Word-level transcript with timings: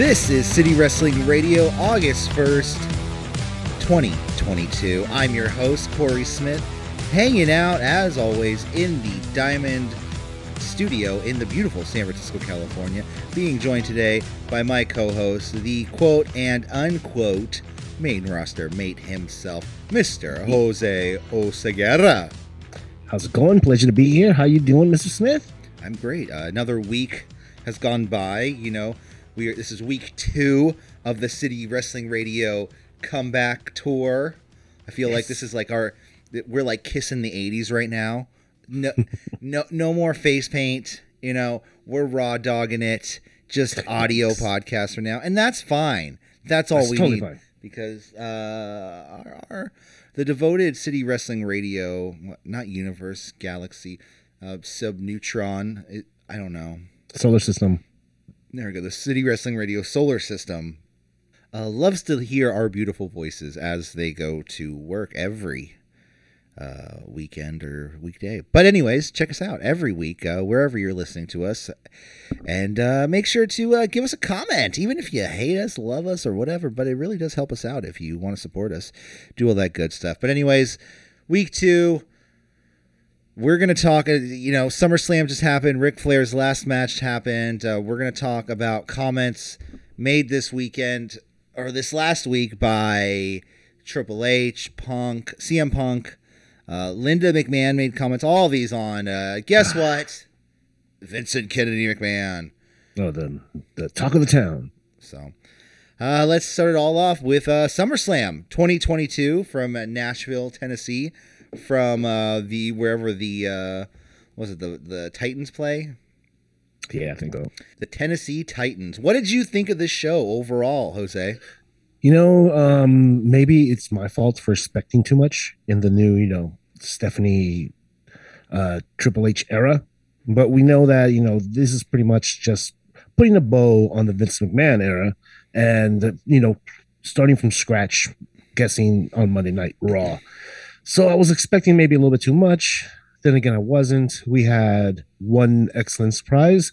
This 0.00 0.30
is 0.30 0.46
City 0.46 0.72
Wrestling 0.72 1.26
Radio, 1.26 1.66
August 1.78 2.30
1st, 2.30 2.78
2022. 3.80 5.04
I'm 5.10 5.34
your 5.34 5.50
host, 5.50 5.90
Corey 5.92 6.24
Smith, 6.24 6.64
hanging 7.10 7.50
out, 7.50 7.82
as 7.82 8.16
always, 8.16 8.64
in 8.72 9.02
the 9.02 9.34
Diamond 9.34 9.94
Studio 10.56 11.18
in 11.18 11.38
the 11.38 11.44
beautiful 11.44 11.84
San 11.84 12.06
Francisco, 12.06 12.38
California, 12.38 13.04
being 13.34 13.58
joined 13.58 13.84
today 13.84 14.22
by 14.48 14.62
my 14.62 14.84
co 14.84 15.12
host, 15.12 15.52
the 15.52 15.84
quote 15.84 16.34
and 16.34 16.64
unquote 16.72 17.60
main 17.98 18.24
roster 18.24 18.70
mate 18.70 18.98
himself, 18.98 19.66
Mr. 19.88 20.46
Jose 20.46 21.18
Oseguera. 21.30 22.32
How's 23.04 23.26
it 23.26 23.34
going? 23.34 23.60
Pleasure 23.60 23.84
to 23.84 23.92
be 23.92 24.08
here. 24.08 24.32
How 24.32 24.44
you 24.44 24.60
doing, 24.60 24.90
Mr. 24.90 25.08
Smith? 25.08 25.52
I'm 25.84 25.92
great. 25.92 26.30
Uh, 26.30 26.44
another 26.44 26.80
week 26.80 27.26
has 27.66 27.76
gone 27.76 28.06
by. 28.06 28.44
You 28.44 28.70
know, 28.70 28.94
we 29.36 29.48
are, 29.48 29.54
this 29.54 29.70
is 29.70 29.82
week 29.82 30.12
two 30.16 30.74
of 31.04 31.20
the 31.20 31.28
City 31.28 31.66
Wrestling 31.66 32.08
Radio 32.08 32.68
comeback 33.02 33.74
tour. 33.74 34.34
I 34.88 34.90
feel 34.90 35.08
yes. 35.08 35.16
like 35.16 35.26
this 35.26 35.42
is 35.42 35.54
like 35.54 35.70
our 35.70 35.94
we're 36.46 36.62
like 36.62 36.84
kissing 36.84 37.22
the 37.22 37.30
80s 37.30 37.72
right 37.72 37.90
now. 37.90 38.28
No, 38.68 38.92
no, 39.40 39.64
no 39.70 39.92
more 39.92 40.14
face 40.14 40.48
paint. 40.48 41.02
You 41.20 41.34
know, 41.34 41.62
we're 41.86 42.04
raw 42.04 42.38
dogging 42.38 42.82
it. 42.82 43.20
Just 43.48 43.80
audio 43.88 44.30
podcast 44.30 44.94
for 44.94 45.00
now, 45.00 45.20
and 45.22 45.36
that's 45.36 45.60
fine. 45.60 46.18
That's 46.44 46.70
all 46.70 46.78
that's 46.78 46.90
we 46.90 46.96
totally 46.98 47.16
need 47.16 47.22
fine. 47.22 47.40
because 47.60 48.14
uh, 48.14 49.24
our, 49.24 49.40
our 49.50 49.72
the 50.14 50.24
devoted 50.24 50.76
City 50.76 51.02
Wrestling 51.02 51.44
Radio, 51.44 52.14
not 52.44 52.68
Universe 52.68 53.32
Galaxy, 53.40 53.98
uh, 54.40 54.58
Subneutron. 54.58 55.84
It, 55.88 56.06
I 56.28 56.36
don't 56.36 56.52
know. 56.52 56.78
Solar 57.16 57.40
System. 57.40 57.82
There 58.52 58.66
we 58.66 58.72
go. 58.72 58.80
The 58.80 58.90
City 58.90 59.22
Wrestling 59.22 59.56
Radio 59.56 59.80
Solar 59.82 60.18
System 60.18 60.78
uh, 61.54 61.68
loves 61.68 62.02
to 62.02 62.18
hear 62.18 62.52
our 62.52 62.68
beautiful 62.68 63.08
voices 63.08 63.56
as 63.56 63.92
they 63.92 64.10
go 64.10 64.42
to 64.42 64.76
work 64.76 65.12
every 65.14 65.76
uh, 66.58 66.96
weekend 67.06 67.62
or 67.62 67.96
weekday. 68.02 68.40
But, 68.40 68.66
anyways, 68.66 69.12
check 69.12 69.30
us 69.30 69.40
out 69.40 69.60
every 69.60 69.92
week, 69.92 70.26
uh, 70.26 70.40
wherever 70.40 70.76
you're 70.76 70.92
listening 70.92 71.28
to 71.28 71.44
us. 71.44 71.70
And 72.44 72.80
uh, 72.80 73.06
make 73.08 73.24
sure 73.24 73.46
to 73.46 73.74
uh, 73.76 73.86
give 73.86 74.02
us 74.02 74.14
a 74.14 74.16
comment, 74.16 74.80
even 74.80 74.98
if 74.98 75.14
you 75.14 75.26
hate 75.26 75.56
us, 75.56 75.78
love 75.78 76.08
us, 76.08 76.26
or 76.26 76.34
whatever. 76.34 76.70
But 76.70 76.88
it 76.88 76.96
really 76.96 77.18
does 77.18 77.34
help 77.34 77.52
us 77.52 77.64
out 77.64 77.84
if 77.84 78.00
you 78.00 78.18
want 78.18 78.34
to 78.34 78.42
support 78.42 78.72
us, 78.72 78.90
do 79.36 79.48
all 79.48 79.54
that 79.54 79.74
good 79.74 79.92
stuff. 79.92 80.16
But, 80.20 80.30
anyways, 80.30 80.76
week 81.28 81.52
two 81.52 82.02
we're 83.40 83.56
going 83.56 83.74
to 83.74 83.82
talk, 83.82 84.08
uh, 84.08 84.12
you 84.12 84.52
know, 84.52 84.66
SummerSlam 84.66 85.26
just 85.26 85.40
happened. 85.40 85.80
Ric 85.80 85.98
Flair's 85.98 86.34
last 86.34 86.66
match 86.66 87.00
happened. 87.00 87.64
Uh, 87.64 87.80
we're 87.82 87.98
going 87.98 88.12
to 88.12 88.20
talk 88.20 88.50
about 88.50 88.86
comments 88.86 89.58
made 89.96 90.28
this 90.28 90.52
weekend 90.52 91.18
or 91.56 91.72
this 91.72 91.92
last 91.92 92.26
week 92.26 92.58
by 92.58 93.40
Triple 93.84 94.24
H, 94.24 94.76
Punk, 94.76 95.34
CM 95.38 95.72
Punk, 95.72 96.18
uh, 96.68 96.92
Linda 96.92 97.32
McMahon 97.32 97.76
made 97.76 97.96
comments. 97.96 98.22
All 98.22 98.50
these 98.50 98.72
on, 98.74 99.08
uh, 99.08 99.38
guess 99.46 99.74
what? 99.74 100.26
Vincent 101.00 101.48
Kennedy 101.48 101.86
McMahon. 101.92 102.50
Oh, 102.98 103.10
the, 103.10 103.40
the 103.76 103.88
talk 103.88 104.14
of 104.14 104.20
the 104.20 104.26
town. 104.26 104.70
So. 104.98 105.32
Uh, 105.98 106.24
let's 106.26 106.46
start 106.46 106.70
it 106.70 106.76
all 106.76 106.96
off 106.96 107.20
with 107.20 107.46
uh, 107.46 107.68
SummerSlam 107.68 108.48
2022 108.48 109.44
from 109.44 109.72
Nashville, 109.92 110.50
Tennessee 110.50 111.12
from 111.66 112.04
uh, 112.04 112.40
the 112.40 112.72
wherever 112.72 113.12
the 113.12 113.46
uh, 113.46 113.84
was 114.36 114.50
it 114.50 114.58
the 114.58 114.78
the 114.82 115.10
Titans 115.10 115.50
play? 115.50 115.94
Yeah, 116.92 117.12
I 117.12 117.14
think 117.14 117.34
so. 117.34 117.44
The 117.78 117.86
Tennessee 117.86 118.42
Titans. 118.42 118.98
What 118.98 119.12
did 119.12 119.30
you 119.30 119.44
think 119.44 119.68
of 119.68 119.78
this 119.78 119.90
show 119.90 120.30
overall, 120.30 120.94
Jose? 120.94 121.38
You 122.00 122.12
know, 122.12 122.56
um, 122.56 123.28
maybe 123.30 123.70
it's 123.70 123.92
my 123.92 124.08
fault 124.08 124.40
for 124.40 124.52
expecting 124.52 125.04
too 125.04 125.16
much 125.16 125.56
in 125.68 125.80
the 125.80 125.90
new, 125.90 126.14
you 126.14 126.26
know, 126.26 126.56
Stephanie 126.80 127.72
uh, 128.50 128.80
Triple 128.96 129.26
H 129.26 129.44
era. 129.50 129.84
But 130.26 130.50
we 130.50 130.62
know 130.62 130.86
that, 130.86 131.12
you 131.12 131.20
know, 131.20 131.38
this 131.40 131.72
is 131.72 131.82
pretty 131.84 132.04
much 132.04 132.40
just 132.40 132.74
putting 133.16 133.36
a 133.36 133.40
bow 133.40 133.90
on 133.90 134.06
the 134.06 134.12
Vince 134.12 134.40
McMahon 134.40 134.82
era 134.82 135.14
and, 135.54 136.18
you 136.24 136.40
know, 136.40 136.56
starting 137.02 137.36
from 137.36 137.50
scratch, 137.50 138.08
guessing 138.54 139.10
on 139.14 139.30
Monday 139.30 139.50
Night 139.50 139.76
Raw. 139.80 140.18
So 140.90 141.06
I 141.06 141.14
was 141.14 141.30
expecting 141.30 141.76
maybe 141.76 141.94
a 141.94 142.00
little 142.00 142.10
bit 142.10 142.22
too 142.22 142.34
much. 142.34 142.84
Then 143.22 143.36
again, 143.36 143.54
I 143.54 143.58
wasn't. 143.58 144.24
We 144.26 144.42
had 144.42 145.04
one 145.20 145.68
excellent 145.72 146.14
surprise, 146.14 146.72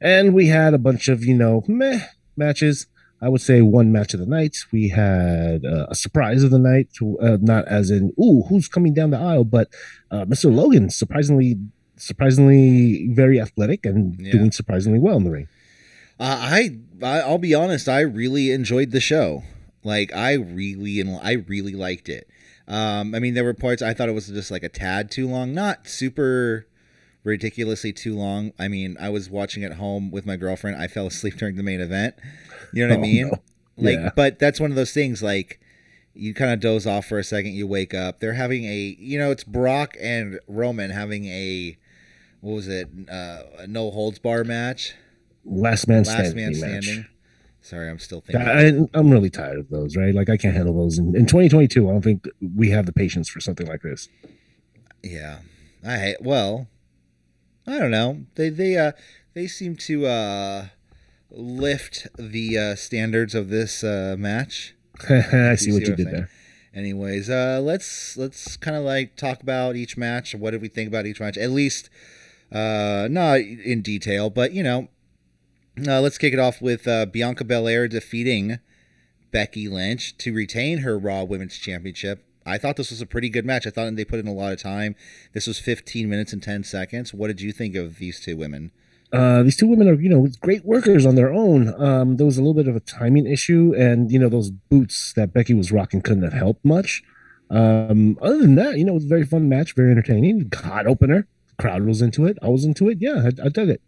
and 0.00 0.32
we 0.32 0.46
had 0.46 0.72
a 0.72 0.78
bunch 0.78 1.06
of, 1.08 1.22
you 1.22 1.34
know, 1.34 1.62
meh 1.68 2.00
matches. 2.34 2.86
I 3.20 3.28
would 3.28 3.42
say 3.42 3.60
one 3.60 3.92
match 3.92 4.14
of 4.14 4.20
the 4.20 4.26
night. 4.26 4.56
We 4.72 4.88
had 4.88 5.66
uh, 5.66 5.84
a 5.90 5.94
surprise 5.94 6.42
of 6.42 6.50
the 6.50 6.58
night, 6.58 6.88
uh, 7.20 7.36
not 7.42 7.68
as 7.68 7.90
in, 7.90 8.14
ooh, 8.18 8.44
who's 8.48 8.68
coming 8.68 8.94
down 8.94 9.10
the 9.10 9.18
aisle, 9.18 9.44
but 9.44 9.68
uh, 10.10 10.24
Mr. 10.24 10.50
Logan, 10.50 10.88
surprisingly, 10.88 11.58
surprisingly 11.96 13.08
very 13.12 13.38
athletic 13.38 13.84
and 13.84 14.18
yeah. 14.18 14.32
doing 14.32 14.50
surprisingly 14.50 14.98
well 14.98 15.18
in 15.18 15.24
the 15.24 15.30
ring. 15.30 15.48
Uh, 16.18 16.38
I, 16.40 16.78
I'll 17.02 17.36
be 17.36 17.54
honest, 17.54 17.86
I 17.86 18.00
really 18.00 18.50
enjoyed 18.50 18.92
the 18.92 19.00
show. 19.00 19.42
Like 19.84 20.10
I 20.14 20.32
really 20.32 21.00
and 21.00 21.18
I 21.22 21.32
really 21.32 21.74
liked 21.74 22.08
it. 22.08 22.28
Um, 22.68 23.14
I 23.14 23.18
mean, 23.18 23.34
there 23.34 23.44
were 23.44 23.54
parts 23.54 23.82
I 23.82 23.94
thought 23.94 24.08
it 24.08 24.12
was 24.12 24.28
just 24.28 24.50
like 24.50 24.62
a 24.62 24.68
tad 24.68 25.10
too 25.10 25.28
long, 25.28 25.52
not 25.52 25.88
super 25.88 26.66
ridiculously 27.24 27.92
too 27.92 28.16
long. 28.16 28.52
I 28.58 28.68
mean, 28.68 28.96
I 29.00 29.08
was 29.08 29.30
watching 29.30 29.64
at 29.64 29.74
home 29.74 30.10
with 30.10 30.26
my 30.26 30.36
girlfriend. 30.36 30.80
I 30.80 30.88
fell 30.88 31.06
asleep 31.06 31.34
during 31.38 31.56
the 31.56 31.62
main 31.62 31.80
event. 31.80 32.14
You 32.72 32.86
know 32.86 32.94
what 32.94 33.00
oh, 33.00 33.08
I 33.08 33.12
mean? 33.12 33.28
No. 33.28 33.42
Like, 33.78 33.98
yeah. 33.98 34.10
but 34.14 34.38
that's 34.38 34.60
one 34.60 34.70
of 34.70 34.76
those 34.76 34.92
things. 34.92 35.22
Like, 35.22 35.60
you 36.14 36.34
kind 36.34 36.52
of 36.52 36.60
doze 36.60 36.86
off 36.86 37.06
for 37.06 37.18
a 37.18 37.24
second, 37.24 37.52
you 37.52 37.66
wake 37.66 37.94
up. 37.94 38.20
They're 38.20 38.34
having 38.34 38.64
a, 38.64 38.96
you 38.98 39.18
know, 39.18 39.30
it's 39.30 39.44
Brock 39.44 39.96
and 40.00 40.38
Roman 40.46 40.90
having 40.90 41.24
a, 41.26 41.76
what 42.40 42.54
was 42.54 42.68
it, 42.68 42.88
uh, 43.10 43.42
a 43.58 43.66
no 43.66 43.90
holds 43.90 44.18
bar 44.18 44.44
match. 44.44 44.94
Last 45.44 45.88
man 45.88 46.04
Last 46.04 46.10
standing. 46.10 46.36
man 46.36 46.54
standing. 46.54 46.96
Match. 46.98 47.10
Sorry, 47.62 47.88
I'm 47.88 47.98
still 47.98 48.20
thinking. 48.20 48.88
I, 48.92 48.98
am 48.98 49.10
really 49.10 49.30
tired 49.30 49.58
of 49.58 49.70
those. 49.70 49.96
Right, 49.96 50.14
like 50.14 50.28
I 50.28 50.36
can't 50.36 50.54
handle 50.54 50.76
those. 50.76 50.98
In, 50.98 51.14
in 51.16 51.26
2022, 51.26 51.88
I 51.88 51.92
don't 51.92 52.02
think 52.02 52.28
we 52.56 52.70
have 52.70 52.86
the 52.86 52.92
patience 52.92 53.28
for 53.28 53.40
something 53.40 53.66
like 53.66 53.82
this. 53.82 54.08
Yeah, 55.02 55.38
I 55.86 56.16
well, 56.20 56.66
I 57.66 57.78
don't 57.78 57.90
know. 57.90 58.24
They 58.34 58.48
they 58.48 58.76
uh 58.76 58.92
they 59.34 59.46
seem 59.46 59.76
to 59.76 60.06
uh 60.06 60.66
lift 61.34 62.06
the 62.18 62.58
uh, 62.58 62.74
standards 62.74 63.34
of 63.34 63.48
this 63.48 63.82
uh, 63.82 64.16
match. 64.18 64.74
I 65.08 65.54
see, 65.54 65.66
see 65.66 65.72
what 65.72 65.82
you 65.82 65.96
did 65.96 66.10
there. 66.10 66.28
Anyways, 66.74 67.28
uh, 67.28 67.60
let's 67.62 68.16
let's 68.16 68.56
kind 68.56 68.76
of 68.76 68.82
like 68.82 69.16
talk 69.16 69.42
about 69.42 69.76
each 69.76 69.96
match. 69.96 70.34
What 70.34 70.52
did 70.52 70.62
we 70.62 70.68
think 70.68 70.88
about 70.88 71.06
each 71.06 71.20
match? 71.20 71.36
At 71.36 71.50
least, 71.50 71.90
uh, 72.50 73.08
not 73.10 73.40
in 73.40 73.82
detail, 73.82 74.30
but 74.30 74.52
you 74.52 74.62
know, 74.62 74.88
uh, 75.86 76.00
let's 76.00 76.18
kick 76.18 76.32
it 76.32 76.38
off 76.38 76.60
with 76.60 76.86
uh, 76.86 77.06
Bianca 77.06 77.44
Belair 77.44 77.88
defeating 77.88 78.58
Becky 79.30 79.68
Lynch 79.68 80.16
to 80.18 80.32
retain 80.32 80.78
her 80.78 80.98
Raw 80.98 81.24
Women's 81.24 81.56
Championship. 81.56 82.24
I 82.44 82.58
thought 82.58 82.76
this 82.76 82.90
was 82.90 83.00
a 83.00 83.06
pretty 83.06 83.28
good 83.28 83.46
match. 83.46 83.66
I 83.66 83.70
thought 83.70 83.94
they 83.94 84.04
put 84.04 84.18
in 84.18 84.26
a 84.26 84.32
lot 84.32 84.52
of 84.52 84.60
time. 84.60 84.96
This 85.32 85.46
was 85.46 85.58
15 85.58 86.08
minutes 86.08 86.32
and 86.32 86.42
10 86.42 86.64
seconds. 86.64 87.14
What 87.14 87.28
did 87.28 87.40
you 87.40 87.52
think 87.52 87.76
of 87.76 87.98
these 87.98 88.20
two 88.20 88.36
women? 88.36 88.72
Uh, 89.12 89.42
these 89.42 89.56
two 89.56 89.66
women 89.66 89.88
are, 89.88 89.94
you 89.94 90.08
know, 90.08 90.26
great 90.40 90.64
workers 90.64 91.04
on 91.04 91.14
their 91.14 91.32
own. 91.32 91.72
Um, 91.80 92.16
there 92.16 92.26
was 92.26 92.38
a 92.38 92.40
little 92.40 92.54
bit 92.54 92.66
of 92.66 92.74
a 92.74 92.80
timing 92.80 93.26
issue, 93.26 93.74
and 93.76 94.10
you 94.10 94.18
know, 94.18 94.30
those 94.30 94.50
boots 94.50 95.12
that 95.14 95.34
Becky 95.34 95.52
was 95.52 95.70
rocking 95.70 96.00
couldn't 96.00 96.22
have 96.22 96.32
helped 96.32 96.64
much. 96.64 97.02
Um, 97.50 98.18
other 98.22 98.38
than 98.38 98.54
that, 98.54 98.78
you 98.78 98.84
know, 98.84 98.92
it 98.92 98.96
was 98.96 99.04
a 99.04 99.08
very 99.08 99.26
fun 99.26 99.50
match, 99.50 99.74
very 99.74 99.90
entertaining. 99.90 100.50
Hot 100.54 100.86
opener, 100.86 101.28
crowd 101.58 101.84
was 101.84 102.00
into 102.00 102.24
it. 102.24 102.38
I 102.40 102.48
was 102.48 102.64
into 102.64 102.88
it. 102.88 102.98
Yeah, 103.00 103.24
I, 103.24 103.46
I 103.46 103.48
dug 103.50 103.68
it. 103.68 103.82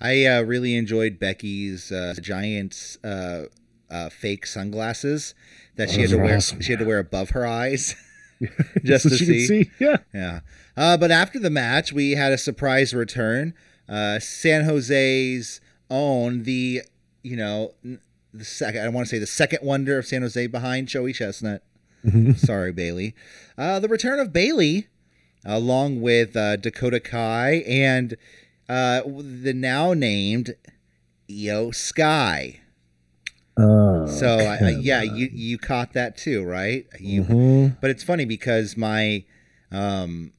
I 0.00 0.24
uh, 0.26 0.42
really 0.42 0.76
enjoyed 0.76 1.18
Becky's 1.18 1.90
uh, 1.92 2.14
giant 2.20 2.98
uh, 3.04 3.42
uh, 3.90 4.08
fake 4.08 4.46
sunglasses 4.46 5.34
that 5.76 5.90
she 5.90 6.00
had 6.02 6.10
to 6.10 6.18
wear. 6.18 6.36
Awesome. 6.36 6.60
She 6.60 6.72
had 6.72 6.78
to 6.80 6.84
wear 6.84 6.98
above 6.98 7.30
her 7.30 7.46
eyes. 7.46 7.94
just 8.84 9.04
so 9.04 9.10
to 9.10 9.16
see. 9.16 9.46
see. 9.46 9.70
Yeah, 9.78 9.98
yeah. 10.12 10.40
Uh, 10.76 10.96
but 10.96 11.10
after 11.10 11.38
the 11.38 11.50
match, 11.50 11.92
we 11.92 12.12
had 12.12 12.32
a 12.32 12.38
surprise 12.38 12.92
return. 12.92 13.54
Uh, 13.88 14.18
San 14.18 14.64
Jose's 14.64 15.60
own 15.88 16.42
the 16.42 16.82
you 17.22 17.36
know 17.36 17.74
the 18.32 18.44
second. 18.44 18.82
I 18.84 18.88
want 18.88 19.06
to 19.06 19.10
say 19.10 19.18
the 19.18 19.26
second 19.26 19.60
wonder 19.62 19.98
of 19.98 20.06
San 20.06 20.22
Jose 20.22 20.46
behind 20.48 20.88
Joey 20.88 21.12
Chestnut. 21.12 21.62
Mm-hmm. 22.04 22.32
Sorry, 22.36 22.72
Bayley. 22.72 23.14
the 23.56 23.86
return 23.88 24.18
of 24.18 24.32
Bayley 24.32 24.88
along 25.46 26.00
with 26.00 26.32
Dakota 26.32 27.00
Kai 27.00 27.62
and 27.66 28.16
uh, 28.68 29.02
the 29.04 29.52
now 29.54 29.92
named 29.92 30.54
Iyo 31.28 31.74
Sky. 31.74 32.60
Oh, 33.56 34.06
so 34.06 34.38
I, 34.38 34.70
yeah, 34.80 35.02
you 35.02 35.28
you 35.32 35.58
caught 35.58 35.92
that 35.92 36.16
too, 36.16 36.42
right? 36.44 36.86
You, 36.98 37.22
mm-hmm. 37.22 37.74
but 37.80 37.90
it's 37.90 38.02
funny 38.02 38.24
because 38.24 38.76
my 38.76 39.24
um, 39.70 40.32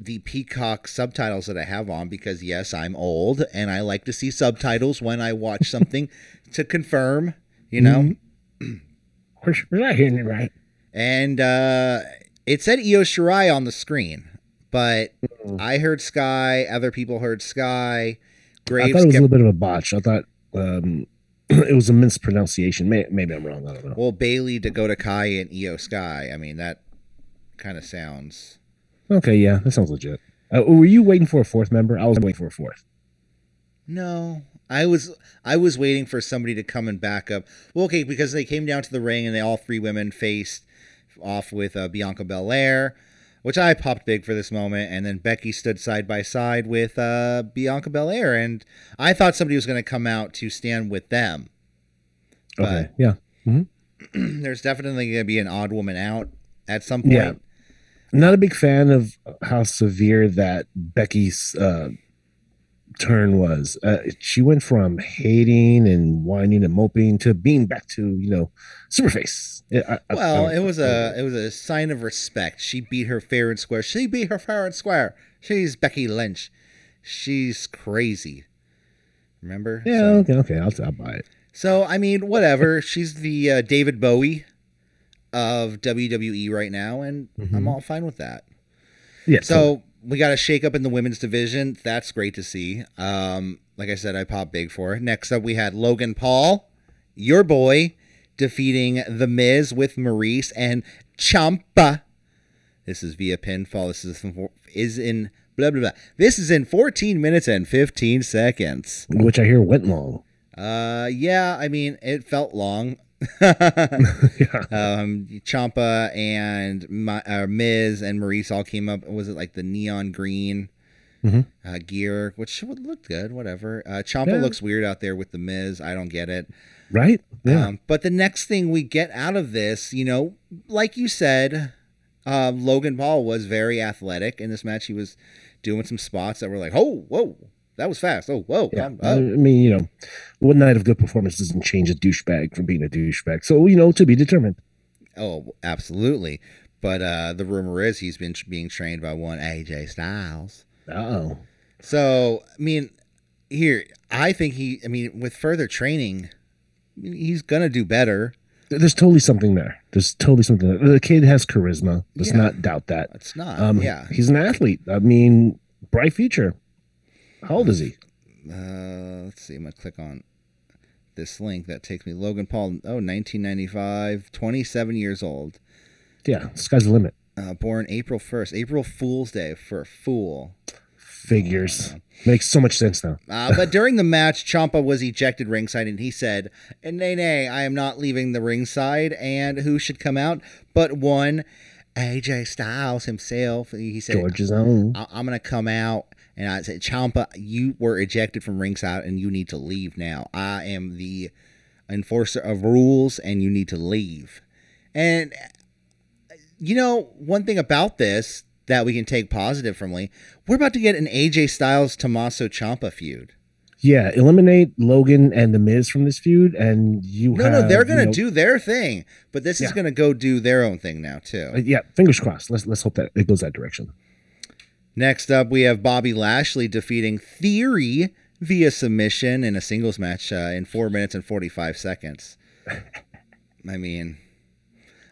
the 0.00 0.18
Peacock 0.20 0.88
subtitles 0.88 1.46
that 1.46 1.58
I 1.58 1.64
have 1.64 1.90
on 1.90 2.08
because 2.08 2.42
yes, 2.42 2.72
I'm 2.72 2.96
old 2.96 3.44
and 3.52 3.70
I 3.70 3.80
like 3.80 4.04
to 4.06 4.12
see 4.12 4.30
subtitles 4.30 5.02
when 5.02 5.20
I 5.20 5.32
watch 5.32 5.70
something 5.70 6.08
to 6.52 6.64
confirm, 6.64 7.34
you 7.70 7.80
know. 7.80 8.14
We're, 8.60 9.54
we're 9.70 9.78
not 9.78 9.96
hearing 9.96 10.18
it 10.18 10.22
right. 10.22 10.50
And 10.92 11.40
uh, 11.40 12.00
it 12.46 12.62
said 12.62 12.78
Io 12.78 13.02
Shirai 13.02 13.54
on 13.54 13.64
the 13.64 13.72
screen, 13.72 14.28
but 14.74 15.12
Mm. 15.46 15.60
I 15.60 15.78
heard 15.78 16.00
Sky. 16.00 16.64
Other 16.64 16.90
people 16.90 17.20
heard 17.20 17.40
Sky. 17.42 18.18
I 18.66 18.70
thought 18.70 18.80
it 18.88 18.94
was 18.94 19.04
a 19.04 19.08
little 19.08 19.28
bit 19.28 19.40
of 19.40 19.46
a 19.46 19.52
botch. 19.52 19.92
I 19.94 20.00
thought 20.00 20.24
um, 20.54 21.06
it 21.48 21.74
was 21.74 21.88
a 21.88 21.92
mispronunciation. 21.92 22.88
May, 22.88 23.04
maybe 23.10 23.34
I'm 23.34 23.46
wrong. 23.46 23.68
I 23.68 23.74
don't 23.74 23.84
know. 23.84 23.94
well 23.96 24.10
Bayley, 24.12 24.58
Dakota 24.58 24.96
Kai, 24.96 25.26
and 25.26 25.50
Io 25.54 25.76
Sky. 25.76 26.30
I 26.32 26.36
mean 26.38 26.56
that 26.56 26.80
kind 27.56 27.78
of 27.78 27.84
sounds. 27.84 28.58
Okay, 29.10 29.36
yeah, 29.36 29.60
that 29.62 29.70
sounds 29.72 29.90
legit. 29.90 30.18
Uh, 30.54 30.62
were 30.62 30.84
you 30.84 31.02
waiting 31.02 31.26
for 31.26 31.40
a 31.40 31.44
fourth 31.44 31.70
member? 31.70 31.98
I 31.98 32.06
was 32.06 32.18
waiting 32.18 32.38
for 32.38 32.46
a 32.46 32.50
fourth. 32.50 32.84
No, 33.86 34.42
I 34.70 34.86
was 34.86 35.14
I 35.44 35.56
was 35.56 35.76
waiting 35.78 36.06
for 36.06 36.20
somebody 36.20 36.54
to 36.54 36.62
come 36.62 36.88
and 36.88 37.00
back 37.00 37.30
up. 37.30 37.44
Well, 37.74 37.84
okay, 37.84 38.02
because 38.02 38.32
they 38.32 38.44
came 38.44 38.64
down 38.66 38.82
to 38.82 38.90
the 38.90 39.00
ring 39.00 39.26
and 39.26 39.34
they 39.36 39.40
all 39.40 39.56
three 39.58 39.78
women 39.78 40.10
faced 40.10 40.62
off 41.20 41.52
with 41.52 41.76
uh, 41.76 41.88
Bianca 41.88 42.24
Belair, 42.24 42.96
which 43.44 43.58
I 43.58 43.74
popped 43.74 44.06
big 44.06 44.24
for 44.24 44.32
this 44.32 44.50
moment, 44.50 44.90
and 44.90 45.04
then 45.04 45.18
Becky 45.18 45.52
stood 45.52 45.78
side 45.78 46.08
by 46.08 46.22
side 46.22 46.66
with 46.66 46.98
uh, 46.98 47.42
Bianca 47.54 47.90
Belair, 47.90 48.34
and 48.34 48.64
I 48.98 49.12
thought 49.12 49.36
somebody 49.36 49.54
was 49.54 49.66
going 49.66 49.78
to 49.78 49.88
come 49.88 50.06
out 50.06 50.32
to 50.34 50.48
stand 50.48 50.90
with 50.90 51.10
them. 51.10 51.50
Okay, 52.58 52.88
yeah. 52.98 53.16
There's 54.14 54.62
definitely 54.62 55.08
going 55.08 55.20
to 55.20 55.26
be 55.26 55.38
an 55.38 55.46
odd 55.46 55.74
woman 55.74 55.94
out 55.94 56.30
at 56.66 56.84
some 56.84 57.02
point. 57.02 57.12
Yeah. 57.12 57.32
Not 58.14 58.32
a 58.32 58.38
big 58.38 58.54
fan 58.54 58.90
of 58.90 59.18
how 59.42 59.64
severe 59.64 60.26
that 60.26 60.66
Becky's 60.74 61.54
uh, 61.54 61.90
turn 62.98 63.38
was. 63.38 63.76
Uh, 63.82 63.98
she 64.20 64.40
went 64.40 64.62
from 64.62 64.96
hating 64.96 65.86
and 65.86 66.24
whining 66.24 66.64
and 66.64 66.72
moping 66.72 67.18
to 67.18 67.34
being 67.34 67.66
back 67.66 67.86
to 67.88 68.16
you 68.16 68.30
know 68.30 68.50
superface. 68.90 69.53
I- 69.74 69.94
I- 69.94 69.98
I 70.10 70.14
Well, 70.14 70.46
don't- 70.46 70.56
it 70.56 70.60
was 70.60 70.78
a 70.78 71.14
it 71.18 71.22
was 71.22 71.34
a 71.34 71.50
sign 71.50 71.90
of 71.90 72.02
respect. 72.02 72.60
She 72.60 72.80
beat 72.80 73.06
her 73.08 73.20
fair 73.20 73.50
and 73.50 73.58
square. 73.58 73.82
She 73.82 74.06
beat 74.06 74.28
her 74.28 74.38
fair 74.38 74.66
and 74.66 74.74
square. 74.74 75.14
She's 75.40 75.76
Becky 75.76 76.06
Lynch. 76.08 76.50
She's 77.02 77.66
crazy. 77.66 78.44
Remember? 79.42 79.82
yeah. 79.84 79.98
So, 79.98 80.14
Okay. 80.18 80.32
Okay. 80.34 80.58
I'll, 80.58 80.70
I'll 80.84 80.92
buy 80.92 81.12
it. 81.14 81.26
so, 81.52 81.84
I 81.84 81.98
mean, 81.98 82.26
whatever. 82.28 82.80
She's 82.92 83.14
the 83.14 83.50
uh, 83.50 83.60
David 83.62 84.00
Bowie 84.00 84.44
of 85.32 85.80
WWE 85.80 86.50
right 86.50 86.70
now, 86.72 87.02
and 87.02 87.28
I'm 87.38 87.48
Mhm. 87.48 87.68
all 87.68 87.80
fine 87.80 88.04
with 88.06 88.16
that. 88.18 88.44
Yeah. 89.26 89.40
So 89.42 89.82
we 90.02 90.16
got 90.18 90.32
a 90.32 90.36
shake 90.36 90.64
up 90.64 90.74
in 90.74 90.82
the 90.82 90.88
women's 90.88 91.18
division. 91.18 91.76
That's 91.82 92.12
great 92.12 92.34
to 92.34 92.42
see. 92.42 92.84
Um, 92.96 93.58
like 93.76 93.88
I 93.90 93.96
said, 93.96 94.14
I 94.14 94.24
popped 94.24 94.52
big 94.52 94.70
for 94.70 94.94
it. 94.94 95.02
Next 95.02 95.32
up, 95.32 95.42
we 95.42 95.54
had 95.54 95.74
Logan 95.74 96.14
Paul, 96.14 96.70
your 97.16 97.42
boy, 97.42 97.94
defeating 98.36 99.02
The 99.08 99.26
Miz 99.26 99.72
with 99.72 99.96
Maryse 99.96 100.52
and 100.56 100.82
Ciampa. 101.18 102.02
This 102.86 103.02
is 103.02 103.14
via 103.14 103.36
pinfall. 103.38 103.88
This 103.88 104.04
is 104.04 104.24
is 104.74 104.98
in 104.98 105.30
blah 105.56 105.70
blah 105.70 105.80
blah. 105.80 105.90
This 106.16 106.38
is 106.38 106.50
in 106.50 106.64
14 106.64 107.20
minutes 107.20 107.48
and 107.48 107.66
15 107.66 108.22
seconds. 108.22 109.06
which 109.10 109.38
I 109.38 109.44
hear 109.44 109.60
went 109.62 109.86
long. 109.86 110.22
Uh, 110.56 111.08
yeah, 111.12 111.56
I 111.58 111.68
mean 111.68 111.98
it 112.02 112.24
felt 112.24 112.54
long. 112.54 112.96
yeah. 113.40 113.56
um, 114.70 115.26
Ciampa 115.44 116.14
and 116.14 116.88
my, 116.90 117.22
uh, 117.22 117.46
Miz 117.48 118.02
and 118.02 118.20
Maryse 118.20 118.50
all 118.50 118.64
came 118.64 118.88
up. 118.88 119.08
Was 119.08 119.28
it 119.28 119.36
like 119.36 119.54
the 119.54 119.62
neon 119.62 120.12
green 120.12 120.68
Mhm. 121.24 121.46
uh, 121.64 121.78
gear, 121.86 122.34
which 122.36 122.62
would 122.62 122.80
look 122.80 123.08
good? 123.08 123.32
Whatever. 123.32 123.82
Uh, 123.86 124.02
Ciampa 124.04 124.26
Yeah. 124.32 124.40
looks 124.42 124.60
weird 124.60 124.84
out 124.84 125.00
there 125.00 125.16
with 125.16 125.30
the 125.32 125.38
Miz. 125.38 125.80
I 125.80 125.94
don't 125.94 126.10
get 126.10 126.28
it. 126.28 126.48
Right. 126.90 127.20
Yeah. 127.44 127.66
Um, 127.66 127.80
but 127.86 128.02
the 128.02 128.10
next 128.10 128.46
thing 128.46 128.70
we 128.70 128.82
get 128.82 129.10
out 129.12 129.36
of 129.36 129.52
this, 129.52 129.92
you 129.92 130.04
know, 130.04 130.34
like 130.68 130.96
you 130.96 131.08
said, 131.08 131.72
uh, 132.26 132.52
Logan 132.54 132.96
Paul 132.96 133.24
was 133.24 133.46
very 133.46 133.82
athletic 133.82 134.40
in 134.40 134.50
this 134.50 134.64
match. 134.64 134.86
He 134.86 134.92
was 134.94 135.16
doing 135.62 135.84
some 135.84 135.98
spots 135.98 136.40
that 136.40 136.50
were 136.50 136.58
like, 136.58 136.72
oh, 136.74 137.04
whoa, 137.08 137.36
that 137.76 137.88
was 137.88 137.98
fast. 137.98 138.30
Oh, 138.30 138.40
whoa. 138.42 138.70
Yeah, 138.72 138.90
I 139.02 139.18
mean, 139.18 139.62
you 139.62 139.76
know, 139.76 139.88
one 140.38 140.58
night 140.58 140.76
of 140.76 140.84
good 140.84 140.98
performance 140.98 141.38
doesn't 141.38 141.64
change 141.64 141.90
a 141.90 141.94
douchebag 141.94 142.54
from 142.54 142.66
being 142.66 142.82
a 142.82 142.88
douchebag. 142.88 143.44
So, 143.44 143.66
you 143.66 143.76
know, 143.76 143.92
to 143.92 144.06
be 144.06 144.14
determined. 144.16 144.56
Oh, 145.16 145.54
absolutely. 145.62 146.40
But 146.80 147.02
uh, 147.02 147.32
the 147.32 147.44
rumor 147.44 147.80
is 147.80 147.98
he's 147.98 148.18
been 148.18 148.34
tr- 148.34 148.44
being 148.48 148.68
trained 148.68 149.00
by 149.02 149.12
one 149.14 149.38
AJ 149.38 149.88
Styles. 149.90 150.64
Oh, 150.92 151.38
So, 151.80 152.42
I 152.46 152.62
mean, 152.62 152.90
here, 153.48 153.84
I 154.10 154.32
think 154.32 154.54
he, 154.54 154.80
I 154.84 154.88
mean, 154.88 155.18
with 155.18 155.34
further 155.36 155.66
training, 155.66 156.30
he's 157.00 157.42
to 157.62 157.68
do 157.68 157.84
better. 157.84 158.34
there's 158.70 158.94
totally 158.94 159.20
something 159.20 159.54
there. 159.54 159.82
There's 159.92 160.14
totally 160.14 160.42
something. 160.42 160.68
There. 160.68 160.88
The 160.88 161.00
kid 161.00 161.22
has 161.24 161.46
charisma. 161.46 162.04
Let's 162.16 162.30
Yeah. 162.30 162.36
not 162.36 162.62
doubt 162.62 162.86
that. 162.88 163.10
It's 163.14 163.36
not. 163.36 163.60
Um, 163.60 163.80
yeah. 163.82 164.06
he's 164.10 164.28
an 164.28 164.36
athlete. 164.36 164.80
I 164.90 164.98
mean, 164.98 165.58
bright 165.90 166.12
future. 166.12 166.54
How 167.42 167.56
old 167.56 167.68
is 167.68 167.78
he? 167.78 167.94
Uh, 168.50 169.24
let's 169.24 169.42
see. 169.42 169.56
I'm 169.56 169.62
to 169.70 169.72
click 169.72 169.98
on 169.98 170.22
this 171.14 171.40
link 171.40 171.66
that 171.66 171.82
takes 171.82 172.04
me. 172.06 172.12
Logan 172.14 172.46
Paul, 172.46 172.78
oh, 172.84 172.94
1995, 173.00 174.32
27 174.32 174.96
years 174.96 175.22
old. 175.22 175.58
Yeah, 176.26 176.48
sky's 176.54 176.84
the 176.84 176.90
limit. 176.90 177.14
Uh, 177.36 177.54
born 177.54 177.86
April 177.88 178.18
1st, 178.18 178.54
April 178.54 178.82
Fool's 178.82 179.30
Day 179.32 179.54
for 179.54 179.80
a 179.82 179.86
fool. 179.86 180.54
Figures 181.24 181.94
makes 182.26 182.46
so 182.48 182.60
much 182.60 182.76
sense 182.76 183.02
now. 183.02 183.18
Uh, 183.30 183.52
but 183.56 183.70
during 183.72 183.96
the 183.96 184.04
match, 184.04 184.44
Ciampa 184.44 184.82
was 184.84 185.02
ejected 185.02 185.48
ringside, 185.48 185.86
and 185.88 185.98
he 185.98 186.10
said, 186.10 186.50
"Nay, 186.84 187.14
nay, 187.14 187.48
I 187.48 187.62
am 187.62 187.74
not 187.74 187.98
leaving 187.98 188.32
the 188.32 188.42
ringside. 188.42 189.14
And 189.14 189.58
who 189.58 189.78
should 189.78 189.98
come 189.98 190.16
out 190.16 190.42
but 190.74 190.92
one 190.92 191.44
AJ 191.96 192.46
Styles 192.46 193.06
himself?" 193.06 193.70
He 193.70 194.00
said, 194.00 194.16
George's 194.16 194.52
own. 194.52 194.94
I- 194.94 195.06
"I'm 195.10 195.24
gonna 195.24 195.38
come 195.38 195.66
out." 195.66 196.14
And 196.36 196.48
I 196.48 196.60
said, 196.62 196.80
"Ciampa, 196.82 197.26
you 197.36 197.74
were 197.78 197.98
ejected 197.98 198.44
from 198.44 198.60
ringside, 198.60 199.04
and 199.04 199.18
you 199.18 199.30
need 199.30 199.48
to 199.48 199.56
leave 199.56 199.96
now. 199.96 200.28
I 200.34 200.64
am 200.64 200.98
the 200.98 201.30
enforcer 201.88 202.40
of 202.40 202.62
rules, 202.62 203.18
and 203.18 203.42
you 203.42 203.48
need 203.50 203.68
to 203.68 203.76
leave." 203.76 204.42
And 204.94 205.32
you 206.58 206.74
know, 206.74 207.08
one 207.18 207.44
thing 207.44 207.58
about 207.58 207.98
this 207.98 208.44
that 208.66 208.84
we 208.84 208.94
can 208.94 209.04
take 209.04 209.30
positive 209.30 209.76
from 209.76 209.92
Lee, 209.92 210.10
we're 210.46 210.56
about 210.56 210.72
to 210.74 210.80
get 210.80 210.94
an 210.96 211.06
AJ 211.06 211.50
Styles 211.50 211.96
Tommaso 211.96 212.48
Ciampa 212.48 212.92
feud. 212.92 213.32
Yeah, 213.80 214.12
eliminate 214.14 214.72
Logan 214.78 215.30
and 215.34 215.52
the 215.52 215.58
Miz 215.58 215.90
from 215.90 216.04
this 216.06 216.18
feud, 216.18 216.54
and 216.54 217.04
you. 217.04 217.32
No, 217.34 217.44
have, 217.44 217.52
no, 217.52 217.68
they're 217.68 217.84
gonna 217.84 218.00
you 218.00 218.06
know- 218.06 218.12
do 218.12 218.30
their 218.30 218.58
thing, 218.58 219.04
but 219.30 219.44
this 219.44 219.60
is 219.60 219.72
gonna 219.72 219.90
go 219.90 220.14
do 220.14 220.40
their 220.40 220.64
own 220.64 220.78
thing 220.78 221.02
now 221.02 221.18
too. 221.22 221.50
Uh, 221.54 221.58
yeah, 221.58 221.80
fingers 221.94 222.18
crossed. 222.18 222.50
Let's 222.50 222.66
let's 222.66 222.82
hope 222.82 222.94
that 222.94 223.10
it 223.14 223.26
goes 223.26 223.40
that 223.40 223.52
direction. 223.52 223.92
Next 224.96 225.30
up, 225.30 225.50
we 225.50 225.62
have 225.62 225.82
Bobby 225.82 226.14
Lashley 226.14 226.66
defeating 226.66 227.18
Theory 227.18 228.14
via 228.40 228.70
submission 228.70 229.44
in 229.44 229.54
a 229.54 229.60
singles 229.60 229.98
match 229.98 230.32
uh, 230.32 230.36
in 230.54 230.64
four 230.64 230.88
minutes 230.88 231.14
and 231.14 231.22
forty 231.24 231.50
five 231.50 231.76
seconds. 231.76 232.38
I 233.68 233.76
mean, 233.76 234.16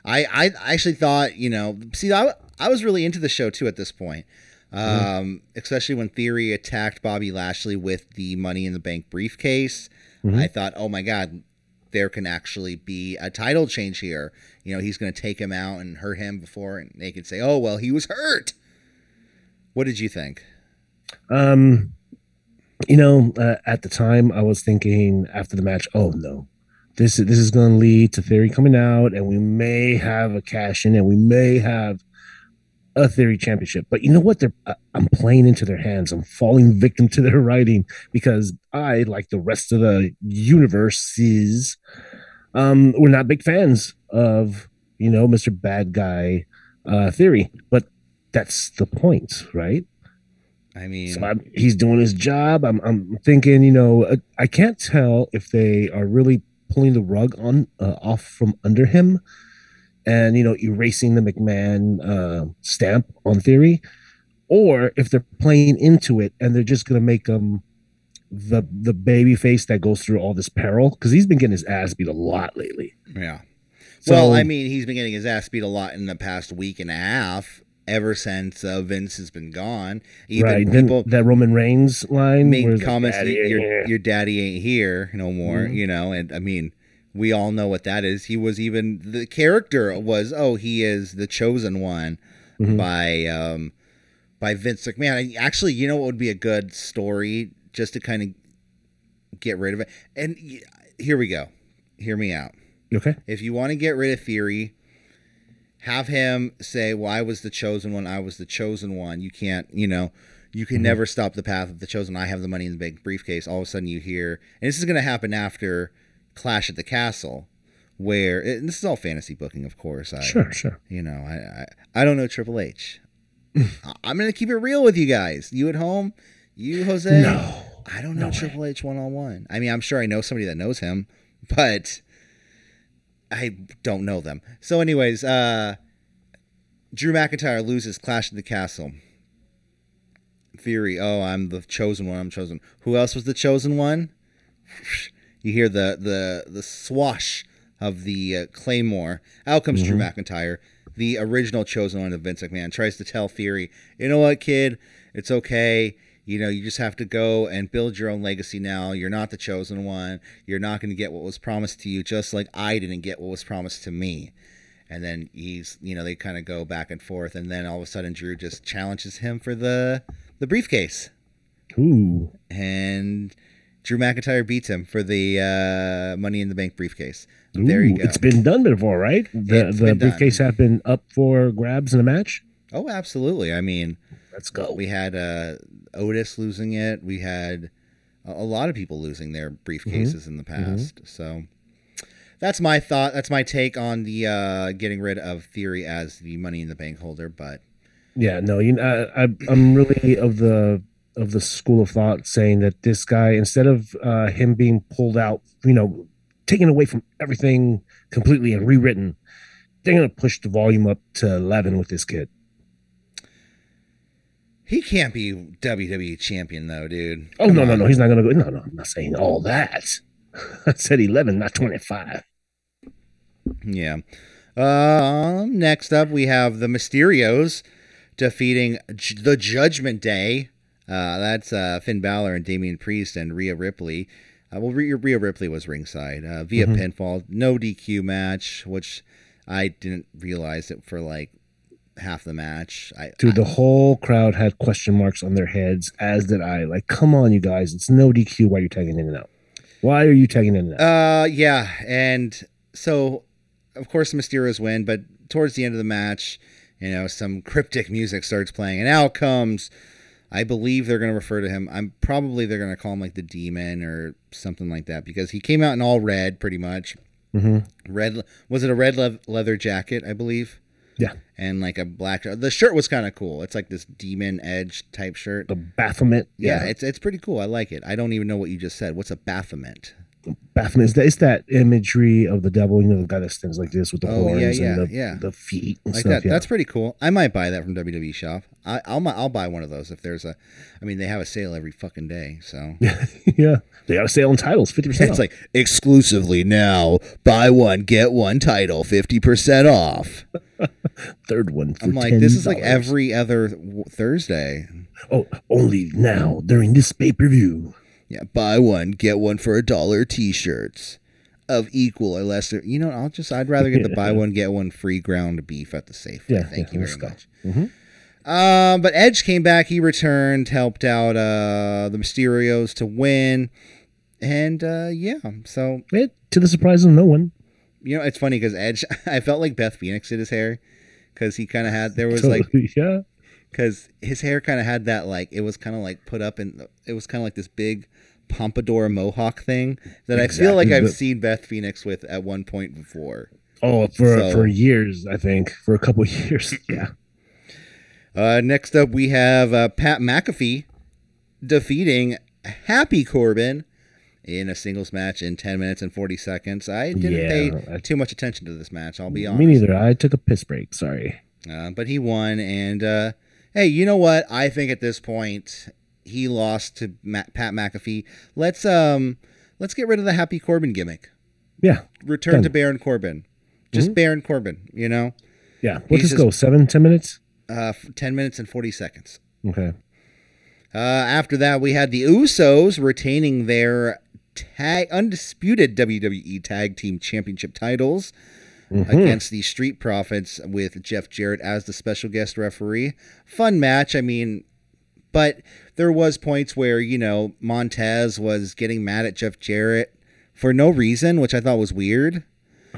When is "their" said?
35.64-35.78, 37.20-37.40, 189.32-189.50, 245.34-245.46, 383.46-384.00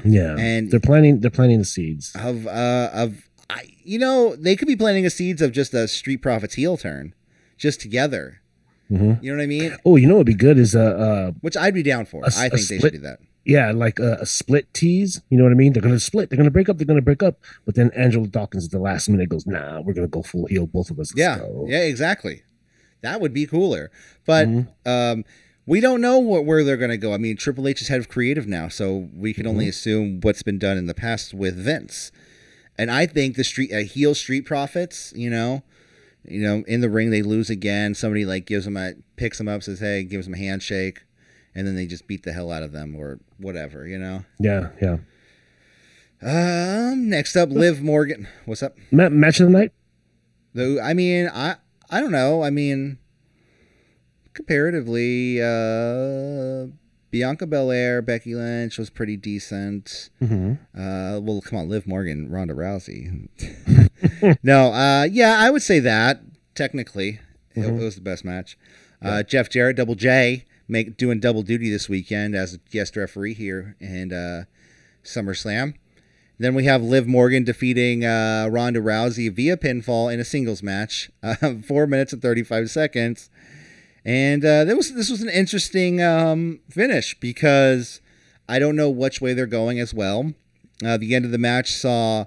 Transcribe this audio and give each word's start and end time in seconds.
Yeah. 0.03 0.35
And- 0.37 0.69
they're 0.71 0.79
planting 0.79 1.21
they're 1.21 1.31
planting 1.31 1.59
the 1.59 1.65
seeds. 1.65 2.11
Of 2.15 2.45
uh 2.47 2.89
of 2.93 3.29
I 3.49 3.63
you 3.83 3.97
know 3.99 4.35
they 4.35 4.55
could 4.55 4.67
be 4.67 4.75
planting 4.75 5.03
the 5.03 5.09
seeds 5.09 5.41
of 5.41 5.51
just 5.53 5.73
a 5.73 5.87
Street 5.87 6.17
Profits 6.21 6.55
heel 6.55 6.75
turn, 6.77 7.13
just 7.57 7.79
together. 7.79 8.41
Mhm. 8.91 9.23
You 9.23 9.31
know 9.31 9.37
what 9.37 9.43
I 9.43 9.47
mean? 9.47 9.75
Oh, 9.85 9.95
you 9.95 10.07
know 10.07 10.15
what'd 10.15 10.27
be 10.27 10.33
good 10.35 10.57
is 10.59 10.75
uh, 10.75 10.79
uh 10.79 11.31
Which 11.41 11.55
I'd 11.57 11.73
be 11.73 11.81
down 11.83 12.05
for. 12.05 12.23
A 12.23 12.27
I 12.37 12.47
a 12.47 12.49
think 12.49 12.67
they 12.67 12.77
split- 12.77 12.81
should 12.81 13.01
do 13.01 13.07
that. 13.07 13.19
Yeah, 13.45 13.71
like 13.71 13.99
a, 13.99 14.17
a 14.21 14.25
split 14.25 14.73
tease. 14.73 15.21
You 15.29 15.37
know 15.37 15.43
what 15.43 15.51
I 15.51 15.55
mean? 15.55 15.73
They're 15.73 15.81
gonna 15.83 15.99
split. 15.99 16.29
They're 16.29 16.37
gonna 16.37 16.49
break 16.51 16.67
up. 16.67 16.77
They're 16.77 16.85
gonna 16.87 17.01
break 17.01 17.21
up. 17.23 17.39
But 17.65 17.75
then 17.75 17.91
Angelo 17.95 18.25
Dawkins 18.25 18.65
at 18.65 18.71
the 18.71 18.79
last 18.79 19.07
minute 19.07 19.29
goes, 19.29 19.45
"Nah, 19.45 19.81
we're 19.81 19.93
gonna 19.93 20.07
go 20.07 20.23
full 20.23 20.47
heel, 20.47 20.65
both 20.65 20.89
of 20.89 20.99
us." 20.99 21.11
Let's 21.11 21.19
Yeah, 21.19 21.37
go." 21.39 21.65
yeah, 21.69 21.83
exactly. 21.83 22.41
That 23.01 23.21
would 23.21 23.33
be 23.33 23.45
cooler. 23.45 23.91
But 24.25 24.47
Mhm. 24.47 24.67
um, 24.85 25.25
we 25.67 25.79
don't 25.79 26.01
know 26.01 26.17
what, 26.17 26.45
where 26.45 26.63
they're 26.63 26.77
going 26.77 26.89
to 26.91 26.97
go. 26.97 27.13
I 27.13 27.17
mean, 27.17 27.37
Triple 27.37 27.67
H 27.67 27.81
is 27.81 27.87
head 27.87 27.99
of 27.99 28.07
creative 28.09 28.47
now, 28.47 28.67
so 28.67 29.09
we 29.15 29.31
can 29.33 29.43
Mm-hmm. 29.43 29.49
only 29.51 29.67
assume 29.69 30.19
what's 30.21 30.41
been 30.43 30.57
done 30.59 30.77
in 30.77 30.87
the 30.87 30.93
past 30.95 31.33
with 31.33 31.55
Vince. 31.55 32.11
And 32.79 32.89
I 32.91 33.05
think 33.05 33.35
the 33.35 33.43
street 33.43 33.71
uh, 33.71 33.79
heel 33.79 34.15
street 34.15 34.41
profits, 34.45 35.13
you 35.15 35.29
know, 35.29 35.61
you 36.27 36.41
know, 36.41 36.63
in 36.67 36.81
the 36.81 36.89
ring 36.89 37.11
they 37.11 37.21
lose 37.21 37.51
again. 37.51 37.93
Somebody 37.93 38.25
like 38.25 38.45
gives 38.47 38.65
them 38.65 38.75
a 38.77 38.93
picks 39.17 39.37
them 39.37 39.47
up, 39.47 39.61
says, 39.61 39.79
"Hey," 39.81 40.03
gives 40.03 40.25
them 40.25 40.33
a 40.33 40.37
handshake, 40.37 41.01
and 41.55 41.65
then 41.65 41.75
they 41.75 41.85
just 41.85 42.07
beat 42.07 42.23
the 42.23 42.33
hell 42.33 42.51
out 42.51 42.61
of 42.63 42.71
them 42.73 42.95
or 42.95 43.19
whatever, 43.37 43.87
you 43.87 43.97
know. 43.97 44.23
yeah, 44.39 44.69
yeah. 44.81 44.97
Um, 46.21 47.09
next 47.09 47.35
up, 47.35 47.49
Liv 47.49 47.81
Morgan. 47.81 48.27
What's 48.45 48.63
up? 48.63 48.75
Ma- 48.91 49.09
match 49.09 49.39
of 49.39 49.47
the 49.47 49.51
night. 49.53 49.71
Though 50.53 50.79
I 50.81 50.93
mean, 50.93 51.29
I 51.33 51.55
I 51.89 51.99
don't 52.01 52.11
know. 52.11 52.43
I 52.43 52.49
mean, 52.49 52.97
comparatively, 54.33 55.41
uh, 55.41 56.67
Bianca 57.11 57.45
Belair, 57.45 58.01
Becky 58.01 58.33
Lynch 58.35 58.77
was 58.77 58.89
pretty 58.89 59.17
decent. 59.17 60.09
Mm-hmm. 60.21 60.53
Uh, 60.79 61.19
well, 61.19 61.41
come 61.41 61.59
on, 61.59 61.69
Liv 61.69 61.85
Morgan, 61.87 62.29
Ronda 62.29 62.53
Rousey. 62.53 63.27
no, 64.43 64.71
uh, 64.73 65.03
yeah, 65.11 65.35
I 65.39 65.49
would 65.49 65.61
say 65.61 65.79
that 65.79 66.21
technically 66.55 67.19
it, 67.53 67.59
Mhm. 67.61 67.79
it 67.81 67.83
was 67.83 67.95
the 67.95 68.01
best 68.01 68.25
match. 68.25 68.57
Uh, 69.01 69.21
Jeff 69.23 69.49
Jarrett, 69.49 69.75
Double 69.77 69.93
J, 69.95 70.45
make 70.67 70.97
doing 70.97 71.19
double 71.19 71.43
duty 71.43 71.69
this 71.69 71.89
weekend 71.89 72.35
as 72.35 72.53
a 72.53 72.57
guest 72.57 72.95
referee 72.95 73.33
here 73.33 73.75
and 73.79 74.11
uh, 74.11 74.43
SummerSlam. 75.03 75.75
Then 76.37 76.53
we 76.53 76.65
have 76.65 76.81
Liv 76.81 77.07
Morgan 77.07 77.43
defeating 77.43 78.03
uh, 78.03 78.49
Ronda 78.51 78.81
Rousey 78.81 79.31
via 79.33 79.55
pinfall 79.55 80.13
in 80.13 80.19
a 80.19 80.25
singles 80.25 80.61
match, 80.61 81.09
uh, 81.23 81.35
four 81.67 81.87
minutes 81.87 82.11
and 82.13 82.21
thirty 82.21 82.43
five 82.43 82.69
seconds. 82.69 83.29
And 84.03 84.43
uh, 84.43 84.65
was 84.75 84.93
this 84.93 85.09
was 85.09 85.21
an 85.21 85.29
interesting 85.29 86.01
um, 86.01 86.59
finish 86.69 87.17
because 87.19 88.01
I 88.49 88.59
don't 88.59 88.75
know 88.75 88.89
which 88.89 89.21
way 89.21 89.33
they're 89.33 89.45
going 89.45 89.79
as 89.79 89.93
well. 89.93 90.33
Uh, 90.85 90.97
the 90.97 91.15
end 91.15 91.25
of 91.25 91.31
the 91.31 91.37
match 91.37 91.73
saw 91.73 92.25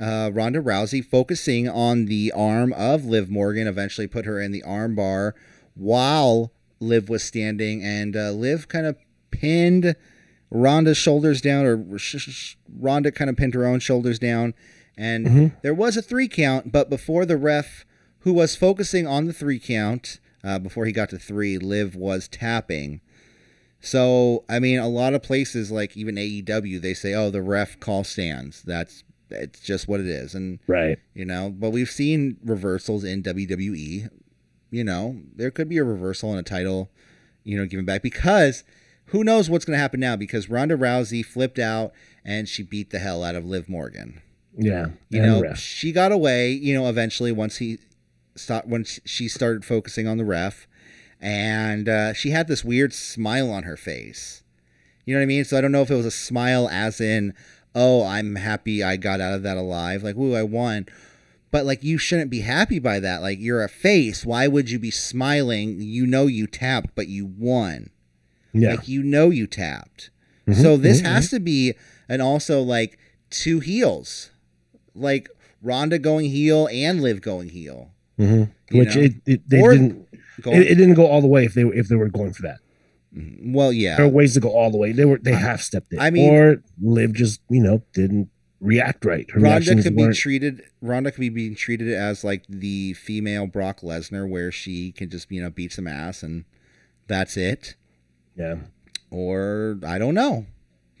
uh, 0.00 0.30
Ronda 0.32 0.60
Rousey 0.60 1.04
focusing 1.04 1.68
on 1.68 2.06
the 2.06 2.32
arm 2.32 2.72
of 2.72 3.04
Liv 3.04 3.30
Morgan, 3.30 3.68
eventually 3.68 4.08
put 4.08 4.26
her 4.26 4.40
in 4.40 4.50
the 4.50 4.62
arm 4.64 4.96
bar 4.96 5.34
while 5.74 6.52
Liv 6.84 7.08
was 7.08 7.22
standing, 7.24 7.82
and 7.82 8.16
uh, 8.16 8.30
Liv 8.30 8.68
kind 8.68 8.86
of 8.86 8.96
pinned 9.30 9.96
Ronda's 10.50 10.96
shoulders 10.98 11.40
down, 11.40 11.66
or 11.66 11.98
sh- 11.98 12.16
sh- 12.18 12.54
Ronda 12.78 13.10
kind 13.10 13.28
of 13.28 13.36
pinned 13.36 13.54
her 13.54 13.66
own 13.66 13.80
shoulders 13.80 14.18
down, 14.18 14.54
and 14.96 15.26
Mhm. 15.26 15.52
there 15.62 15.74
was 15.74 15.96
a 15.96 16.02
three 16.02 16.28
count, 16.28 16.70
but 16.70 16.88
before 16.88 17.26
the 17.26 17.36
ref, 17.36 17.84
who 18.20 18.32
was 18.32 18.54
focusing 18.56 19.06
on 19.06 19.24
the 19.26 19.32
three 19.32 19.58
count, 19.58 20.20
uh, 20.44 20.58
before 20.58 20.86
he 20.86 20.92
got 20.92 21.10
to 21.10 21.18
three, 21.18 21.58
Liv 21.58 21.96
was 21.96 22.28
tapping. 22.28 23.00
So 23.80 24.44
I 24.48 24.60
mean, 24.60 24.78
a 24.78 24.88
lot 24.88 25.14
of 25.14 25.22
places 25.22 25.70
like 25.70 25.96
even 25.96 26.16
AEW, 26.16 26.78
they 26.80 26.94
say, 26.94 27.12
"Oh, 27.14 27.30
the 27.30 27.42
ref 27.42 27.78
call 27.80 28.04
stands." 28.04 28.62
That's 28.62 29.04
it's 29.30 29.60
just 29.60 29.88
what 29.88 30.00
it 30.00 30.06
is, 30.06 30.34
and 30.34 30.58
Right. 30.66 30.98
you 31.14 31.24
know. 31.24 31.50
But 31.50 31.70
we've 31.70 31.90
seen 31.90 32.36
reversals 32.44 33.04
in 33.04 33.22
WWE. 33.22 34.08
You 34.74 34.82
know, 34.82 35.20
there 35.36 35.52
could 35.52 35.68
be 35.68 35.78
a 35.78 35.84
reversal 35.84 36.32
in 36.32 36.38
a 36.38 36.42
title, 36.42 36.90
you 37.44 37.56
know, 37.56 37.64
given 37.64 37.84
back 37.84 38.02
because 38.02 38.64
who 39.06 39.22
knows 39.22 39.48
what's 39.48 39.64
going 39.64 39.76
to 39.76 39.80
happen 39.80 40.00
now? 40.00 40.16
Because 40.16 40.50
Ronda 40.50 40.76
Rousey 40.76 41.24
flipped 41.24 41.60
out 41.60 41.92
and 42.24 42.48
she 42.48 42.64
beat 42.64 42.90
the 42.90 42.98
hell 42.98 43.22
out 43.22 43.36
of 43.36 43.44
Liv 43.44 43.68
Morgan. 43.68 44.20
Yeah. 44.56 44.86
You 45.10 45.22
know, 45.22 45.42
ref. 45.42 45.58
she 45.58 45.92
got 45.92 46.10
away. 46.10 46.50
You 46.50 46.74
know, 46.74 46.88
eventually 46.88 47.30
once 47.30 47.58
he 47.58 47.78
stopped, 48.34 48.66
when 48.66 48.84
she 48.84 49.28
started 49.28 49.64
focusing 49.64 50.08
on 50.08 50.16
the 50.16 50.24
ref, 50.24 50.66
and 51.20 51.88
uh, 51.88 52.12
she 52.12 52.30
had 52.30 52.48
this 52.48 52.64
weird 52.64 52.92
smile 52.92 53.52
on 53.52 53.62
her 53.62 53.76
face. 53.76 54.42
You 55.04 55.14
know 55.14 55.20
what 55.20 55.24
I 55.24 55.26
mean? 55.26 55.44
So 55.44 55.56
I 55.56 55.60
don't 55.60 55.70
know 55.70 55.82
if 55.82 55.90
it 55.90 55.96
was 55.96 56.06
a 56.06 56.10
smile 56.10 56.68
as 56.68 57.00
in, 57.00 57.32
"Oh, 57.76 58.04
I'm 58.04 58.34
happy 58.34 58.82
I 58.82 58.96
got 58.96 59.20
out 59.20 59.34
of 59.34 59.44
that 59.44 59.56
alive," 59.56 60.02
like, 60.02 60.16
"Ooh, 60.16 60.34
I 60.34 60.42
won." 60.42 60.86
But 61.54 61.66
like, 61.66 61.84
you 61.84 61.98
shouldn't 61.98 62.32
be 62.32 62.40
happy 62.40 62.80
by 62.80 62.98
that. 62.98 63.22
Like, 63.22 63.38
you're 63.38 63.62
a 63.62 63.68
face. 63.68 64.26
Why 64.26 64.48
would 64.48 64.72
you 64.72 64.80
be 64.80 64.90
smiling? 64.90 65.80
You 65.80 66.04
know 66.04 66.26
you 66.26 66.48
tapped, 66.48 66.96
but 66.96 67.06
you 67.06 67.26
won. 67.26 67.90
Yeah. 68.52 68.70
Like, 68.72 68.88
you 68.88 69.04
know 69.04 69.30
you 69.30 69.46
tapped. 69.46 70.10
Mhm, 70.48 70.60
So 70.60 70.76
this 70.76 71.00
mhm, 71.00 71.04
has 71.04 71.30
to 71.30 71.38
be, 71.38 71.74
and 72.08 72.20
also 72.20 72.60
like 72.60 72.98
two 73.30 73.60
heels, 73.60 74.30
like 74.96 75.28
Ronda 75.62 76.00
going 76.00 76.28
heel 76.28 76.68
and 76.72 77.00
Liv 77.00 77.20
going 77.20 77.50
heel. 77.50 77.92
mhm. 78.18 78.50
Which 78.72 78.96
it, 78.96 79.12
it 79.24 79.48
they 79.48 79.60
Or- 79.60 79.70
didn't 79.74 80.08
it, 80.46 80.72
it 80.72 80.74
didn't 80.74 80.94
go 80.94 81.06
all 81.06 81.20
the 81.20 81.28
way 81.28 81.44
if 81.44 81.54
they 81.54 81.62
were 81.64 81.74
if 81.74 81.86
they 81.86 81.94
were 81.94 82.08
going 82.08 82.32
for 82.32 82.42
that. 82.42 82.58
well, 83.44 83.72
yeah. 83.72 83.94
There 83.96 84.06
are 84.06 84.08
ways 84.08 84.34
to 84.34 84.40
go 84.40 84.48
all 84.48 84.72
the 84.72 84.76
way. 84.76 84.90
They 84.90 85.04
were 85.04 85.20
they 85.22 85.34
half 85.34 85.60
stepped 85.60 85.92
it. 85.92 86.00
I 86.00 86.10
mean- 86.10 86.34
or 86.34 86.62
Liv 86.82 87.12
just 87.12 87.40
you 87.48 87.62
know 87.62 87.80
didn't 87.92 88.28
react 88.64 89.04
right. 89.04 89.30
Her 89.30 89.40
Ronda 89.40 89.82
could 89.82 89.94
be 89.96 90.12
treated. 90.12 90.62
Ronda 90.80 91.12
could 91.12 91.20
be 91.20 91.28
being 91.28 91.54
treated 91.54 91.92
as 91.92 92.24
like 92.24 92.44
the 92.48 92.94
female 92.94 93.46
Brock 93.46 93.80
Lesnar, 93.82 94.28
where 94.28 94.50
she 94.50 94.90
can 94.92 95.10
just 95.10 95.30
you 95.30 95.42
know 95.42 95.50
beat 95.50 95.72
some 95.72 95.86
ass 95.86 96.22
and 96.22 96.44
that's 97.06 97.36
it. 97.36 97.74
yeah. 98.36 98.56
Or 99.10 99.78
I 99.86 99.98
don't 99.98 100.14
know. 100.14 100.46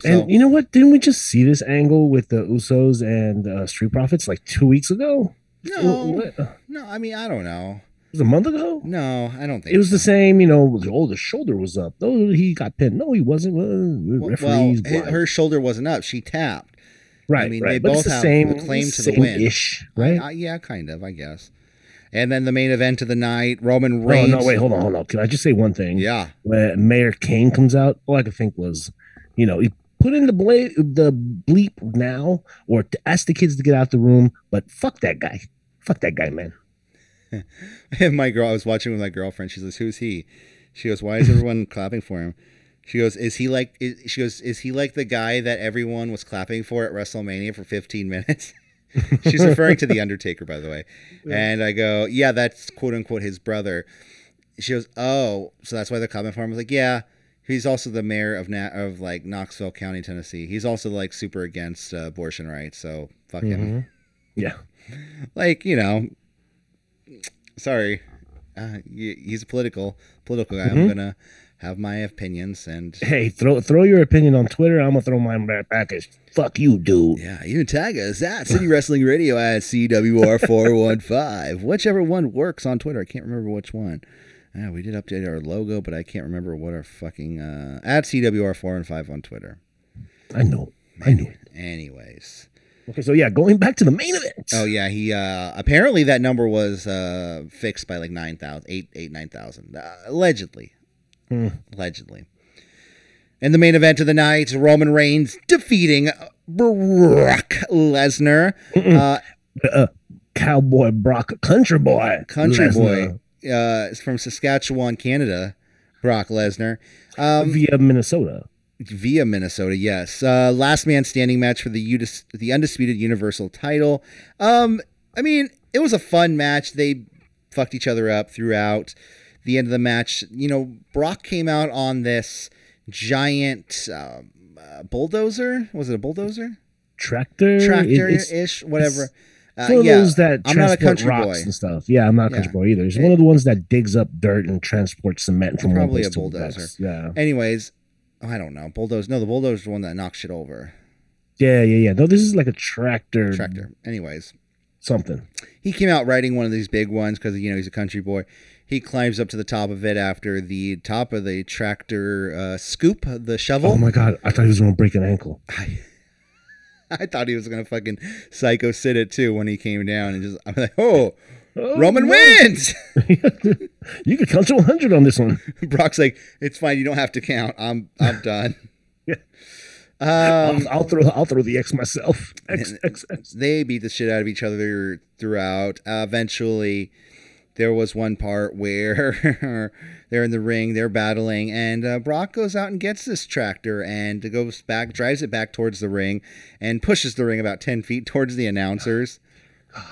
So, 0.00 0.08
And 0.22 0.30
you 0.30 0.38
know 0.38 0.48
what? 0.48 0.70
Didn't 0.72 0.90
we 0.92 0.98
just 0.98 1.22
see 1.22 1.44
this 1.44 1.62
angle 1.62 2.08
with 2.10 2.28
the 2.28 2.42
Usos 2.44 3.00
and 3.00 3.46
uh, 3.46 3.66
Street 3.66 3.92
Profits 3.92 4.28
like 4.28 4.44
two 4.44 4.66
weeks 4.66 4.90
ago? 4.90 5.34
no, 5.64 6.04
What? 6.06 6.58
No, 6.68 6.84
I 6.86 6.98
mean 6.98 7.14
I 7.14 7.26
don't 7.28 7.44
know. 7.44 7.80
It 8.12 8.18
was 8.18 8.20
a 8.20 8.24
month 8.24 8.46
ago. 8.46 8.80
No, 8.84 9.32
I 9.36 9.46
don't 9.46 9.62
think 9.62 9.74
It 9.74 9.78
was 9.78 9.90
the 9.90 9.98
same, 9.98 10.40
you 10.40 10.46
know. 10.46 10.80
Oh, 10.92 11.06
the 11.08 11.16
shoulder 11.16 11.56
was 11.56 11.76
up. 11.76 11.94
Oh, 12.00 12.28
he 12.28 12.54
got 12.54 12.76
pinned. 12.76 12.96
No, 12.98 13.12
he 13.12 13.20
wasn't. 13.20 13.54
Uh, 13.56 13.98
Well, 14.20 14.20
well, 14.20 14.30
referees. 14.30 14.82
her- 14.84 14.90
blind. 15.00 15.10
her 15.10 15.26
shoulder 15.26 15.60
wasn't 15.60 15.88
up. 15.88 16.04
She 16.04 16.20
tapped. 16.20 16.73
Right, 17.28 17.44
I 17.44 17.48
mean, 17.48 17.62
right. 17.62 17.70
they 17.72 17.78
but 17.78 17.94
both 17.94 18.04
the 18.04 18.10
have 18.10 18.22
same 18.22 18.58
claim 18.60 18.90
to 18.90 19.02
the 19.02 19.14
win. 19.18 19.40
Ish, 19.40 19.84
right? 19.96 20.20
I- 20.20 20.30
yeah, 20.32 20.58
kind 20.58 20.90
of, 20.90 21.02
I 21.04 21.12
guess. 21.12 21.50
And 22.12 22.30
then 22.30 22.44
the 22.44 22.52
main 22.52 22.70
event 22.70 23.02
of 23.02 23.08
the 23.08 23.16
night, 23.16 23.58
Roman 23.60 24.04
Reigns. 24.04 24.32
oh 24.32 24.38
no, 24.38 24.46
wait, 24.46 24.56
hold 24.58 24.72
on, 24.72 24.80
hold 24.82 24.94
on. 24.94 25.04
Can 25.06 25.18
I 25.18 25.26
just 25.26 25.42
say 25.42 25.52
one 25.52 25.74
thing? 25.74 25.98
Yeah, 25.98 26.28
When 26.42 26.86
Mayor 26.86 27.10
Kane 27.10 27.50
comes 27.50 27.74
out, 27.74 27.98
all 28.06 28.16
I 28.16 28.22
could 28.22 28.34
think 28.34 28.56
was, 28.56 28.92
you 29.34 29.44
know, 29.46 29.58
he 29.58 29.72
put 29.98 30.14
in 30.14 30.26
the 30.26 30.32
blade, 30.32 30.72
the 30.76 31.10
bleep 31.12 31.72
now, 31.82 32.44
or 32.68 32.84
to 32.84 32.98
ask 33.04 33.26
the 33.26 33.34
kids 33.34 33.56
to 33.56 33.64
get 33.64 33.74
out 33.74 33.90
the 33.90 33.98
room. 33.98 34.30
But 34.52 34.70
fuck 34.70 35.00
that 35.00 35.18
guy. 35.18 35.40
Fuck 35.80 36.00
that 36.00 36.14
guy, 36.14 36.30
man. 36.30 36.52
and 38.00 38.16
my 38.16 38.30
girl, 38.30 38.48
I 38.48 38.52
was 38.52 38.64
watching 38.64 38.92
with 38.92 39.00
my 39.00 39.08
girlfriend. 39.08 39.50
She 39.50 39.58
says, 39.60 39.76
"Who's 39.76 39.96
he?" 39.96 40.24
She 40.72 40.88
goes, 40.88 41.02
"Why 41.02 41.18
is 41.18 41.28
everyone 41.28 41.66
clapping 41.70 42.00
for 42.00 42.20
him?" 42.20 42.34
She 42.86 42.98
goes, 42.98 43.16
"Is 43.16 43.36
he 43.36 43.48
like?" 43.48 43.74
Is, 43.80 44.10
she 44.10 44.20
goes, 44.20 44.40
"Is 44.40 44.60
he 44.60 44.70
like 44.72 44.94
the 44.94 45.04
guy 45.04 45.40
that 45.40 45.58
everyone 45.58 46.12
was 46.12 46.22
clapping 46.24 46.62
for 46.62 46.84
at 46.84 46.92
WrestleMania 46.92 47.54
for 47.54 47.64
15 47.64 48.08
minutes?" 48.16 48.52
She's 49.24 49.44
referring 49.44 49.76
to 49.78 49.86
the 49.86 49.98
Undertaker, 50.00 50.44
by 50.44 50.60
the 50.60 50.68
way. 50.70 50.84
And 51.30 51.62
I 51.64 51.72
go, 51.72 52.04
"Yeah, 52.04 52.32
that's 52.32 52.70
quote 52.70 52.94
unquote 52.94 53.22
his 53.22 53.38
brother." 53.38 53.86
She 54.58 54.72
goes, 54.72 54.86
"Oh, 54.96 55.52
so 55.62 55.76
that's 55.76 55.90
why 55.90 55.98
for 56.32 56.42
him." 56.42 56.46
I 56.50 56.50
was 56.50 56.58
like, 56.58 56.70
"Yeah." 56.70 57.02
He's 57.46 57.66
also 57.66 57.90
the 57.90 58.02
mayor 58.02 58.34
of 58.36 58.48
Na- 58.48 58.70
of 58.72 59.00
like 59.00 59.24
Knoxville 59.26 59.72
County, 59.72 60.00
Tennessee. 60.00 60.46
He's 60.46 60.64
also 60.64 60.88
like 60.88 61.12
super 61.12 61.42
against 61.42 61.92
uh, 61.92 62.06
abortion 62.06 62.48
rights, 62.48 62.78
so 62.78 63.10
fuck 63.28 63.42
him. 63.42 63.60
Mhm. 63.60 63.86
Yeah. 64.34 64.54
Like 65.34 65.64
you 65.64 65.76
know, 65.76 66.08
sorry, 67.56 68.00
uh, 68.56 68.78
he's 68.86 69.42
a 69.42 69.46
political 69.46 69.96
political 70.24 70.58
guy. 70.58 70.64
I'm 70.64 70.76
Mhm. 70.76 70.88
gonna 70.88 71.16
have 71.64 71.78
my 71.78 71.96
opinions 71.96 72.66
and 72.66 72.94
Hey, 73.02 73.28
throw 73.28 73.60
throw 73.60 73.82
your 73.82 74.00
opinion 74.02 74.34
on 74.34 74.46
Twitter. 74.46 74.78
I'm 74.80 74.90
gonna 74.90 75.02
throw 75.02 75.18
mine 75.18 75.46
right 75.46 75.68
back. 75.68 75.92
As 75.92 76.06
fuck 76.32 76.58
you, 76.58 76.78
dude. 76.78 77.18
yeah, 77.18 77.42
even 77.44 77.66
tag 77.66 77.96
us 77.98 78.22
at 78.22 78.46
City 78.46 78.66
Wrestling 78.66 79.02
Radio 79.04 79.38
at 79.38 79.62
CWR 79.62 80.46
four 80.46 80.74
one 80.74 81.00
five, 81.00 81.62
whichever 81.62 82.02
one 82.02 82.32
works 82.32 82.66
on 82.66 82.78
Twitter. 82.78 83.00
I 83.00 83.04
can't 83.04 83.24
remember 83.24 83.50
which 83.50 83.72
one. 83.72 84.02
Yeah, 84.54 84.70
we 84.70 84.82
did 84.82 84.94
update 84.94 85.26
our 85.26 85.40
logo, 85.40 85.80
but 85.80 85.94
I 85.94 86.02
can't 86.04 86.24
remember 86.24 86.54
what 86.54 86.74
our 86.74 86.84
fucking 86.84 87.40
uh, 87.40 87.80
at 87.82 88.04
CWR 88.04 88.54
four 88.54 88.74
one 88.74 88.84
five 88.84 89.10
on 89.10 89.22
Twitter. 89.22 89.58
I 90.34 90.42
know. 90.42 90.72
I 91.04 91.12
knew 91.12 91.26
it. 91.26 91.48
Anyways. 91.56 92.48
Okay, 92.88 93.00
so 93.00 93.12
yeah, 93.12 93.30
going 93.30 93.56
back 93.56 93.76
to 93.76 93.84
the 93.84 93.90
main 93.90 94.14
event. 94.14 94.50
Oh 94.52 94.64
yeah, 94.66 94.90
he 94.90 95.10
uh 95.12 95.52
apparently 95.56 96.04
that 96.04 96.20
number 96.20 96.46
was 96.46 96.86
uh 96.86 97.44
fixed 97.48 97.86
by 97.86 97.96
like 97.96 98.10
9,000, 98.10 98.64
8 98.68 98.88
8 98.94 99.10
9,000 99.12 99.76
uh, 99.76 99.94
allegedly. 100.06 100.73
Hmm. 101.34 101.48
Allegedly. 101.74 102.24
In 103.40 103.52
the 103.52 103.58
main 103.58 103.74
event 103.74 104.00
of 104.00 104.06
the 104.06 104.14
night, 104.14 104.52
Roman 104.52 104.90
Reigns 104.90 105.36
defeating 105.48 106.08
Brock 106.48 107.54
Lesnar. 107.70 108.54
Uh 108.76 109.18
Uh, 109.72 109.86
Cowboy 110.34 110.90
Brock, 110.90 111.40
Country 111.42 111.78
Boy, 111.78 112.24
country 112.26 112.66
Lesnar, 112.68 113.18
boy 113.42 113.50
uh 113.50 113.88
is 113.90 114.00
from 114.00 114.18
Saskatchewan, 114.18 114.96
Canada. 114.96 115.54
Brock 116.02 116.28
Lesnar. 116.28 116.78
Um 117.18 117.52
via 117.52 117.78
Minnesota. 117.78 118.44
via 118.80 119.24
Minnesota. 119.24 119.76
Yes, 119.76 120.22
uh, 120.22 120.50
last 120.52 120.86
man 120.86 121.04
standing 121.04 121.38
match 121.40 121.62
for 121.62 121.68
the 121.68 121.98
udis- 121.98 122.24
the 122.32 122.52
undisputed 122.52 122.96
Universal 122.96 123.50
title. 123.50 124.02
Um, 124.40 124.80
I 125.16 125.22
mean, 125.22 125.48
it 125.72 125.78
was 125.78 125.92
a 125.92 125.98
fun 125.98 126.36
match. 126.36 126.72
They 126.72 127.04
fucked 127.50 127.74
each 127.74 127.86
other 127.86 128.10
up 128.10 128.30
throughout. 128.30 128.94
The 129.44 129.58
end 129.58 129.66
of 129.66 129.70
the 129.72 129.78
match, 129.78 130.24
you 130.30 130.48
know, 130.48 130.72
Brock 130.92 131.22
came 131.22 131.48
out 131.48 131.70
on 131.70 132.02
this 132.02 132.48
giant 132.88 133.88
um, 133.92 134.30
uh, 134.58 134.82
bulldozer. 134.84 135.68
Was 135.72 135.90
it 135.90 135.94
a 135.94 135.98
bulldozer? 135.98 136.58
Tractor, 136.96 137.60
Tractor 137.66 138.08
ish, 138.08 138.62
whatever. 138.64 139.10
Uh, 139.56 139.66
one 139.68 139.78
of 139.78 139.84
yeah, 139.84 139.96
those 139.98 140.16
that 140.16 140.40
I'm 140.46 140.56
not 140.56 140.72
a 140.72 140.76
transport 140.76 140.80
country 140.80 141.06
rocks 141.08 141.26
boy. 141.26 141.42
and 141.44 141.54
stuff. 141.54 141.88
Yeah, 141.88 142.08
I'm 142.08 142.16
not 142.16 142.32
a 142.32 142.34
Yeah. 142.34 142.42
country 142.42 142.52
boy 142.52 142.66
either. 142.68 142.84
It's 142.84 142.98
one 142.98 143.12
of 143.12 143.18
the 143.18 143.24
ones 143.24 143.44
that 143.44 143.68
digs 143.68 143.94
up 143.94 144.08
dirt 144.18 144.46
and 144.46 144.62
transports 144.62 145.24
cement 145.24 145.60
from 145.60 145.70
one 145.70 145.80
Probably 145.80 146.02
place 146.02 146.06
a 146.06 146.10
to 146.10 146.14
the 146.14 146.20
bulldozer. 146.20 146.60
next. 146.60 146.80
Yeah, 146.80 147.12
Anyways, 147.16 147.72
I 148.22 148.38
don't 148.38 148.54
know. 148.54 148.70
Bulldozer. 148.74 149.10
No, 149.10 149.20
the 149.20 149.26
bulldozer 149.26 149.54
is 149.54 149.64
the 149.64 149.70
one 149.70 149.82
that 149.82 149.94
knocks 149.94 150.18
shit 150.18 150.30
over. 150.30 150.72
yeah, 151.36 151.62
yeah, 151.62 151.76
yeah. 151.76 151.92
No, 151.92 152.06
this 152.06 152.20
is 152.20 152.34
like 152.34 152.46
a 152.46 152.52
tractor, 152.52 153.32
Tractor. 153.34 153.72
Anyways. 153.84 154.32
something. 154.80 155.22
he 155.60 155.72
came 155.72 155.88
out 155.88 156.06
riding 156.06 156.36
one 156.36 156.46
of 156.46 156.52
these 156.52 156.68
big 156.68 156.88
ones 156.88 157.18
because 157.18 157.38
you 157.38 157.50
know 157.50 157.56
he's 157.56 157.66
a 157.66 157.70
country 157.72 158.00
boy. 158.00 158.24
He 158.66 158.80
climbs 158.80 159.20
up 159.20 159.28
to 159.28 159.36
the 159.36 159.44
top 159.44 159.70
of 159.70 159.84
it 159.84 159.96
after 159.96 160.40
the 160.40 160.76
top 160.76 161.12
of 161.12 161.24
the 161.24 161.44
tractor 161.44 162.34
uh, 162.34 162.58
scoop 162.58 163.04
the 163.06 163.36
shovel. 163.38 163.72
Oh 163.72 163.76
my 163.76 163.90
god, 163.90 164.18
I 164.24 164.30
thought 164.30 164.42
he 164.42 164.48
was 164.48 164.60
going 164.60 164.72
to 164.72 164.76
break 164.76 164.94
an 164.94 165.04
ankle. 165.04 165.40
I, 165.50 165.78
I 166.90 167.06
thought 167.06 167.28
he 167.28 167.34
was 167.34 167.48
gonna 167.48 167.64
fucking 167.64 167.98
psycho 168.30 168.70
sit 168.70 168.96
it 168.96 169.10
too 169.10 169.32
when 169.34 169.46
he 169.46 169.56
came 169.56 169.84
down 169.86 170.14
and 170.14 170.22
just 170.22 170.38
I'm 170.46 170.54
like, 170.56 170.74
oh, 170.78 171.14
Oh, 171.56 171.78
Roman 171.78 172.04
no. 172.06 172.10
wins. 172.10 172.74
you 174.04 174.16
could 174.16 174.28
count 174.28 174.48
to 174.48 174.56
100 174.56 174.92
on 174.92 175.04
this 175.04 175.18
one. 175.20 175.40
Brock's 175.62 175.98
like, 175.98 176.16
it's 176.40 176.58
fine, 176.58 176.78
you 176.78 176.84
don't 176.84 176.96
have 176.96 177.12
to 177.12 177.20
count. 177.20 177.54
I'm 177.58 177.90
I'm 178.00 178.20
done. 178.22 178.56
Yeah. 179.06 179.14
Um, 180.00 180.66
I'll, 180.68 180.78
I'll 180.78 180.84
throw 180.84 181.02
I'll 181.10 181.24
throw 181.24 181.42
the 181.42 181.56
X 181.56 181.72
myself. 181.72 182.34
X 182.48 182.74
X 182.82 183.04
X. 183.10 183.32
they 183.32 183.62
beat 183.62 183.82
the 183.82 183.88
shit 183.88 184.10
out 184.10 184.20
of 184.20 184.26
each 184.28 184.42
other 184.42 185.00
throughout. 185.18 185.78
Uh, 185.86 186.02
eventually, 186.06 186.90
there 187.56 187.72
was 187.72 187.94
one 187.94 188.16
part 188.16 188.56
where 188.56 189.70
they're 190.10 190.24
in 190.24 190.30
the 190.30 190.40
ring, 190.40 190.74
they're 190.74 190.88
battling, 190.88 191.50
and 191.50 191.84
uh, 191.84 191.98
Brock 191.98 192.32
goes 192.32 192.56
out 192.56 192.68
and 192.68 192.80
gets 192.80 193.04
this 193.04 193.26
tractor 193.26 193.82
and 193.82 194.30
goes 194.32 194.62
back, 194.62 194.92
drives 194.92 195.22
it 195.22 195.30
back 195.30 195.52
towards 195.52 195.80
the 195.80 195.88
ring, 195.88 196.20
and 196.60 196.82
pushes 196.82 197.14
the 197.14 197.24
ring 197.24 197.38
about 197.40 197.60
10 197.60 197.82
feet 197.82 198.06
towards 198.06 198.36
the 198.36 198.46
announcers. 198.46 199.20
God. 199.72 199.84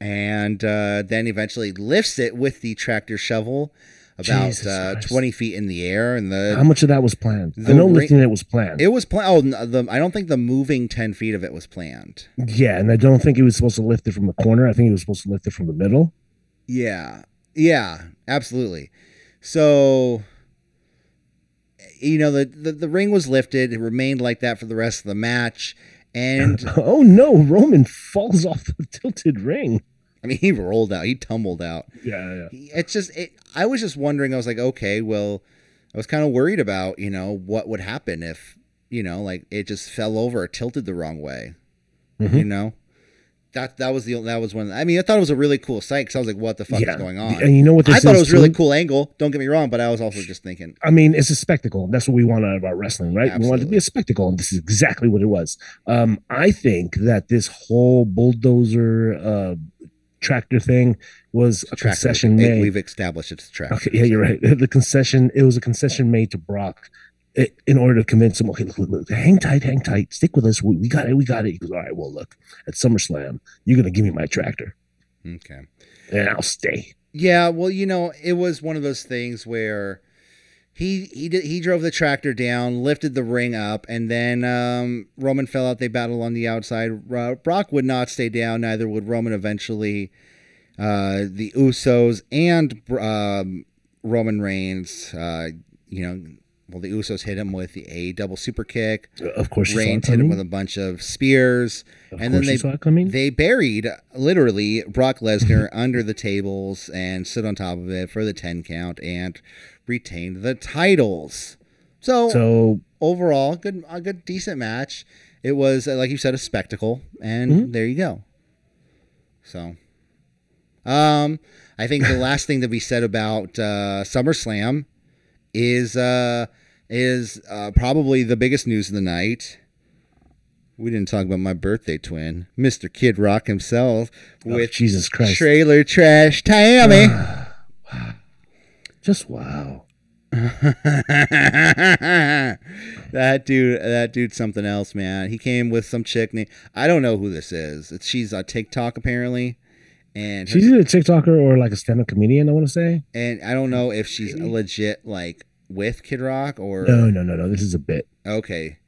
And 0.00 0.64
uh, 0.64 1.02
then 1.06 1.26
eventually 1.26 1.72
lifts 1.72 2.18
it 2.18 2.36
with 2.36 2.60
the 2.60 2.74
tractor 2.74 3.16
shovel 3.16 3.72
about 4.18 4.66
uh, 4.66 4.96
20 5.00 5.30
feet 5.30 5.54
in 5.54 5.66
the 5.68 5.84
air. 5.86 6.16
And 6.16 6.30
the 6.30 6.54
How 6.56 6.64
much 6.64 6.82
of 6.82 6.88
that 6.88 7.02
was 7.02 7.14
planned? 7.14 7.54
the 7.56 7.72
I 7.72 7.76
know 7.76 7.86
lifting 7.86 8.18
it 8.18 8.30
was 8.30 8.42
planned. 8.42 8.80
it 8.80 8.88
was 8.88 9.04
planned. 9.04 9.54
Oh, 9.54 9.64
the, 9.64 9.86
I 9.90 9.98
don't 9.98 10.12
think 10.12 10.28
the 10.28 10.36
moving 10.36 10.88
10 10.88 11.14
feet 11.14 11.34
of 11.34 11.42
it 11.44 11.52
was 11.52 11.66
planned. 11.66 12.26
yeah, 12.36 12.78
and 12.78 12.90
I 12.90 12.96
don't 12.96 13.20
think 13.22 13.36
he 13.36 13.42
was 13.42 13.56
supposed 13.56 13.76
to 13.76 13.82
lift 13.82 14.06
it 14.08 14.12
from 14.12 14.26
the 14.26 14.32
corner. 14.34 14.68
I 14.68 14.72
think 14.72 14.86
he 14.86 14.92
was 14.92 15.00
supposed 15.00 15.22
to 15.22 15.30
lift 15.30 15.46
it 15.46 15.52
from 15.52 15.66
the 15.68 15.72
middle. 15.72 16.12
Yeah. 16.72 17.24
Yeah, 17.54 17.98
absolutely. 18.26 18.90
So 19.40 20.22
you 22.00 22.18
know 22.18 22.30
the, 22.32 22.44
the 22.46 22.72
the 22.72 22.88
ring 22.88 23.10
was 23.10 23.28
lifted, 23.28 23.72
it 23.72 23.78
remained 23.80 24.20
like 24.20 24.40
that 24.40 24.58
for 24.58 24.66
the 24.66 24.74
rest 24.76 25.00
of 25.00 25.06
the 25.06 25.14
match 25.14 25.76
and 26.14 26.64
Oh 26.76 27.02
no, 27.02 27.36
Roman 27.36 27.84
falls 27.84 28.46
off 28.46 28.64
the 28.64 28.86
tilted 28.90 29.40
ring. 29.40 29.82
I 30.24 30.28
mean 30.28 30.38
he 30.38 30.52
rolled 30.52 30.92
out, 30.92 31.04
he 31.04 31.14
tumbled 31.14 31.60
out. 31.60 31.86
Yeah, 32.02 32.48
yeah. 32.52 32.72
It's 32.74 32.92
just 32.94 33.14
it, 33.16 33.32
I 33.54 33.66
was 33.66 33.80
just 33.80 33.96
wondering 33.96 34.32
I 34.32 34.38
was 34.38 34.46
like, 34.46 34.58
okay, 34.58 35.00
well 35.02 35.42
I 35.94 35.98
was 35.98 36.06
kind 36.06 36.24
of 36.24 36.30
worried 36.30 36.60
about, 36.60 36.98
you 36.98 37.10
know, 37.10 37.30
what 37.36 37.68
would 37.68 37.80
happen 37.80 38.22
if, 38.22 38.56
you 38.88 39.02
know, 39.02 39.20
like 39.20 39.44
it 39.50 39.66
just 39.66 39.90
fell 39.90 40.16
over 40.16 40.40
or 40.42 40.48
tilted 40.48 40.86
the 40.86 40.94
wrong 40.94 41.20
way. 41.20 41.54
Mhm. 42.18 42.38
You 42.38 42.44
know? 42.44 42.72
That 43.54 43.76
that 43.76 43.90
was 43.90 44.06
the 44.06 44.20
that 44.22 44.40
was 44.40 44.54
one. 44.54 44.72
I 44.72 44.84
mean, 44.84 44.98
I 44.98 45.02
thought 45.02 45.18
it 45.18 45.20
was 45.20 45.30
a 45.30 45.36
really 45.36 45.58
cool 45.58 45.80
sight 45.80 46.06
because 46.06 46.16
I 46.16 46.18
was 46.20 46.28
like, 46.28 46.36
"What 46.36 46.56
the 46.56 46.64
fuck 46.64 46.80
yeah. 46.80 46.92
is 46.92 46.96
going 46.96 47.18
on?" 47.18 47.34
And 47.42 47.54
you 47.54 47.62
know 47.62 47.74
what 47.74 47.84
this 47.84 47.96
I 47.96 47.98
thought 48.00 48.14
it 48.14 48.18
was 48.18 48.32
a 48.32 48.36
really 48.36 48.50
cool 48.50 48.72
angle. 48.72 49.14
Don't 49.18 49.30
get 49.30 49.40
me 49.40 49.46
wrong, 49.46 49.68
but 49.68 49.80
I 49.80 49.90
was 49.90 50.00
also 50.00 50.22
just 50.22 50.42
thinking, 50.42 50.76
I 50.82 50.90
mean, 50.90 51.14
it's 51.14 51.28
a 51.28 51.34
spectacle. 51.34 51.86
That's 51.88 52.08
what 52.08 52.14
we 52.14 52.24
want 52.24 52.46
out 52.46 52.56
of 52.56 52.64
our 52.64 52.74
wrestling, 52.74 53.14
right? 53.14 53.38
We 53.38 53.46
want 53.46 53.60
it 53.60 53.64
to 53.66 53.70
be 53.70 53.76
a 53.76 53.82
spectacle, 53.82 54.28
and 54.28 54.38
this 54.38 54.52
is 54.52 54.58
exactly 54.58 55.08
what 55.08 55.20
it 55.20 55.26
was. 55.26 55.58
Um, 55.86 56.20
I 56.30 56.50
think 56.50 56.96
that 56.96 57.28
this 57.28 57.48
whole 57.68 58.06
bulldozer 58.06 59.14
uh, 59.22 59.86
tractor 60.20 60.58
thing 60.58 60.96
was 61.32 61.64
a 61.64 61.76
tractor. 61.76 61.88
concession 61.88 62.36
made. 62.36 62.62
We've 62.62 62.76
established 62.76 63.32
it's 63.32 63.48
a 63.48 63.52
tractor. 63.52 63.74
Okay, 63.76 63.90
yeah, 63.92 64.04
you're 64.04 64.22
right. 64.22 64.40
The 64.62 64.68
concession, 64.68 65.30
it 65.34 65.42
was 65.42 65.56
a 65.56 65.60
concession 65.60 66.10
made 66.10 66.30
to 66.30 66.38
Brock 66.38 66.88
in 67.66 67.78
order 67.78 67.94
to 68.00 68.04
convince 68.04 68.40
him, 68.40 68.50
okay, 68.50 68.64
look, 68.64 68.78
look, 68.78 68.90
look, 68.90 69.10
hang 69.10 69.38
tight, 69.38 69.62
hang 69.62 69.80
tight, 69.80 70.12
stick 70.12 70.36
with 70.36 70.44
us. 70.44 70.62
We, 70.62 70.76
we 70.76 70.88
got 70.88 71.08
it, 71.08 71.14
we 71.16 71.24
got 71.24 71.46
it. 71.46 71.52
He 71.52 71.58
goes, 71.58 71.70
all 71.70 71.78
right, 71.78 71.96
well, 71.96 72.12
look, 72.12 72.36
at 72.66 72.74
SummerSlam, 72.74 73.40
you're 73.64 73.76
going 73.76 73.84
to 73.84 73.90
give 73.90 74.04
me 74.04 74.10
my 74.10 74.26
tractor, 74.26 74.76
Okay. 75.26 75.60
and 76.12 76.28
I'll 76.28 76.42
stay. 76.42 76.94
Yeah, 77.12 77.48
well, 77.48 77.70
you 77.70 77.86
know, 77.86 78.12
it 78.22 78.34
was 78.34 78.62
one 78.62 78.76
of 78.76 78.82
those 78.82 79.02
things 79.02 79.46
where 79.46 80.00
he 80.74 81.04
he 81.12 81.28
did 81.28 81.44
he 81.44 81.60
drove 81.60 81.82
the 81.82 81.90
tractor 81.90 82.32
down, 82.32 82.82
lifted 82.82 83.14
the 83.14 83.22
ring 83.22 83.54
up, 83.54 83.84
and 83.90 84.10
then 84.10 84.42
um, 84.44 85.06
Roman 85.18 85.46
fell 85.46 85.66
out. 85.66 85.78
They 85.78 85.88
battled 85.88 86.22
on 86.22 86.32
the 86.32 86.48
outside. 86.48 87.10
Ro- 87.10 87.34
Brock 87.34 87.70
would 87.72 87.84
not 87.84 88.08
stay 88.08 88.30
down. 88.30 88.62
Neither 88.62 88.88
would 88.88 89.06
Roman. 89.06 89.34
Eventually, 89.34 90.10
uh, 90.78 91.24
the 91.28 91.52
Usos 91.54 92.22
and 92.32 92.80
um, 92.98 93.66
Roman 94.02 94.40
Reigns. 94.40 95.12
Uh, 95.12 95.48
you 95.90 96.06
know, 96.06 96.24
well, 96.72 96.80
the 96.80 96.90
Usos 96.90 97.22
hit 97.22 97.38
him 97.38 97.52
with 97.52 97.76
a 97.76 98.12
double 98.12 98.36
super 98.36 98.64
kick. 98.64 99.08
Of 99.36 99.50
course, 99.50 99.70
you 99.70 99.76
saw 99.76 99.80
it 99.82 99.86
Reigns 99.86 100.08
hit 100.08 100.18
him 100.20 100.28
with 100.28 100.40
a 100.40 100.44
bunch 100.44 100.76
of 100.76 101.02
spears. 101.02 101.84
Of 102.10 102.20
and 102.20 102.34
then 102.34 102.44
they- 102.44 102.52
you 102.52 102.58
saw 102.58 102.70
it 102.72 102.80
coming. 102.80 103.10
They 103.10 103.30
buried 103.30 103.86
literally 104.14 104.82
Brock 104.88 105.18
Lesnar 105.20 105.68
under 105.72 106.02
the 106.02 106.14
tables 106.14 106.88
and 106.88 107.26
stood 107.26 107.44
on 107.44 107.54
top 107.54 107.78
of 107.78 107.90
it 107.90 108.10
for 108.10 108.24
the 108.24 108.32
10 108.32 108.62
count 108.62 108.98
and 109.02 109.40
retained 109.86 110.42
the 110.42 110.54
titles. 110.54 111.56
So, 112.00 112.30
so 112.30 112.80
overall, 113.00 113.54
good 113.56 113.84
a 113.88 114.00
good 114.00 114.24
decent 114.24 114.58
match. 114.58 115.04
It 115.42 115.52
was 115.52 115.86
uh, 115.86 115.94
like 115.96 116.10
you 116.10 116.16
said 116.16 116.34
a 116.34 116.38
spectacle 116.38 117.02
and 117.20 117.52
Mhm. 117.52 117.72
there 117.72 117.86
you 117.86 117.96
go. 117.96 118.24
So 119.44 119.76
um 120.84 121.38
I 121.78 121.86
think 121.86 122.06
the 122.06 122.14
last 122.16 122.46
thing 122.48 122.60
to 122.60 122.68
be 122.68 122.80
said 122.80 123.02
about 123.02 123.58
uh 123.58 124.02
SummerSlam 124.04 124.84
is 125.54 125.96
uh 125.96 126.46
is 126.94 127.40
uh 127.50 127.70
probably 127.74 128.22
the 128.22 128.36
biggest 128.36 128.66
news 128.66 128.88
of 128.88 128.94
the 128.94 129.00
night. 129.00 129.58
We 130.76 130.90
didn't 130.90 131.08
talk 131.08 131.24
about 131.26 131.38
my 131.38 131.52
birthday 131.54 131.96
twin, 131.96 132.48
Mr. 132.58 132.92
Kid 132.92 133.18
Rock 133.18 133.46
himself, 133.46 134.10
oh, 134.46 134.54
with 134.56 134.72
Jesus 134.72 135.08
Christ, 135.08 135.36
trailer 135.36 135.84
trash 135.84 136.42
Tammy. 136.42 137.06
just 139.00 139.30
wow. 139.30 139.84
that 140.32 140.88
dude, 143.44 143.80
that 143.82 144.12
dude's 144.12 144.36
something 144.36 144.64
else, 144.64 144.94
man. 144.94 145.30
He 145.30 145.38
came 145.38 145.70
with 145.70 145.84
some 145.84 146.04
chick 146.04 146.32
named 146.34 146.48
I 146.74 146.86
don't 146.86 147.02
know 147.02 147.16
who 147.18 147.30
this 147.30 147.52
is. 147.52 147.92
It's, 147.92 148.06
she's 148.06 148.32
on 148.32 148.44
TikTok 148.44 148.96
apparently, 148.96 149.58
and 150.14 150.48
her- 150.48 150.52
She's 150.52 150.66
either 150.66 150.80
a 150.80 150.84
TikToker 150.84 151.28
or 151.38 151.58
like 151.58 151.72
a 151.72 151.76
stand-up 151.76 152.08
comedian. 152.08 152.48
I 152.48 152.52
want 152.52 152.66
to 152.66 152.72
say. 152.72 153.02
and 153.14 153.42
I 153.42 153.52
don't 153.54 153.70
know 153.70 153.92
if 153.92 154.06
she's 154.08 154.34
legit 154.34 155.06
like 155.06 155.44
with 155.74 156.02
Kid 156.02 156.20
Rock 156.20 156.58
or 156.60 156.84
No, 156.86 157.10
no, 157.10 157.22
no, 157.22 157.34
no. 157.36 157.48
This 157.48 157.62
is 157.62 157.74
a 157.74 157.78
bit. 157.78 158.06
okay, 158.26 158.78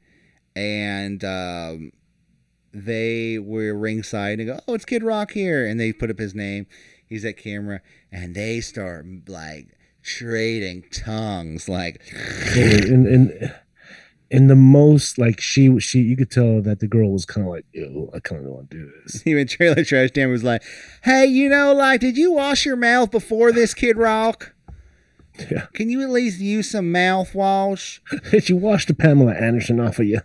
and 0.55 1.23
um, 1.23 1.91
they 2.73 3.39
were 3.39 3.73
ringside 3.73 4.39
and 4.39 4.47
go, 4.47 4.59
oh, 4.67 4.73
it's 4.73 4.85
Kid 4.85 5.03
Rock 5.03 5.31
here, 5.31 5.65
and 5.65 5.79
they 5.79 5.91
put 5.93 6.09
up 6.09 6.19
his 6.19 6.35
name. 6.35 6.67
He's 7.07 7.23
at 7.25 7.37
camera, 7.37 7.81
and 8.11 8.35
they 8.35 8.61
start 8.61 9.05
like 9.27 9.67
trading 10.01 10.83
tongues, 10.91 11.67
like. 11.69 12.01
And 12.55 13.07
and 13.07 13.55
in 14.31 14.47
the 14.47 14.55
most 14.55 15.19
like 15.19 15.39
she 15.39 15.79
she 15.79 15.99
you 15.99 16.17
could 16.17 16.31
tell 16.31 16.61
that 16.61 16.79
the 16.79 16.87
girl 16.87 17.11
was 17.11 17.25
kind 17.25 17.45
of 17.45 17.53
like, 17.53 17.65
ew, 17.73 18.09
I 18.13 18.19
kind 18.19 18.39
of 18.39 18.47
don't 18.47 18.55
want 18.55 18.71
to 18.71 18.77
do 18.77 18.91
this. 19.03 19.21
Even 19.27 19.47
Trailer 19.47 19.83
Trash 19.83 20.11
Dan 20.11 20.31
was 20.31 20.43
like, 20.43 20.63
"Hey, 21.03 21.25
you 21.25 21.47
know, 21.47 21.73
like, 21.73 22.01
did 22.01 22.17
you 22.17 22.31
wash 22.31 22.65
your 22.65 22.75
mouth 22.75 23.11
before 23.11 23.51
this, 23.51 23.73
Kid 23.73 23.97
Rock? 23.97 24.54
Yeah. 25.51 25.67
Can 25.73 25.89
you 25.89 26.01
at 26.01 26.09
least 26.09 26.39
use 26.39 26.69
some 26.71 26.93
mouthwash?" 26.93 27.99
Did 28.31 28.49
you 28.49 28.55
wash 28.57 28.85
the 28.85 28.93
Pamela 28.93 29.33
Anderson 29.33 29.79
off 29.79 29.99
of 29.99 30.05
you? 30.05 30.21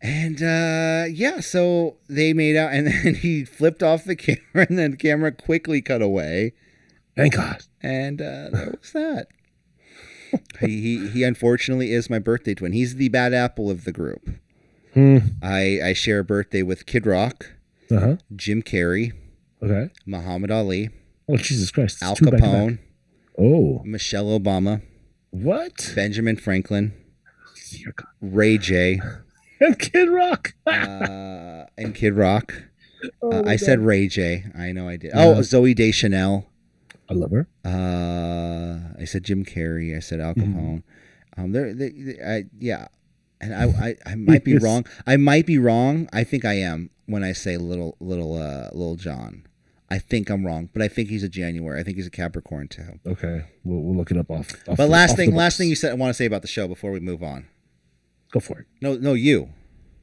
And 0.00 0.40
uh 0.42 1.06
yeah, 1.10 1.40
so 1.40 1.96
they 2.08 2.32
made 2.32 2.56
out, 2.56 2.72
and 2.72 2.86
then 3.04 3.14
he 3.16 3.44
flipped 3.44 3.82
off 3.82 4.04
the 4.04 4.16
camera, 4.16 4.66
and 4.68 4.78
then 4.78 4.92
the 4.92 4.96
camera 4.96 5.32
quickly 5.32 5.82
cut 5.82 6.02
away, 6.02 6.52
Thank 7.16 7.34
God. 7.34 7.62
and 7.82 8.20
uh, 8.22 8.48
that 8.52 8.76
was 8.80 8.92
that. 8.92 9.26
he, 10.60 10.80
he 10.80 11.08
he 11.08 11.22
unfortunately 11.24 11.92
is 11.92 12.08
my 12.10 12.18
birthday 12.18 12.54
twin. 12.54 12.72
He's 12.72 12.94
the 12.96 13.08
bad 13.08 13.32
apple 13.34 13.70
of 13.70 13.84
the 13.84 13.92
group. 13.92 14.30
Hmm. 14.94 15.18
I 15.42 15.80
I 15.82 15.92
share 15.94 16.20
a 16.20 16.24
birthday 16.24 16.62
with 16.62 16.86
Kid 16.86 17.06
Rock, 17.06 17.52
Uh 17.90 18.00
huh. 18.00 18.16
Jim 18.36 18.62
Carrey, 18.62 19.12
Okay. 19.62 19.90
Muhammad 20.06 20.50
Ali, 20.50 20.90
Oh 21.28 21.36
Jesus 21.36 21.70
Christ. 21.70 22.02
Al 22.02 22.12
It's 22.12 22.20
two 22.20 22.30
back. 22.30 22.40
Capone, 22.40 22.78
Oh. 23.38 23.80
Michelle 23.84 24.26
Obama, 24.38 24.82
What? 25.30 25.92
Benjamin 25.94 26.36
Franklin, 26.36 26.92
Ray 28.20 28.58
J, 28.58 29.00
And 29.60 29.78
Kid 29.78 30.08
Rock. 30.08 30.54
uh, 30.66 31.64
and 31.76 31.94
Kid 31.94 32.14
Rock. 32.14 32.54
Oh 33.22 33.30
Uh, 33.30 33.42
I 33.46 33.54
said 33.54 33.78
God. 33.78 33.86
Ray 33.86 34.08
J. 34.08 34.44
I 34.58 34.72
know 34.72 34.88
I 34.88 34.96
did. 34.96 35.12
Oh, 35.14 35.34
Yeah. 35.34 35.40
Zooey 35.42 35.72
Deschanel. 35.72 36.46
I 37.08 37.14
love 37.14 37.30
her. 37.30 37.46
Uh, 37.64 39.00
I 39.00 39.04
said 39.04 39.22
Jim 39.22 39.44
Carrey. 39.44 39.96
I 39.96 40.00
said 40.00 40.18
Al 40.18 40.34
Mhm. 40.34 40.42
Capone. 40.56 40.82
Um, 41.36 41.52
there, 41.52 41.72
they, 41.74 41.90
they- 41.90 42.20
I, 42.20 42.44
yeah, 42.58 42.88
and 43.40 43.54
I, 43.54 43.66
I, 43.66 43.96
I 44.04 44.14
might 44.16 44.42
be 44.44 44.58
wrong. 44.58 44.84
I 45.06 45.16
might 45.16 45.46
be 45.46 45.58
wrong. 45.58 46.08
I 46.12 46.24
think 46.24 46.44
I 46.44 46.54
am 46.54 46.90
when 47.06 47.22
I 47.22 47.32
say 47.34 47.56
little, 47.56 47.96
little, 48.00 48.34
uh, 48.34 48.70
little 48.72 48.96
John. 48.96 49.44
I 49.90 49.98
think 49.98 50.28
I'm 50.28 50.44
wrong, 50.44 50.68
but 50.72 50.82
I 50.82 50.88
think 50.88 51.08
he's 51.08 51.22
a 51.22 51.28
January. 51.30 51.80
I 51.80 51.82
think 51.82 51.96
he's 51.96 52.06
a 52.06 52.10
Capricorn 52.10 52.68
too. 52.68 53.00
Okay. 53.06 53.44
We'll, 53.64 53.80
we'll 53.80 53.96
look 53.96 54.10
it 54.10 54.18
up 54.18 54.30
off. 54.30 54.52
off 54.52 54.64
But 54.66 54.76
the- 54.76 54.86
last 54.86 55.12
off 55.12 55.16
thing, 55.16 55.34
last 55.34 55.56
thing 55.56 55.68
you 55.68 55.74
said, 55.76 55.90
I 55.92 55.94
want 55.94 56.10
to 56.10 56.14
say 56.14 56.26
about 56.26 56.42
the 56.42 56.48
show 56.48 56.68
before 56.68 56.90
we 56.90 57.00
move 57.00 57.22
on. 57.22 57.48
Go 58.30 58.40
for 58.40 58.58
it. 58.60 58.66
No, 58.82 58.96
no, 58.96 59.14
you. 59.14 59.48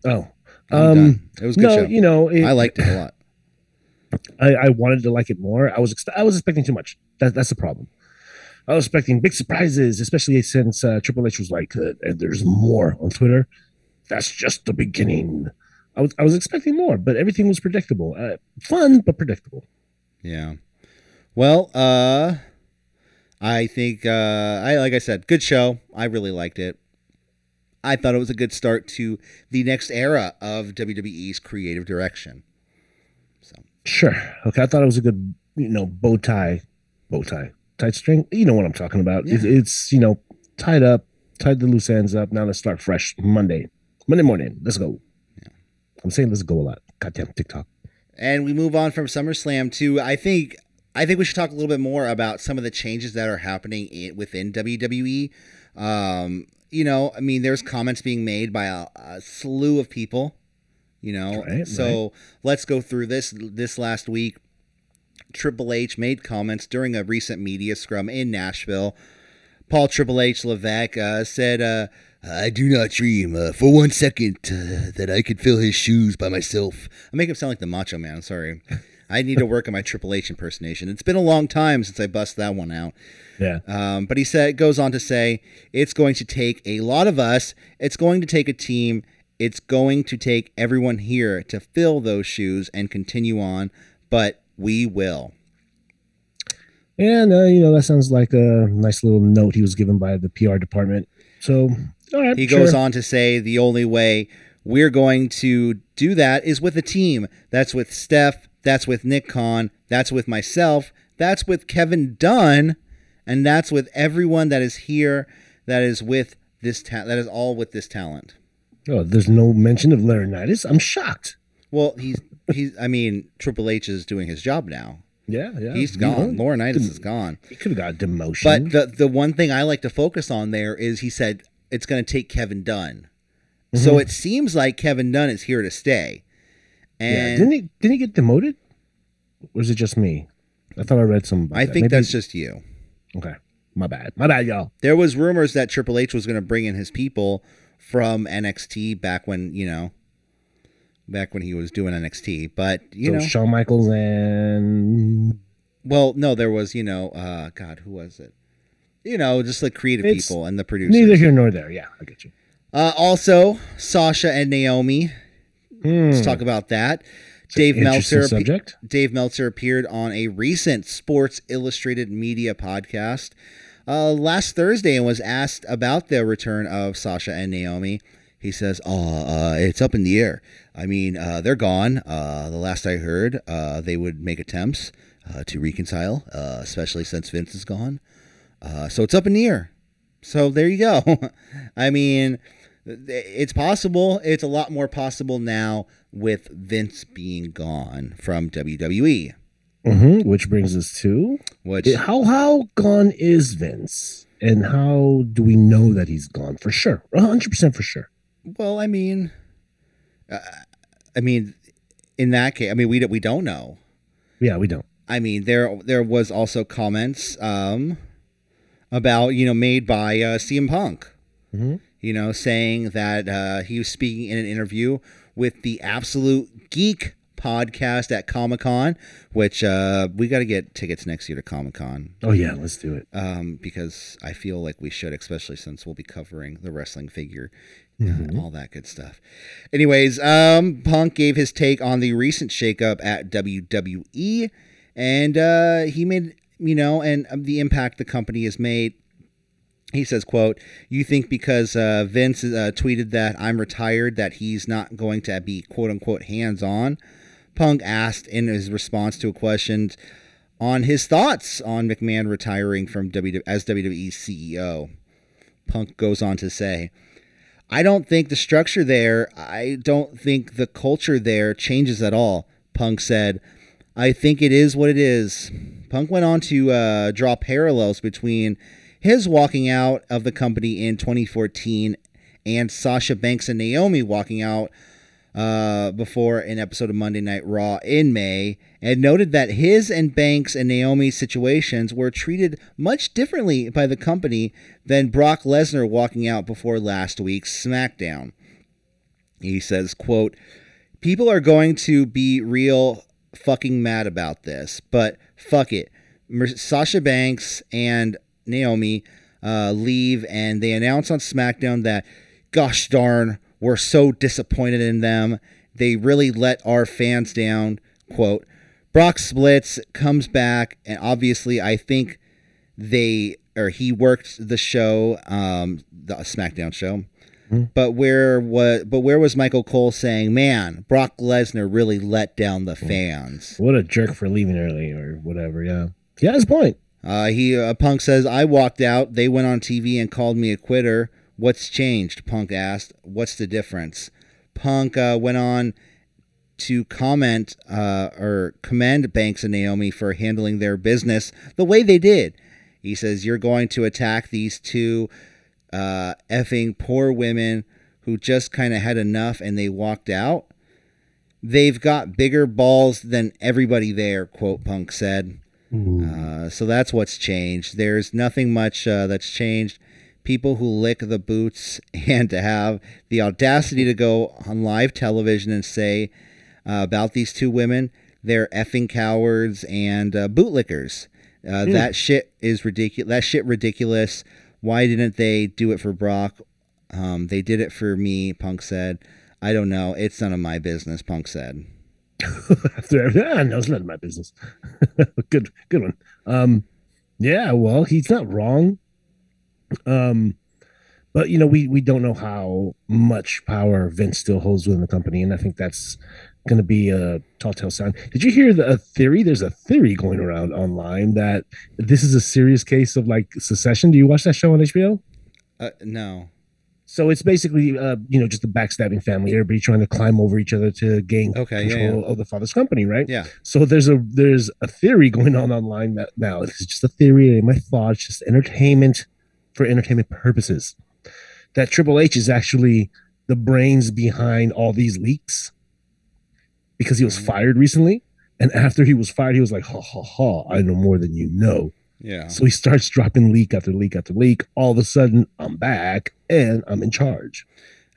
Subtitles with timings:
[0.03, 0.27] Oh.
[0.71, 1.29] I'm Um, done.
[1.41, 1.83] It was good no, show.
[1.85, 3.13] you know, it, I liked it a lot.
[4.39, 5.71] I, I wanted to like it more.
[5.75, 6.97] I was I was expecting too much.
[7.19, 7.87] That, that's the problem.
[8.67, 12.43] I was expecting big surprises, especially since uh, Triple H was like, uh, "And there's
[12.43, 13.47] more on Twitter."
[14.09, 15.47] That's just the beginning.
[15.95, 18.15] I was I was expecting more, but everything was predictable.
[18.17, 19.65] Uh, fun, but predictable.
[20.25, 20.55] Yeah.
[21.35, 22.35] Well, uh
[23.39, 25.79] I think uh I like I said, good show.
[25.95, 26.79] I really liked it.
[27.83, 29.19] I thought it was a good start to
[29.51, 32.41] the next era of WWE's creative direction.
[33.41, 34.15] So, Sure.
[34.47, 34.63] Okay.
[34.63, 36.61] I thought it was a good, you know, bow tie,
[37.11, 38.27] bow tie, tight string.
[38.31, 39.27] You know what I'm talking about.
[39.27, 39.38] Yeah.
[39.41, 40.19] it's you know
[40.57, 41.05] tied up,
[41.38, 42.31] tied the loose ends up.
[42.31, 43.67] Now let's start fresh Monday,
[44.07, 44.57] Monday morning.
[44.63, 44.99] Let's go.
[46.03, 46.79] I'm saying let's go a lot.
[46.99, 47.67] Goddamn TikTok.
[48.17, 50.56] And we move on from SummerSlam to I think
[50.95, 53.28] I think we should talk a little bit more about some of the changes that
[53.28, 55.30] are happening in, within WWE.
[55.75, 60.36] Um, you know, I mean, there's comments being made by a, a slew of people.
[61.01, 63.34] You know, Right, so let's go through this.
[63.38, 64.38] This last week,
[65.34, 68.95] Triple H made comments during a recent media scrum in Nashville.
[69.69, 71.88] Paul Triple H Levesque uh, said, uh,
[72.29, 76.15] "I do not dream uh, for one second uh, that I could fill his shoes
[76.15, 78.15] by myself." I make him sound like the Macho Man.
[78.15, 78.61] I'm Sorry,
[79.09, 80.89] I need to work on my Triple H impersonation.
[80.89, 82.93] It's been a long time since I bust that one out.
[83.39, 83.59] Yeah.
[83.67, 85.41] Um, but he said goes on to say
[85.73, 87.53] it's going to take a lot of us.
[87.79, 89.03] It's going to take a team.
[89.38, 93.69] It's going to take everyone here to fill those shoes and continue on.
[94.09, 95.33] But we will.
[96.97, 100.17] And uh, you know that sounds like a nice little note he was given by
[100.17, 101.09] the PR department.
[101.41, 101.69] So
[102.21, 102.60] right, He sure.
[102.60, 104.28] goes on to say the only way
[104.63, 107.28] we're going to do that is with a team.
[107.51, 108.47] That's with Steph.
[108.63, 109.69] That's with Nick Khan.
[109.89, 110.91] That's with myself.
[111.17, 112.75] That's with Kevin Dunn.
[113.28, 115.28] And that's with everyone that is here.
[115.65, 116.84] That is with this.
[116.84, 118.36] Ta- that is all with this talent.
[118.88, 120.63] Oh, there's no mention of Laurinaitis.
[120.69, 121.38] I'm shocked.
[121.71, 122.21] Well, he's
[122.54, 122.78] he's.
[122.80, 124.99] I mean, Triple H is doing his job now.
[125.28, 125.73] Yeah, yeah.
[125.73, 126.36] He's You gone.
[126.36, 127.39] know, Laurinaitis is gone.
[127.49, 128.43] He could have got a demotion.
[128.71, 131.41] But the the one thing I like to focus on there is he said
[131.75, 133.07] it's going to take Kevin Dunn.
[133.73, 134.01] So Mhm.
[134.03, 136.23] it seems like Kevin Dunn is here to stay.
[136.99, 137.61] yeah, didn't he?
[137.81, 138.55] Didn't he get demoted?
[139.53, 140.27] Or is it just me?
[140.77, 141.49] I thought I read some.
[141.53, 141.73] I that.
[141.73, 142.63] think Maybe- that's just you.
[143.17, 143.35] okay.
[143.75, 144.13] My bad.
[144.15, 144.71] My bad, y'all.
[144.81, 147.43] There was rumors that Triple H was going to bring in his people
[147.77, 149.91] from NXT back when you know,
[151.09, 152.51] back when he was doing NXT.
[152.55, 155.39] But you so know, Shawn Michaels and
[155.83, 158.33] well, no, there was you know, uh, God, who was it?
[159.05, 160.95] You know, just like creative It's people and the producers.
[160.99, 161.69] neither here nor there.
[161.71, 162.31] Yeah, I get you.
[162.73, 165.11] Uh, also, Sasha and Naomi.
[165.83, 166.23] Let's Hmm.
[166.23, 167.03] talk about that.
[167.55, 168.27] Dave Meltzer.
[168.27, 168.75] subject.
[168.85, 173.29] Dave Meltzer appeared on a recent Sports Illustrated media podcast
[173.87, 178.01] uh, last Thursday and was asked about the return of Sasha and Naomi.
[178.39, 180.41] He says, "Oh, uh, it's up in the air.
[180.75, 181.99] I mean, uh, they're gone.
[181.99, 184.91] Uh, the last I heard, uh, they would make attempts
[185.31, 187.99] uh, to reconcile, uh, especially since Vince is gone.
[188.65, 189.71] Uh, so it's up in the air.
[190.21, 191.04] So there you go.
[191.78, 192.39] I mean,
[192.86, 194.19] it's possible.
[194.23, 199.34] It's a lot more possible now with Vince being gone from WWE.
[199.86, 205.56] hmm Which brings us to Which how how gone is Vince, and how do we
[205.56, 207.04] know that he's gone for sure?
[207.15, 208.10] hundred percent for sure.
[208.58, 209.32] Well, I mean,
[210.32, 210.39] uh,
[211.15, 211.54] I mean,
[212.17, 213.78] in that case, I mean, we don't- we don't know.
[214.39, 214.86] Yeah, we don't.
[215.08, 217.97] I mean, there there was also comments um,
[218.95, 221.12] about you know made by uh, CM Punk.
[221.53, 221.79] Mhm.
[222.01, 224.99] You know, saying that uh, he was speaking in an interview
[225.36, 228.95] with the Absolute Geek podcast at Comic Con,
[229.34, 232.77] which uh, we got to get tickets next year to Comic Con Oh yeah, let's
[232.77, 233.08] do it.
[233.13, 237.49] um, because I feel like we should, especially since we'll be covering the wrestling figure,
[238.01, 238.38] uh, Mhm.
[238.39, 239.19] all that good stuff.
[239.73, 244.49] Anyways, um, Punk gave his take on the recent shakeup at WWE,
[244.95, 248.93] and uh, he made you know, and um, the impact the company has made.
[249.93, 254.67] He says, "quote You think because uh, Vince uh, tweeted that I'm retired that he's
[254.67, 256.97] not going to be quote unquote hands on?"
[257.55, 259.91] Punk asked in his response to a question
[260.59, 264.89] on his thoughts on McMahon retiring from WWE as WWE's CEO.
[265.67, 266.91] Punk goes on to say,
[267.69, 272.47] I don't think the structure there, I don't think the culture there changes at all.
[272.73, 273.41] Punk said,
[273.95, 275.51] I think it is what it is.
[275.95, 278.58] Punk went on to uh, draw parallels between
[278.99, 281.95] his walking out of the company in 2014
[282.45, 284.71] and Sasha Banks and Naomi walking out
[285.34, 290.13] uh, before an episode of Monday Night Raw in May, and noted that his and
[290.13, 294.53] Banks and Naomi's situations were treated much differently by the company
[294.86, 298.34] than Brock Lesnar walking out before last week's SmackDown.
[299.39, 300.36] He says, quote,
[300.99, 305.17] People are going to be real fucking mad about this, but
[305.49, 305.91] fuck it.
[306.55, 309.03] Sasha Banks and Naomi
[309.43, 312.05] uh, leave, and they announce on SmackDown that,
[312.51, 315.39] gosh darn, we're so disappointed in them.
[315.73, 317.79] They really let our fans down.
[318.13, 318.45] Quote,
[318.93, 322.17] Brock splits, comes back, and obviously, I think
[322.77, 327.05] they or he worked the show, um, the SmackDown show.
[327.49, 332.65] But where was but where was Michael Cole saying, "Man, Brock Lesnar really let down
[332.65, 333.55] the fans"?
[333.58, 335.63] What a jerk for leaving early or whatever.
[335.63, 335.88] Yeah,
[336.19, 336.77] he had his point.
[337.03, 339.13] Uh, he uh, Punk says, "I walked out.
[339.13, 341.12] They went on TV and called me a quitter.
[341.38, 342.93] What's changed?" Punk asked.
[343.03, 344.10] "What's the difference?"
[344.55, 345.73] Punk uh, went on
[346.58, 351.99] to comment uh, or commend Banks and Naomi for handling their business the way they
[351.99, 352.34] did.
[352.81, 355.10] He says, "You're going to attack these two
[355.75, 357.63] uh, effing poor women
[358.01, 360.45] who just kind of had enough and they walked out.
[361.43, 365.39] They've got bigger balls than everybody there." Quote Punk said.
[365.73, 367.75] Uh, so that's what's changed.
[367.77, 369.77] There's nothing much uh, that's changed.
[370.23, 375.51] People who lick the boots and to have the audacity to go on live television
[375.51, 376.09] and say
[376.65, 377.91] uh, about these two women,
[378.23, 381.07] they're effing cowards and uh, bootlickers.
[381.47, 383.09] Uh, That shit is ridiculous.
[383.09, 384.23] That shit ridiculous.
[384.65, 386.41] Why didn't they do it for Brock?
[386.91, 388.34] Um, they did it for me.
[388.34, 388.97] Punk said.
[389.39, 389.93] I don't know.
[389.93, 391.04] It's none of my business.
[391.04, 391.65] Punk said.
[392.75, 394.34] After yeah, no, it's none of my business.
[395.30, 395.97] good, good one.
[396.25, 396.63] Um,
[397.19, 398.80] yeah, well, he's not wrong.
[399.86, 400.36] Um,
[401.13, 404.88] but you know, we we don't know how much power Vince still holds within the
[404.88, 405.99] company, and I think that's
[406.47, 407.93] going to be a tall tale sign.
[408.12, 409.23] Did you hear the a theory?
[409.23, 411.45] There's a theory going around online that
[411.77, 413.91] this is a serious case of like Succession.
[413.91, 414.99] Do you watch that show on HBO?
[415.60, 416.29] Uh, no.
[416.88, 419.31] So it's basically, uh, you know, just a backstabbing family.
[419.31, 422.53] Everybody trying to climb over each other to gain Okay, yeah, control of the father's
[422.53, 423.10] company, right?
[423.10, 423.25] Yeah.
[423.41, 427.29] So there's a there's a theory going on online that now is just a theory,
[427.29, 429.08] it ain't my thoughts, just entertainment
[429.53, 430.75] for entertainment purposes.
[431.55, 432.91] That Triple H is actually
[433.27, 435.51] the brains behind all these leaks
[436.77, 438.03] because he was fired recently,
[438.39, 440.43] and after he was fired, he was like, "Ha ha ha!
[440.49, 442.27] I know more than you know." Yeah.
[442.27, 444.45] So he starts dropping leak after leak after leak.
[444.55, 447.47] All of a sudden, I'm back and I'm in charge.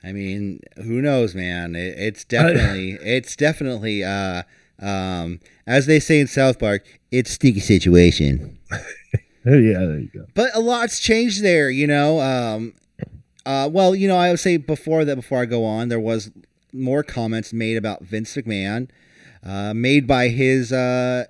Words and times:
I 0.03 0.13
mean, 0.13 0.61
who 0.77 1.01
knows, 1.01 1.35
man? 1.35 1.75
It, 1.75 1.97
it's 1.97 2.23
definitely, 2.23 2.91
it's 3.01 3.35
definitely, 3.35 4.03
uh, 4.03 4.43
um, 4.81 5.41
as 5.67 5.85
they 5.85 5.99
say 5.99 6.19
in 6.21 6.27
South 6.27 6.57
Park, 6.57 6.85
it's 7.11 7.31
sticky 7.31 7.59
situation. 7.59 8.57
Yeah, 9.45 9.79
there 9.79 9.99
you 9.99 10.09
go. 10.13 10.25
But 10.35 10.53
a 10.53 10.59
lot's 10.59 10.99
changed 10.99 11.41
there, 11.43 11.69
you 11.69 11.87
know. 11.87 12.19
Um, 12.19 12.73
uh, 13.45 13.69
well, 13.71 13.95
you 13.95 14.07
know, 14.07 14.17
I 14.17 14.29
would 14.29 14.39
say 14.39 14.57
before 14.57 15.05
that, 15.05 15.15
before 15.15 15.41
I 15.41 15.45
go 15.45 15.63
on, 15.65 15.87
there 15.87 15.99
was 15.99 16.29
more 16.73 17.03
comments 17.03 17.53
made 17.53 17.77
about 17.77 18.03
Vince 18.03 18.35
McMahon, 18.35 18.89
uh, 19.43 19.73
made 19.73 20.05
by 20.07 20.27
his, 20.29 20.71
uh, 20.71 21.25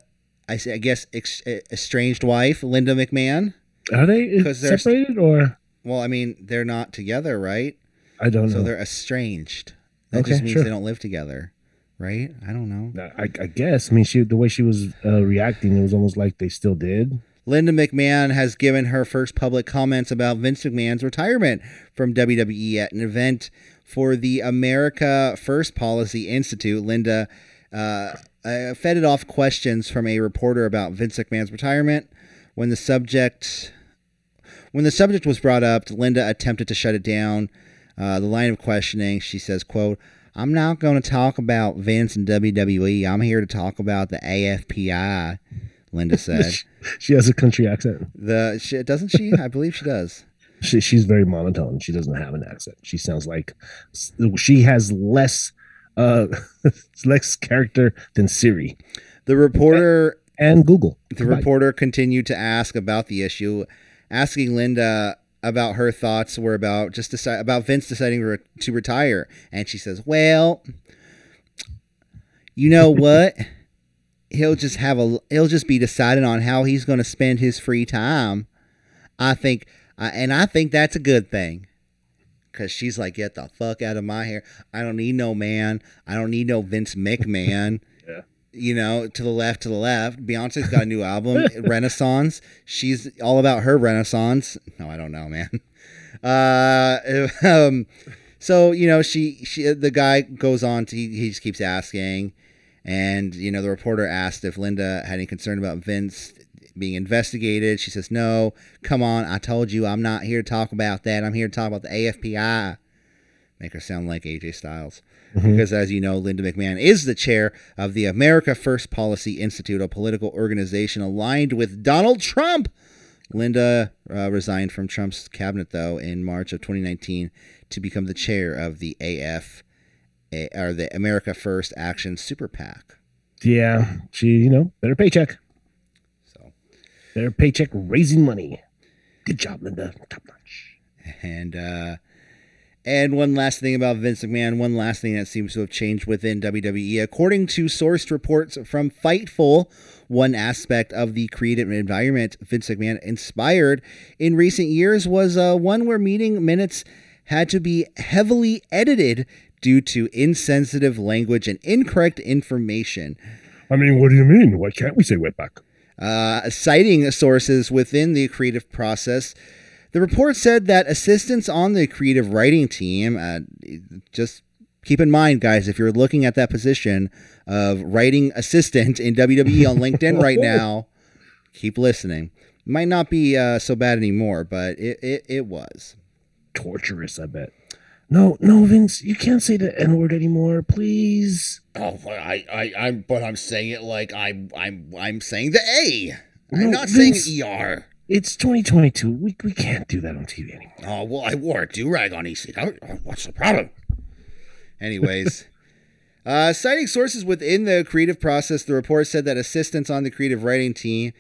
I, 0.48 0.58
say, 0.58 0.74
I 0.74 0.78
guess, 0.78 1.06
ex- 1.14 1.44
estranged 1.72 2.24
wife, 2.24 2.64
Linda 2.64 2.96
McMahon. 2.96 3.54
Are 3.94 4.06
they're- 4.06 4.54
separated 4.54 5.18
or 5.18 5.58
Well, 5.84 6.02
I 6.02 6.08
mean, 6.08 6.36
they're 6.42 6.66
not 6.66 6.92
together, 6.94 7.40
right? 7.40 7.78
I 8.20 8.30
don't 8.30 8.50
So 8.50 8.56
know. 8.58 8.60
So 8.62 8.64
they're 8.64 8.82
estranged. 8.82 9.74
That 10.12 10.20
Okay, 10.20 10.32
just 10.32 10.44
means 10.44 10.54
sure. 10.54 10.64
they 10.64 10.70
don't 10.70 10.84
live 10.84 11.00
together, 11.00 11.54
right? 11.98 12.32
I 12.48 12.52
don't 12.52 12.68
know. 12.70 13.12
I, 13.18 13.24
I 13.42 13.46
guess. 13.48 13.92
I 13.92 13.96
mean, 13.96 14.04
she 14.04 14.22
the 14.24 14.36
way 14.36 14.48
she 14.48 14.62
was 14.64 14.88
uh, 15.06 15.22
reacting, 15.22 15.78
it 15.78 15.82
was 15.82 15.94
almost 15.94 16.18
like 16.18 16.38
they 16.40 16.50
still 16.50 16.76
did. 16.76 17.20
Linda 17.46 17.72
McMahon 17.72 18.32
has 18.34 18.56
given 18.56 18.86
her 18.86 19.06
first 19.06 19.34
public 19.36 19.66
comments 19.66 20.12
about 20.12 20.38
Vince 20.38 20.64
McMahon's 20.64 21.04
retirement 21.04 21.62
from 21.96 22.14
WWE 22.14 22.76
at 22.78 22.92
an 22.92 23.02
event 23.02 23.50
for 23.90 24.16
the 24.16 24.40
America 24.40 25.36
First 25.42 25.74
Policy 25.74 26.30
Institute. 26.30 26.86
Linda 26.86 27.28
uh, 27.74 28.14
uh, 28.46 28.76
fed 28.76 29.04
off 29.04 29.26
questions 29.26 29.90
from 29.90 30.06
a 30.06 30.20
reporter 30.20 30.66
about 30.66 30.92
Vince 30.92 31.18
McMahon's 31.18 31.52
retirement. 31.52 32.08
When 32.54 32.70
the 32.70 32.76
subject 32.76 33.74
when 34.72 34.84
the 34.84 34.92
subject 34.92 35.26
was 35.26 35.40
brought 35.40 35.64
up, 35.64 35.90
Linda 35.90 36.30
attempted 36.30 36.68
to 36.68 36.76
shut 36.76 36.94
it 36.94 37.02
down. 37.02 37.50
Uh, 37.98 38.20
the 38.20 38.28
line 38.28 38.52
of 38.52 38.60
questioning, 38.60 39.20
she 39.20 39.40
says, 39.40 39.64
"quote 39.64 39.98
I'm 40.36 40.54
not 40.54 40.80
going 40.80 41.02
to 41.02 41.10
talk 41.10 41.40
about 41.40 41.78
Vince 41.78 42.16
and 42.16 42.28
WWE. 42.28 43.10
I'm 43.10 43.22
here 43.22 43.42
to 43.42 43.48
talk 43.48 43.80
about 43.80 44.10
the 44.10 44.20
AFPI. 44.20 45.40
Linda 45.92 46.18
said. 46.18 46.54
she 47.00 47.14
has 47.14 47.28
a 47.28 47.34
country 47.34 47.68
accent. 47.68 48.10
The 48.14 48.60
she, 48.62 48.84
doesn't 48.84 49.10
she? 49.10 49.34
I 49.34 49.48
believe 49.48 49.76
she 49.76 49.86
does. 49.86 50.26
She, 50.62 50.82
she's 50.82 51.06
very 51.06 51.26
monotone. 51.26 51.80
She 51.80 51.92
doesn't 51.92 52.16
have 52.16 52.34
an 52.34 52.44
accent. 52.50 52.78
She 52.84 52.98
sounds 52.98 53.26
like 53.28 53.54
she 54.36 54.62
has 54.64 54.92
less 54.92 55.52
uh 55.98 56.28
less 57.06 57.36
character 57.36 57.94
than 58.16 58.28
Siri. 58.28 58.78
The 59.26 59.38
reporter 59.38 60.18
and 60.38 60.66
Google. 60.66 60.98
The 61.10 61.16
Goodbye. 61.16 61.36
reporter 61.38 61.74
continued 61.74 62.26
to 62.28 62.36
ask 62.36 62.76
about 62.76 63.08
the 63.08 63.24
issue, 63.24 63.66
asking 64.10 64.56
Linda 64.56 65.18
about 65.44 65.76
her 65.76 65.92
thoughts 65.92 66.38
were 66.38 66.54
about 66.54 66.92
just 66.92 67.12
decide, 67.12 67.40
about 67.40 67.66
Vince 67.66 67.88
deciding 67.88 68.22
re- 68.22 68.38
to 68.62 68.72
retire, 68.72 69.28
and 69.52 69.68
she 69.68 69.78
says, 69.78 70.04
"Well, 70.06 70.64
you 72.56 72.70
know 72.70 72.90
what? 72.92 73.36
he'll 74.32 74.56
just 74.56 74.76
have 74.76 75.00
a 75.00 75.20
he'll 75.30 75.48
just 75.48 75.68
be 75.68 75.80
deciding 75.80 76.24
on 76.24 76.42
how 76.42 76.64
he's 76.64 76.86
going 76.86 77.00
to 77.00 77.04
spend 77.04 77.40
his 77.40 77.60
free 77.60 77.86
time. 77.86 78.48
I 79.18 79.34
think, 79.34 79.66
and 80.08 80.34
I 80.34 80.46
think 80.46 80.72
that's 80.72 80.96
a 80.96 81.00
good 81.00 81.30
thing." 81.30 81.68
Cause 82.52 82.72
she's 82.72 82.98
like, 82.98 83.14
get 83.14 83.36
the 83.36 83.48
fuck 83.48 83.82
out 83.82 83.96
of 83.96 84.04
my 84.04 84.26
hair. 84.26 84.44
I 84.74 84.82
don't 84.82 84.98
need 84.98 85.16
no 85.16 85.36
man. 85.36 85.82
I 86.08 86.16
don't 86.16 86.32
need 86.32 86.48
no 86.48 86.62
Vince 86.62 86.96
McMahon 86.96 87.80
yeah. 88.08 88.22
you 88.52 88.74
know, 88.74 89.08
to 89.08 89.24
the 89.24 89.30
left, 89.30 89.62
to 89.62 89.70
the 89.70 89.76
left. 89.76 90.26
Beyonce's 90.26 90.68
got 90.68 90.84
a 90.84 90.86
new 90.86 91.04
album, 91.04 91.48
Renaissance. 91.64 92.42
She's 92.66 93.10
all 93.22 93.40
about 93.40 93.64
her 93.64 93.78
Renaissance. 93.78 94.58
No, 94.80 94.90
I 94.90 94.98
don't 94.98 95.12
know, 95.12 95.30
man. 95.30 95.62
Uh, 96.24 97.28
um, 97.48 97.86
so 98.40 98.72
you 98.72 98.88
know, 98.88 99.02
she, 99.02 99.46
she, 99.46 99.72
the 99.72 99.92
guy 99.92 100.22
goes 100.22 100.64
on 100.64 100.86
to, 100.88 100.96
he, 100.96 101.08
he 101.10 101.30
just 101.30 101.42
keeps 101.42 101.62
asking, 101.62 102.34
and 102.84 103.36
you 103.36 103.52
know, 103.52 103.62
the 103.62 103.70
reporter 103.70 104.08
asked 104.08 104.44
if 104.44 104.58
Linda 104.58 105.04
had 105.06 105.14
any 105.14 105.28
concern 105.28 105.60
about 105.60 105.78
Vince 105.78 106.34
being 106.78 106.94
investigated. 106.94 107.80
She 107.80 107.92
says, 107.92 108.12
"No, 108.12 108.54
come 108.84 109.04
on, 109.04 109.26
I 109.26 109.38
told 109.38 109.72
you, 109.72 109.86
I'm 109.86 110.02
not 110.02 110.24
here 110.24 110.42
to 110.42 110.50
talk 110.50 110.72
about 110.72 111.04
that. 111.04 111.24
I'm 111.24 111.34
here 111.34 111.48
to 111.48 111.54
talk 111.54 111.68
about 111.68 111.84
the 111.84 111.90
AFPI." 111.90 112.78
Make 113.60 113.74
her 113.74 113.80
sound 113.80 114.08
like 114.08 114.24
AJ 114.24 114.56
Styles. 114.56 115.02
Mm-hmm. 115.36 115.52
Because, 115.52 115.74
as 115.74 115.92
you 115.92 116.02
know, 116.02 116.18
Linda 116.18 116.42
McMahon 116.42 116.80
is 116.80 117.06
the 117.06 117.14
chair 117.14 117.52
of 117.78 117.94
the 117.94 118.06
America 118.06 118.56
First 118.56 118.90
Policy 118.90 119.34
Institute, 119.34 119.82
a 119.82 119.88
political 119.88 120.30
organization 120.30 121.02
aligned 121.02 121.54
with 121.54 121.84
Donald 121.84 122.22
Trump. 122.22 122.70
Linda 123.32 123.92
uh, 124.10 124.32
resigned 124.32 124.72
from 124.72 124.88
Trump's 124.88 125.28
cabinet, 125.28 125.70
though, 125.72 125.98
in 125.98 126.24
March 126.24 126.52
of 126.52 126.62
2019 126.62 127.30
to 127.70 127.80
become 127.80 128.06
the 128.06 128.14
chair 128.14 128.54
of 128.54 128.80
the 128.80 128.98
AF, 129.00 129.64
or 130.56 130.74
the 130.74 130.90
America 130.96 131.34
First 131.34 131.74
Action 131.78 132.18
Super 132.18 132.48
PAC. 132.48 132.98
Yeah, 133.44 133.98
she, 134.12 134.28
you 134.28 134.50
know, 134.50 134.72
better 134.82 134.96
paycheck. 134.96 135.38
Better 137.14 137.32
paycheck 137.32 137.70
raising 137.74 138.24
money. 138.24 138.62
Good 139.26 139.40
job, 139.40 139.62
Linda. 139.62 139.94
Top 140.10 140.24
notch. 140.28 140.80
And, 141.22 141.56
uh, 141.56 141.96
and 142.86 143.16
one 143.16 143.36
last 143.36 143.60
thing 143.60 143.76
about 143.76 143.98
Vince 143.98 144.24
McMahon, 144.24 144.58
one 144.58 144.76
last 144.76 145.02
thing 145.02 145.16
that 145.16 145.28
seems 145.28 145.54
to 145.54 145.60
have 145.60 145.70
changed 145.70 146.06
within 146.06 146.40
WWE. 146.42 147.04
According 147.04 147.48
to 147.48 147.66
sourced 147.66 148.10
reports 148.10 148.58
from 148.66 148.90
Fightful, 148.90 149.70
one 150.08 150.34
aspect 150.34 150.94
of 150.94 151.14
the 151.14 151.28
creative 151.28 151.72
environment 151.72 152.38
Vince 152.42 152.70
McMahon 152.70 153.00
inspired 153.04 153.82
in 154.18 154.36
recent 154.36 154.70
years 154.70 155.08
was 155.08 155.38
uh, 155.38 155.56
one 155.56 155.86
where 155.86 156.00
meeting 156.00 156.44
minutes 156.44 156.84
had 157.26 157.50
to 157.50 157.60
be 157.60 157.86
heavily 157.98 158.64
edited 158.72 159.28
due 159.62 159.82
to 159.82 160.10
insensitive 160.14 160.98
language 160.98 161.48
and 161.48 161.60
incorrect 161.62 162.20
information. 162.20 163.18
I 163.70 163.76
mean, 163.76 164.00
what 164.00 164.10
do 164.10 164.16
you 164.16 164.26
mean? 164.26 164.58
Why 164.58 164.72
can't 164.72 164.98
we 164.98 165.04
say 165.04 165.16
wetback? 165.16 165.62
Uh, 166.00 166.50
citing 166.50 167.10
sources 167.12 167.70
within 167.70 168.14
the 168.14 168.28
creative 168.30 168.72
process, 168.72 169.36
the 169.92 170.00
report 170.00 170.36
said 170.36 170.68
that 170.68 170.88
assistants 170.88 171.50
on 171.50 171.74
the 171.74 171.88
creative 171.88 172.32
writing 172.32 172.68
team, 172.68 173.18
uh, 173.18 173.40
just 174.12 174.44
keep 174.86 175.00
in 175.00 175.12
mind, 175.12 175.42
guys, 175.42 175.68
if 175.68 175.78
you're 175.78 175.92
looking 175.92 176.26
at 176.26 176.36
that 176.36 176.50
position 176.50 177.10
of 177.48 177.82
writing 177.82 178.32
assistant 178.36 179.00
in 179.00 179.16
WWE 179.16 179.70
on 179.70 179.78
LinkedIn 179.78 180.22
right 180.22 180.40
now, 180.40 180.88
keep 181.54 181.78
listening. 181.78 182.32
Might 182.66 182.88
not 182.88 183.10
be 183.10 183.36
uh, 183.36 183.60
so 183.60 183.76
bad 183.76 183.98
anymore, 183.98 184.44
but 184.44 184.78
it, 184.80 185.00
it, 185.02 185.26
it 185.28 185.46
was. 185.48 185.96
Torturous, 186.54 187.20
I 187.20 187.26
bet. 187.26 187.52
No, 188.10 188.38
no, 188.40 188.66
Vince, 188.66 189.04
you 189.04 189.16
can't 189.16 189.42
say 189.42 189.58
the 189.58 189.80
N 189.80 189.96
word 189.98 190.12
anymore, 190.12 190.64
please. 190.64 191.62
Oh, 191.76 192.00
I, 192.10 192.44
I, 192.52 192.74
I'm, 192.78 193.06
but 193.08 193.24
I'm 193.24 193.36
saying 193.36 193.70
it 193.70 193.84
like 193.84 194.12
I'm, 194.14 194.50
I'm, 194.58 194.92
I'm 195.00 195.22
saying 195.22 195.52
the 195.52 195.60
A. 195.60 196.14
I'm 196.52 196.72
no, 196.72 196.80
not 196.80 196.90
Vince, 196.90 197.26
saying 197.26 197.44
ER. 197.44 197.86
It's 198.08 198.36
2022. 198.36 199.12
We, 199.12 199.36
we 199.44 199.54
can't 199.54 199.88
do 199.88 200.02
that 200.02 200.16
on 200.16 200.26
TV 200.26 200.56
anymore. 200.56 200.74
Oh, 200.88 201.04
well, 201.04 201.22
I 201.24 201.36
wore 201.36 201.62
a 201.62 201.68
do 201.68 201.88
rag 201.88 202.12
on 202.12 202.26
EC. 202.26 202.56
What's 203.04 203.26
the 203.26 203.32
problem? 203.32 203.70
Anyways, 204.82 205.48
uh, 206.26 206.54
citing 206.54 206.88
sources 206.88 207.24
within 207.24 207.66
the 207.66 207.86
creative 207.88 208.20
process, 208.20 208.64
the 208.64 208.74
report 208.74 209.06
said 209.06 209.26
that 209.26 209.38
assistants 209.38 209.92
on 209.92 210.04
the 210.04 210.10
creative 210.10 210.44
writing 210.44 210.74
team 210.74 211.14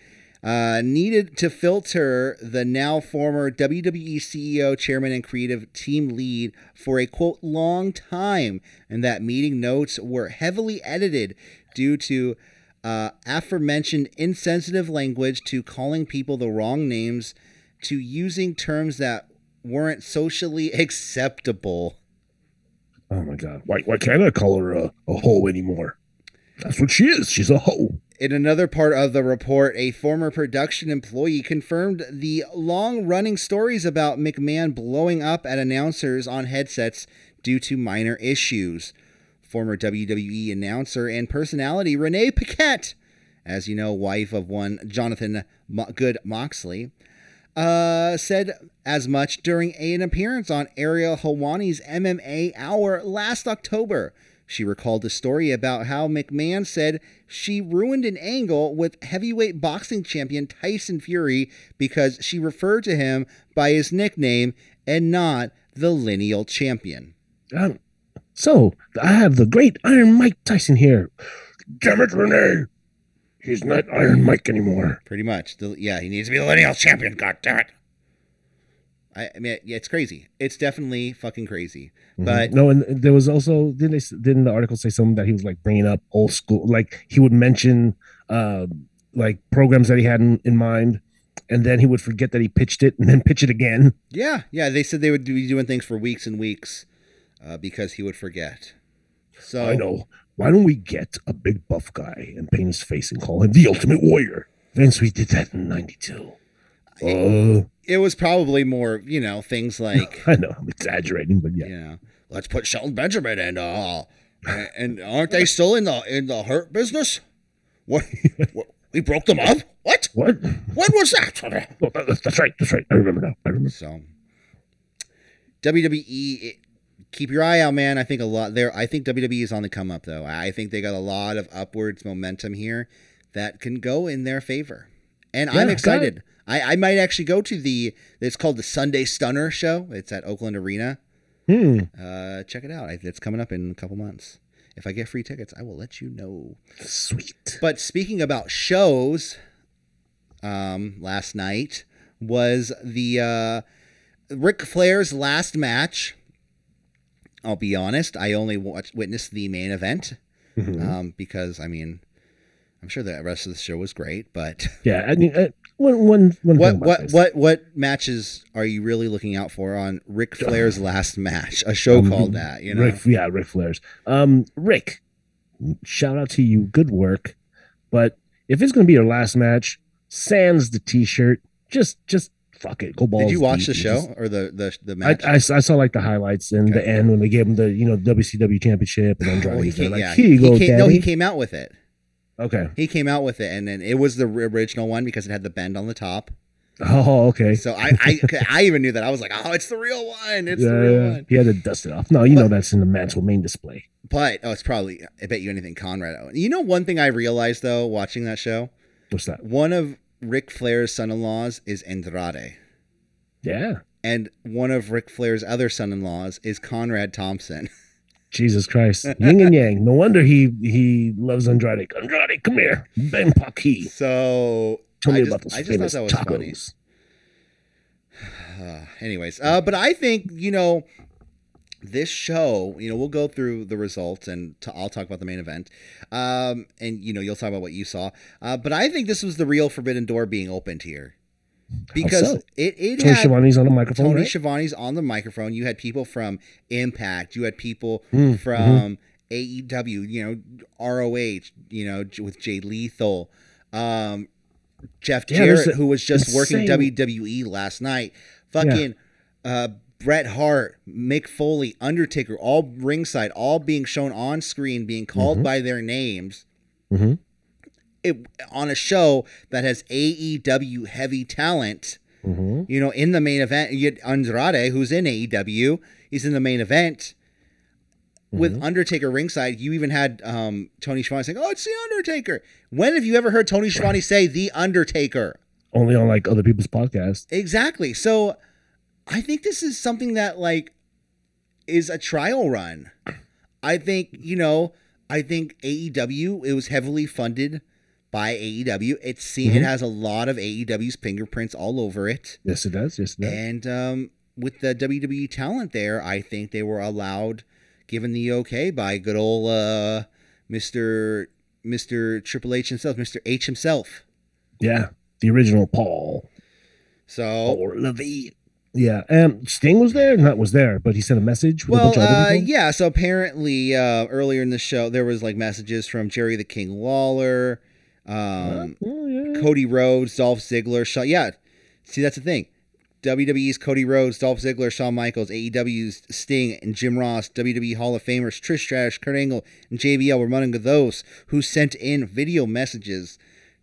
uh, 0.44 0.82
needed 0.84 1.36
to 1.38 1.50
filter 1.50 2.38
the 2.42 2.64
now 2.64 3.00
former 3.00 3.52
WWE 3.52 4.18
CEO, 4.18 4.78
chairman, 4.78 5.12
and 5.12 5.24
creative 5.24 5.72
team 5.74 6.10
lead 6.10 6.54
for 6.74 7.00
a 7.00 7.06
quote 7.06 7.40
long 7.42 7.92
time, 7.92 8.62
and 8.90 9.04
that 9.04 9.22
meeting 9.22 9.60
notes 9.60 10.00
were 10.00 10.30
heavily 10.30 10.82
edited 10.84 11.36
due 11.76 11.98
to 11.98 12.36
uh, 12.84 13.10
aforementioned 13.26 14.10
insensitive 14.18 14.88
language 14.88 15.42
to 15.42 15.62
calling 15.62 16.06
people 16.06 16.38
the 16.38 16.50
wrong 16.50 16.88
names 16.88 17.36
to 17.82 17.98
using 17.98 18.56
terms 18.56 18.98
that 18.98 19.28
weren't 19.64 20.04
socially 20.04 20.72
acceptable. 20.74 21.98
Oh 23.12 23.24
my 23.24 23.36
god. 23.36 23.64
Why 23.66 23.80
why 23.86 23.98
can't 23.98 24.24
I 24.24 24.30
call 24.30 24.60
her 24.60 24.72
a, 24.72 24.94
a 25.08 25.14
hoe 25.20 25.48
anymore? 25.48 25.98
That's 26.60 26.80
what 26.80 26.92
she 26.92 27.06
is. 27.06 27.30
She's 27.30 27.50
a 27.50 27.60
hoe. 27.60 28.00
In 28.20 28.34
another 28.34 28.68
part 28.68 28.92
of 28.94 29.14
the 29.14 29.24
report, 29.24 29.76
a 29.78 29.92
former 29.92 30.30
production 30.30 30.90
employee 30.90 31.42
confirmed 31.42 32.04
the 32.12 32.44
long 32.54 33.06
running 33.08 33.38
stories 33.38 33.86
about 33.86 34.20
McMahon 34.20 34.76
blowing 34.76 35.24
up 35.24 35.46
at 35.46 35.58
announcers 35.58 36.28
on 36.28 36.46
headsets 36.46 37.08
due 37.44 37.60
to 37.62 37.78
minor 37.78 38.18
issues 38.18 38.94
former 39.50 39.76
WWE 39.76 40.52
announcer 40.52 41.08
and 41.08 41.28
personality 41.30 41.96
Renee 41.96 42.30
Paquette, 42.30 42.94
as 43.46 43.68
you 43.68 43.76
know, 43.76 43.92
wife 43.92 44.32
of 44.32 44.48
one 44.48 44.80
Jonathan 44.86 45.44
Good 45.96 46.20
Moxley, 46.24 46.92
uh, 47.56 48.16
said 48.16 48.52
as 48.86 49.08
much 49.08 49.42
during 49.42 49.74
an 49.76 50.02
appearance 50.02 50.52
on 50.52 50.68
Ariel 50.78 51.18
Helwani's 51.18 51.82
MMA 51.82 52.54
Hour 52.56 53.02
last 53.02 53.48
October. 53.48 54.14
She 54.50 54.64
recalled 54.64 55.06
a 55.06 55.12
story 55.12 55.52
about 55.52 55.86
how 55.86 56.08
McMahon 56.08 56.66
said 56.66 57.02
she 57.28 57.62
ruined 57.62 58.04
an 58.04 58.18
angle 58.18 58.76
with 58.76 59.02
heavyweight 59.04 59.62
boxing 59.62 60.02
champion 60.02 60.48
Tyson 60.48 61.00
Fury 61.00 61.52
because 61.78 62.18
she 62.20 62.40
referred 62.40 62.84
to 62.86 62.96
him 62.96 63.28
by 63.54 63.74
his 63.74 63.92
nickname 63.92 64.56
and 64.88 65.12
not 65.12 65.52
the 65.76 65.92
lineal 65.92 66.46
champion. 66.46 67.14
Um, 67.56 67.78
so, 68.34 68.74
I 69.00 69.14
have 69.14 69.36
the 69.36 69.46
great 69.46 69.78
Iron 69.84 70.14
Mike 70.14 70.44
Tyson 70.46 70.78
here. 70.78 71.12
Damn 71.78 72.02
it, 72.02 72.12
Renee! 72.12 72.66
He's 73.44 73.64
not 73.64 73.86
Iron 73.94 74.24
Mike 74.24 74.50
anymore. 74.50 75.04
Pretty 75.06 75.22
much. 75.22 75.58
The, 75.58 75.76
yeah, 75.78 76.00
he 76.00 76.10
needs 76.10 76.28
to 76.28 76.32
be 76.32 76.40
the 76.40 76.46
lineal 76.48 76.74
champion, 76.74 77.14
god 77.14 77.38
damn 77.44 77.60
it. 77.60 77.68
I, 79.20 79.30
I 79.36 79.40
mean, 79.40 79.58
yeah, 79.66 79.76
it's 79.76 79.90
crazy. 79.90 80.28
It's 80.40 80.56
definitely 80.56 81.12
fucking 81.12 81.46
crazy. 81.46 81.92
Mm-hmm. 82.14 82.26
But 82.26 82.52
no, 82.54 82.70
and 82.70 82.84
there 82.88 83.12
was 83.12 83.28
also 83.28 83.72
didn't 83.72 83.92
they 83.92 84.18
didn't 84.22 84.46
the 84.46 84.54
article 84.54 84.78
say 84.78 84.90
something 84.90 85.16
that 85.16 85.26
he 85.26 85.34
was 85.34 85.44
like 85.44 85.62
bringing 85.62 85.86
up 85.86 86.02
old 86.12 86.32
school, 86.32 86.66
like 86.66 87.06
he 87.10 87.20
would 87.20 87.34
mention 87.34 87.96
uh 88.30 88.68
like 89.14 89.40
programs 89.52 89.90
that 89.90 89.98
he 89.98 90.06
had 90.06 90.22
in, 90.22 90.40
in 90.46 90.56
mind, 90.56 91.02
and 91.50 91.66
then 91.66 91.80
he 91.80 91.86
would 91.86 92.02
forget 92.02 92.32
that 92.32 92.42
he 92.42 92.48
pitched 92.48 92.82
it 92.82 92.98
and 92.98 93.10
then 93.10 93.22
pitch 93.22 93.44
it 93.44 93.50
again. 93.50 93.94
Yeah, 94.10 94.44
yeah. 94.52 94.70
They 94.70 94.84
said 94.84 95.02
they 95.02 95.12
would 95.12 95.26
be 95.26 95.48
doing 95.48 95.66
things 95.66 95.84
for 95.84 95.98
weeks 95.98 96.26
and 96.26 96.40
weeks 96.40 96.86
uh, 97.46 97.58
because 97.58 97.94
he 97.94 98.04
would 98.04 98.16
forget. 98.16 98.74
So 99.38 99.66
I 99.66 99.76
know. 99.76 100.08
Why 100.38 100.52
don't 100.52 100.64
we 100.64 100.76
get 100.76 101.18
a 101.28 101.34
big 101.34 101.68
buff 101.68 101.92
guy 101.94 102.34
and 102.38 102.50
paint 102.50 102.68
his 102.68 102.82
face 102.82 103.12
and 103.12 103.22
call 103.22 103.44
him 103.44 103.52
the 103.52 103.68
Ultimate 103.68 104.02
Warrior? 104.02 104.48
Vince, 104.74 105.02
we 105.02 105.10
did 105.10 105.28
that 105.30 105.54
in 105.54 105.68
'92. 105.68 106.32
Uh, 107.02 107.62
it 107.90 107.98
was 107.98 108.16
probably 108.16 108.64
more, 108.64 109.02
you 109.06 109.20
know, 109.20 109.42
things 109.42 109.80
like 109.80 110.28
I 110.28 110.36
know 110.36 110.56
I'm 110.58 110.70
exaggerating, 110.70 111.40
but 111.40 111.56
yeah, 111.56 111.66
you 111.66 111.78
know, 111.78 111.98
let's 112.30 112.48
put 112.48 112.68
Shelton 112.68 112.94
Benjamin 112.94 113.40
and 113.40 113.58
uh, 113.58 114.04
and 114.78 115.00
aren't 115.02 115.32
they 115.32 115.46
still 115.46 115.76
in 115.76 115.84
the 115.84 116.02
in 116.08 116.28
the 116.28 116.44
hurt 116.44 116.72
business? 116.72 117.20
What, 117.86 118.06
what 118.54 118.68
we 118.94 119.02
broke 119.02 119.26
them 119.26 119.40
up? 119.40 119.58
What? 119.84 120.10
What? 120.14 120.42
When 120.42 120.90
was 120.94 121.12
that? 121.12 121.42
that's 122.24 122.40
right. 122.40 122.54
That's 122.60 122.74
right. 122.74 122.86
I 122.92 122.96
remember 122.96 123.22
now. 123.22 123.34
I 123.46 123.50
remember. 123.50 123.70
So 123.70 124.02
WWE 125.64 126.58
keep 127.12 127.32
your 127.32 127.44
eye 127.44 127.60
out, 127.60 127.74
man. 127.74 127.98
I 127.98 128.04
think 128.04 128.22
a 128.22 128.26
lot 128.26 128.54
there. 128.54 128.76
I 128.76 128.86
think 128.86 129.06
WWE 129.06 129.44
is 129.44 129.52
on 129.52 129.64
the 129.64 129.70
come 129.70 129.92
up, 129.92 130.06
though. 130.06 130.26
I 130.26 130.52
think 130.52 130.72
they 130.72 130.82
got 130.82 130.94
a 130.94 131.00
lot 131.00 131.38
of 131.38 131.48
upwards 131.52 132.06
momentum 132.06 132.54
here 132.54 132.88
that 133.34 133.60
can 133.60 133.76
go 133.76 134.08
in 134.08 134.24
their 134.24 134.42
favor, 134.42 134.88
and 135.34 135.50
Yeah, 135.52 135.62
I'm 135.62 135.70
excited. 135.70 136.24
I, 136.50 136.74
I 136.74 136.76
might 136.76 136.98
actually 136.98 137.26
go 137.26 137.42
to 137.42 137.62
the. 137.62 137.94
It's 138.20 138.36
called 138.36 138.58
the 138.58 138.64
Sunday 138.64 139.06
Stunner 139.06 139.52
show. 139.52 139.88
It's 139.92 140.12
at 140.12 140.26
Oakland 140.26 140.56
Arena. 140.58 140.98
Hmm. 141.48 141.80
Uh, 142.00 142.44
check 142.44 142.64
it 142.64 142.72
out. 142.72 142.90
I- 142.90 143.00
It's 143.02 143.20
coming 143.20 143.40
up 143.40 143.52
in 143.52 143.72
a 143.72 143.76
couple 143.76 143.96
months. 143.96 144.40
If 144.76 144.86
I 144.88 144.92
get 144.92 145.08
free 145.10 145.24
tickets, 145.24 145.54
I 145.58 145.64
will 145.64 145.76
let 145.76 146.00
you 146.02 146.10
know. 146.10 146.56
Sweet. 146.80 147.58
But 147.62 147.80
speaking 147.80 148.22
about 148.22 148.50
shows, 148.52 149.38
um, 150.42 150.96
last 151.00 151.36
night 151.36 151.84
was 152.22 152.72
the 152.84 153.20
uh, 153.20 153.62
Ric 154.36 154.62
Flair's 154.62 155.12
last 155.14 155.58
match. 155.58 156.16
I'll 157.44 157.56
be 157.56 157.76
honest, 157.76 158.16
I 158.18 158.34
only 158.34 158.58
watched, 158.58 158.96
witnessed 158.96 159.32
the 159.32 159.48
main 159.48 159.72
event 159.72 160.14
Mhm. 160.58 160.82
um, 160.88 161.14
because 161.18 161.60
I 161.60 161.68
mean, 161.68 162.00
I'm 162.82 162.90
sure 162.90 163.02
the 163.04 163.22
rest 163.24 163.46
of 163.48 163.54
the 163.54 163.60
show 163.60 163.78
was 163.78 163.94
great, 163.94 164.32
but 164.34 164.68
yeah, 164.84 165.06
I 165.08 165.16
mean, 165.16 165.34
uh, 165.36 165.48
one, 165.80 165.98
one, 166.08 166.38
one 166.44 166.58
what 166.58 166.76
what 166.78 167.00
this. 167.02 167.14
what 167.14 167.36
what 167.36 167.64
matches 167.76 168.44
are 168.54 168.66
you 168.66 168.82
really 168.84 169.08
looking 169.08 169.36
out 169.36 169.50
for 169.52 169.76
on 169.76 170.02
Ric 170.08 170.36
Flair's 170.36 170.80
last 170.80 171.18
match? 171.18 171.64
A 171.66 171.74
show 171.74 172.00
Um, 172.00 172.10
called 172.10 172.34
that, 172.34 172.64
you 172.64 172.76
know. 172.76 172.84
Rick, 172.84 173.06
yeah, 173.06 173.28
Rick 173.32 173.48
Flair's. 173.48 173.80
Um, 174.06 174.46
Rick, 174.56 175.02
shout 175.84 176.18
out 176.18 176.30
to 176.32 176.42
you. 176.44 176.64
Good 176.66 176.92
work. 176.92 177.36
But 177.92 178.18
if 178.48 178.62
it's 178.62 178.72
gonna 178.72 178.86
be 178.86 178.94
your 178.94 179.06
last 179.06 179.36
match, 179.36 179.80
sans 180.10 180.70
the 180.72 180.80
T-shirt, 180.80 181.42
just 181.70 181.98
just 182.08 182.32
fuck 182.52 182.84
it. 182.84 182.96
Go 182.98 183.08
balls. 183.08 183.24
Did 183.24 183.32
you 183.32 183.40
watch 183.40 183.60
deep 183.60 183.68
the 183.68 183.74
show 183.74 183.96
just- 183.96 184.10
or 184.18 184.28
the 184.28 184.52
the 184.54 184.78
the 184.84 184.92
I, 184.94 184.96
match? 184.96 185.24
I, 185.24 185.56
I 185.56 185.60
saw 185.60 185.76
like 185.76 185.94
the 185.94 186.02
highlights 186.02 186.52
and 186.52 186.74
the 186.74 186.86
end 186.86 187.10
when 187.10 187.20
they 187.20 187.30
gave 187.30 187.48
him 187.48 187.56
the 187.56 187.72
you 187.72 187.86
know 187.86 187.96
WCW 187.98 188.62
championship 188.62 189.22
and 189.22 189.42
then 189.44 189.58
Oh, 189.58 189.62
he 189.62 189.72
came, 189.72 189.92
like 189.92 190.02
yeah, 190.02 190.14
he 190.14 190.38
go, 190.38 190.58
came, 190.58 190.78
no, 190.78 190.88
he 190.88 191.00
came 191.02 191.22
out 191.22 191.38
with 191.38 191.54
it. 191.54 191.72
Okay. 192.40 192.70
He 192.76 192.88
came 192.88 193.08
out 193.08 193.24
with 193.24 193.40
it, 193.40 193.52
and 193.52 193.68
then 193.68 193.82
it 193.82 193.96
was 194.00 194.16
the 194.16 194.26
original 194.26 194.88
one 194.88 195.06
because 195.06 195.28
it 195.28 195.32
had 195.32 195.44
the 195.44 195.50
bend 195.50 195.78
on 195.78 195.88
the 195.88 195.94
top. 195.94 196.32
Oh, 196.82 197.28
okay. 197.28 197.56
So 197.56 197.74
I, 197.74 197.92
I, 198.02 198.20
I 198.50 198.64
even 198.64 198.82
knew 198.82 198.92
that. 198.94 199.04
I 199.04 199.10
was 199.12 199.20
like, 199.22 199.32
oh, 199.34 199.52
it's 199.52 199.68
the 199.68 199.78
real 199.78 200.08
one. 200.08 200.48
It's 200.48 200.62
yeah, 200.62 200.70
the 200.70 200.76
real 200.76 200.92
yeah. 200.94 201.12
one. 201.12 201.26
He 201.28 201.36
had 201.36 201.46
to 201.46 201.54
dust 201.54 201.86
it 201.86 201.92
off. 201.92 202.10
No, 202.10 202.24
you 202.24 202.36
know 202.36 202.48
that's 202.48 202.72
in 202.72 202.80
the 202.80 202.86
Mansell 202.86 203.22
main 203.22 203.42
display. 203.42 203.86
But 204.10 204.40
oh, 204.44 204.52
it's 204.52 204.64
probably. 204.64 205.02
I 205.22 205.26
bet 205.26 205.42
you 205.42 205.50
anything, 205.50 205.76
Conrad. 205.76 206.36
You 206.36 206.50
know, 206.50 206.62
one 206.62 206.86
thing 206.86 206.98
I 207.00 207.08
realized 207.08 207.64
though, 207.64 207.86
watching 207.86 208.24
that 208.26 208.40
show, 208.40 208.70
What's 209.10 209.26
that? 209.26 209.44
one 209.44 209.74
of 209.74 209.98
Ric 210.22 210.50
Flair's 210.52 210.94
son-in-laws 210.94 211.62
is 211.66 211.82
Andrade, 211.84 212.56
Yeah. 213.44 213.80
and 214.04 214.30
one 214.44 214.72
of 214.72 214.92
Ric 214.92 215.10
Flair's 215.10 215.44
other 215.44 215.70
son-in-laws 215.70 216.40
is 216.44 216.60
Conrad 216.60 217.14
Thompson. 217.14 217.70
Jesus 218.32 218.68
Christ. 218.68 219.06
Yin 219.20 219.42
and 219.42 219.54
yang. 219.54 219.86
No 219.86 219.94
wonder 219.94 220.22
he 220.22 220.52
he 220.62 221.14
loves 221.18 221.48
Andrade. 221.48 221.88
Andrade, 221.96 222.44
come 222.44 222.56
here. 222.56 222.88
Ben 222.96 223.32
Paki. 223.32 223.90
So 223.90 224.82
Tell 225.02 225.14
me 225.14 225.20
I 225.20 225.22
just, 225.24 225.32
about 225.32 225.42
those 225.44 225.54
I 225.54 225.58
just 225.58 225.70
thought 225.70 225.74
famous 225.78 225.94
that 225.94 226.04
was 226.04 226.14
funny. 226.14 226.52
tacos. 226.52 226.74
Uh, 228.62 228.84
anyways, 229.00 229.40
uh, 229.40 229.62
but 229.62 229.74
I 229.74 229.94
think 229.94 230.30
you 230.34 230.52
know 230.52 230.84
this 231.82 232.10
show. 232.10 232.76
You 232.78 232.90
know, 232.90 232.98
we'll 232.98 233.08
go 233.08 233.30
through 233.30 233.64
the 233.64 233.78
results, 233.78 234.28
and 234.28 234.56
I'll 234.76 234.90
talk 234.90 235.06
about 235.06 235.20
the 235.20 235.26
main 235.26 235.40
event. 235.40 235.70
Um, 236.12 236.66
and 236.82 237.02
you 237.02 237.14
know, 237.14 237.22
you'll 237.22 237.38
talk 237.38 237.48
about 237.48 237.62
what 237.62 237.72
you 237.72 237.86
saw. 237.86 238.10
Uh, 238.42 238.58
but 238.58 238.74
I 238.74 238.90
think 238.90 239.08
this 239.08 239.24
was 239.24 239.38
the 239.38 239.46
real 239.46 239.70
Forbidden 239.70 240.06
Door 240.06 240.26
being 240.26 240.50
opened 240.50 240.84
here 240.84 241.16
because 241.94 242.32
so? 242.32 242.42
it 242.58 242.76
it 242.78 243.00
Tony 243.00 243.10
had 243.10 243.18
Schiavone's 243.24 243.58
on 243.58 243.66
the 243.66 243.72
microphone, 243.72 244.06
Tony 244.08 244.22
right? 244.22 244.28
Schiavone's 244.30 244.74
on 244.74 244.96
the 244.96 245.02
microphone. 245.02 245.54
You 245.54 245.66
had 245.66 245.78
people 245.78 246.06
from 246.06 246.40
Impact. 246.70 247.36
You 247.36 247.44
had 247.44 247.58
people 247.58 248.04
Mm, 248.12 248.40
from 248.40 248.98
AEW. 249.32 250.10
You 250.10 250.26
know, 250.26 250.66
ROH. 250.80 251.52
You 251.70 251.86
know, 251.86 252.04
with 252.24 252.40
Jay 252.40 252.60
Lethal. 252.60 253.30
Um, 253.74 254.28
Jeff 255.02 255.26
Yeah, 255.30 255.38
Jarrett, 255.46 255.76
who 255.76 255.88
was 255.88 256.04
just 256.04 256.34
working 256.36 256.66
WWE 256.66 257.46
last 257.46 257.82
night. 257.82 258.14
Fucking 258.52 258.96
uh, 259.46 259.68
Bret 260.04 260.26
Hart, 260.28 260.80
Mick 260.88 261.28
Foley, 261.28 261.76
Undertaker, 261.82 262.38
all 262.40 262.64
ringside, 262.78 263.32
all 263.32 263.60
being 263.60 263.84
shown 263.86 264.12
on 264.14 264.40
screen, 264.42 264.86
being 264.86 265.06
called 265.06 265.40
Mhm. 265.40 265.44
by 265.44 265.60
their 265.60 265.82
names. 265.82 266.46
hmm 266.90 267.14
It, 268.04 268.26
on 268.52 268.70
a 268.70 268.76
show 268.76 269.26
that 269.50 269.64
has 269.64 269.84
AEW 269.84 270.88
heavy 270.88 271.26
talent, 271.26 271.98
hmm 272.24 272.64
you 272.68 272.80
know, 272.80 272.92
in 272.92 273.12
the 273.12 273.22
main 273.22 273.42
event, 273.42 273.72
you 273.72 273.92
get 273.92 274.00
Andrade, 274.06 274.72
who's 274.72 274.92
in 274.92 275.06
AEW, 275.06 275.80
he's 276.10 276.26
in 276.26 276.34
the 276.34 276.40
main 276.40 276.60
event. 276.62 277.14
With 278.32 278.54
Mm-hmm. 278.54 278.64
Undertaker 278.64 279.10
ringside, 279.10 279.60
you 279.60 279.74
even 279.74 279.90
had 279.90 280.22
um, 280.24 280.70
Tony 280.82 281.02
Schiavone 281.02 281.24
saying, 281.24 281.38
"Oh, 281.40 281.50
it's 281.50 281.66
the 281.66 281.72
Undertaker." 281.92 282.44
When 282.70 282.94
have 282.94 283.04
you 283.04 283.16
ever 283.16 283.32
heard 283.32 283.48
Tony 283.48 283.72
Schiavone 283.72 284.02
say 284.02 284.28
the 284.28 284.52
Undertaker? 284.54 285.40
Only 285.74 285.96
on 285.96 286.08
like 286.08 286.28
other 286.28 286.44
people's 286.44 286.68
podcasts. 286.68 287.26
Exactly. 287.32 287.92
So 287.94 288.36
I 289.08 289.22
think 289.22 289.42
this 289.42 289.64
is 289.64 289.80
something 289.80 290.14
that 290.14 290.38
like 290.38 290.74
is 291.66 291.90
a 291.90 291.98
trial 291.98 292.52
run. 292.52 292.92
I 293.64 293.78
think, 293.80 294.10
you 294.12 294.36
know, 294.36 294.74
I 295.10 295.24
think 295.24 295.60
AEW, 295.64 296.46
it 296.46 296.54
was 296.54 296.68
heavily 296.68 297.08
funded 297.08 297.62
by 298.12 298.34
AEW. 298.36 298.96
It's 299.04 299.24
seen 299.24 299.52
it 299.52 299.60
Mhm. 299.62 299.64
has 299.66 299.82
a 299.82 299.88
lot 299.88 300.28
of 300.30 300.38
AEW's 300.38 300.96
fingerprints 300.96 301.54
all 301.54 301.80
over 301.80 302.08
it. 302.10 302.38
Yes, 302.44 302.66
it 302.66 302.72
does. 302.72 302.98
Yes, 302.98 303.14
it 303.20 303.22
does. 303.22 303.32
And 303.34 303.68
um 303.68 304.10
with 304.38 304.60
the 304.62 304.74
WWE 304.74 305.28
talent 305.30 305.74
there, 305.74 306.02
I 306.04 306.22
think 306.22 306.52
they 306.52 306.64
were 306.64 306.80
allowed 306.80 307.44
given 307.88 308.14
the 308.14 308.32
okay 308.32 308.72
by 308.72 308.98
good 308.98 309.16
old 309.16 309.50
uh 309.50 310.04
Mr. 310.52 311.28
Mr. 311.66 312.24
Triple 312.24 312.54
H 312.54 312.70
himself, 312.70 312.98
Mr. 312.98 313.18
H 313.26 313.46
himself. 313.46 314.04
yeah, 314.62 314.90
the 315.22 315.30
original 315.30 315.68
Paul. 315.68 316.30
So 317.08 317.24
Paul 317.24 317.74
Levy. 317.78 318.34
Yeah, 318.74 319.02
um, 319.10 319.46
Sting 319.48 319.80
was 319.80 319.94
there. 319.94 320.16
Not 320.16 320.38
was 320.38 320.52
there, 320.52 320.78
but 320.80 320.94
he 320.96 321.02
sent 321.02 321.18
a 321.18 321.24
message. 321.24 321.68
With 321.68 321.80
a 321.80 321.84
Well, 321.84 322.00
other 322.00 322.02
uh, 322.02 322.34
yeah. 322.34 322.70
So 322.72 322.86
apparently, 322.86 323.76
uh, 323.76 324.06
earlier 324.08 324.44
in 324.44 324.52
the 324.52 324.60
show, 324.60 324.90
there 324.90 325.04
was 325.06 325.24
like 325.24 325.36
messages 325.36 325.88
from 325.88 326.08
Jerry 326.08 326.36
the 326.36 326.44
King 326.44 326.70
Lawler, 326.70 327.60
um, 328.10 328.76
Oh, 328.86 329.08
yeah. 329.08 329.42
Cody 329.42 329.66
Rhodes, 329.66 330.16
Dolph 330.16 330.40
Ziggler. 330.40 330.86
Shawn, 330.86 331.08
yeah, 331.08 331.32
see 331.84 332.02
that's 332.02 332.16
the 332.16 332.22
thing. 332.22 332.48
WWE's 333.02 333.58
Cody 333.58 333.86
Rhodes, 333.86 334.18
Dolph 334.18 334.40
Ziggler, 334.40 334.72
Shawn 334.72 334.94
Michaels, 334.96 335.30
AEW's 335.30 336.02
Sting, 336.10 336.60
and 336.62 336.76
Jim 336.76 336.98
Ross, 337.00 337.30
WWE 337.30 337.78
Hall 337.78 337.96
of 337.96 338.04
Famers 338.04 338.42
Trish 338.42 338.60
Stratus, 338.60 338.98
Kurt 338.98 339.16
Angle, 339.16 339.46
and 339.70 339.80
JBL 339.80 340.20
were 340.20 340.26
among 340.26 340.52
those 340.52 341.04
who 341.28 341.42
sent 341.42 341.76
in 341.76 342.06
video 342.06 342.46
messages 342.46 343.18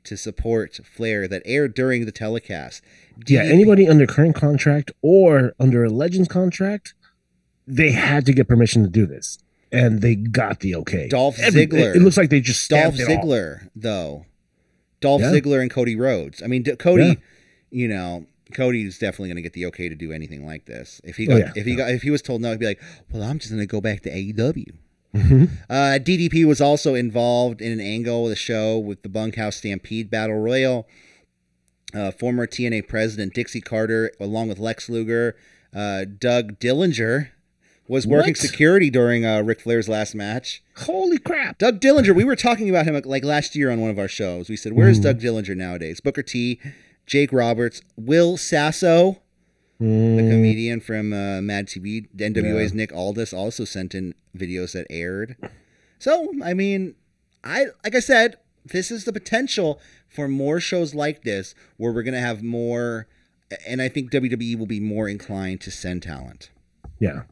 to 0.04 0.16
support 0.16 0.80
Flair 0.84 1.28
that 1.28 1.42
aired 1.44 1.74
during 1.74 2.06
the 2.06 2.12
telecast. 2.12 2.82
Yeah, 3.26 3.42
anybody 3.42 3.88
under 3.88 4.06
current 4.06 4.36
contract 4.36 4.90
or 5.02 5.54
under 5.60 5.84
a 5.84 5.90
Legends 5.90 6.28
contract, 6.28 6.94
they 7.66 7.90
had 7.90 8.24
to 8.26 8.32
get 8.32 8.48
permission 8.48 8.82
to 8.84 8.88
do 8.88 9.04
this, 9.04 9.38
and 9.70 10.00
they 10.00 10.14
got 10.14 10.60
the 10.60 10.74
okay. 10.76 11.08
Dolph 11.08 11.36
Ziggler. 11.36 11.94
It, 11.94 11.96
it 11.96 12.02
looks 12.02 12.16
like 12.16 12.30
they 12.30 12.40
just 12.40 12.70
Dolph 12.70 12.94
stamped 12.94 13.00
it 13.00 13.18
all. 13.18 13.24
Ziggler, 13.24 13.68
though. 13.74 14.24
Dolph 15.00 15.20
Yeah. 15.22 15.32
Ziggler 15.32 15.60
and 15.60 15.70
Cody 15.70 15.96
Rhodes. 15.96 16.42
I 16.42 16.46
mean, 16.46 16.62
D- 16.62 16.76
Cody, 16.76 17.04
Yeah. 17.04 17.14
you 17.70 17.88
know, 17.88 18.26
Cody's 18.54 18.98
definitely 18.98 19.28
going 19.28 19.36
to 19.36 19.42
get 19.42 19.52
the 19.54 19.66
okay 19.66 19.88
to 19.88 19.94
do 19.94 20.12
anything 20.12 20.46
like 20.46 20.66
this. 20.66 21.00
If 21.04 21.16
he 21.16 21.26
Oh, 21.28 21.38
got, 21.38 21.38
yeah. 21.38 21.52
if 21.56 21.66
he 21.66 21.74
got, 21.74 21.90
if 21.90 22.02
he 22.02 22.10
was 22.10 22.22
told 22.22 22.40
no, 22.42 22.50
he'd 22.52 22.60
be 22.60 22.66
like, 22.66 22.80
"Well, 23.10 23.22
I'm 23.22 23.38
just 23.38 23.50
going 23.52 23.60
to 23.60 23.66
go 23.66 23.80
back 23.80 24.02
to 24.02 24.10
AEW." 24.10 24.66
Mhm. 25.14 25.48
Uh, 25.70 25.98
DDP 25.98 26.44
was 26.44 26.60
also 26.60 26.94
involved 26.94 27.60
in 27.62 27.72
an 27.72 27.80
angle 27.80 28.24
of 28.24 28.30
the 28.30 28.36
show 28.36 28.78
with 28.78 29.02
the 29.02 29.08
Bunkhouse 29.08 29.56
Stampede 29.56 30.10
Battle 30.10 30.36
Royal. 30.38 30.86
Uh, 31.94 32.10
former 32.10 32.46
TNA 32.46 32.82
president 32.86 33.32
Dixie 33.32 33.60
Carter, 33.60 34.10
along 34.20 34.48
with 34.48 34.58
Lex 34.58 34.88
Luger, 34.90 35.36
uh, 35.74 36.04
Doug 36.04 36.58
Dillinger, 36.58 37.28
was 37.88 38.06
working 38.06 38.30
What? 38.32 38.38
security 38.38 38.90
during 38.90 39.24
uh, 39.24 39.42
Ric 39.42 39.60
Flair's 39.60 39.88
last 39.88 40.14
match. 40.14 40.62
Holy 40.78 41.18
crap! 41.18 41.58
Doug 41.58 41.80
Dillinger, 41.80 42.14
we 42.14 42.24
were 42.24 42.36
talking 42.36 42.68
about 42.68 42.86
him 42.86 43.00
like 43.04 43.24
last 43.24 43.54
year 43.56 43.70
on 43.70 43.80
one 43.80 43.90
of 43.90 43.98
our 43.98 44.08
shows. 44.08 44.48
We 44.48 44.56
said, 44.56 44.72
"Where's 44.72 44.98
Mhm. 44.98 45.02
Doug 45.04 45.20
Dillinger 45.20 45.56
nowadays?" 45.56 46.00
Booker 46.00 46.22
T, 46.22 46.58
Jake 47.06 47.32
Roberts, 47.32 47.82
Will 47.96 48.36
Sasso, 48.36 49.20
the 49.78 49.84
Mm, 49.84 50.30
comedian 50.30 50.80
from 50.80 51.12
uh, 51.12 51.40
Mad 51.42 51.66
TV, 51.66 52.08
NWA's 52.16 52.72
Nick 52.74 52.92
Aldis 52.94 53.32
also 53.32 53.64
sent 53.64 53.94
in 53.94 54.14
videos 54.36 54.72
that 54.72 54.86
aired. 54.90 55.36
So, 55.98 56.32
I 56.42 56.54
mean, 56.54 56.94
I 57.44 57.66
like 57.84 57.94
I 57.94 58.00
said, 58.00 58.36
this 58.64 58.90
is 58.90 59.04
the 59.04 59.12
potential 59.12 59.80
for 60.08 60.28
more 60.28 60.60
shows 60.60 60.94
like 60.94 61.22
this 61.22 61.54
where 61.76 61.92
we're 61.92 62.02
gonna 62.02 62.20
have 62.20 62.42
more, 62.42 63.06
and 63.66 63.80
I 63.82 63.88
think 63.88 64.10
WWE 64.10 64.56
will 64.58 64.66
be 64.66 64.80
more 64.80 65.08
inclined 65.08 65.60
to 65.62 65.70
send 65.70 66.02
talent. 66.02 66.50
yeah, 66.98 67.22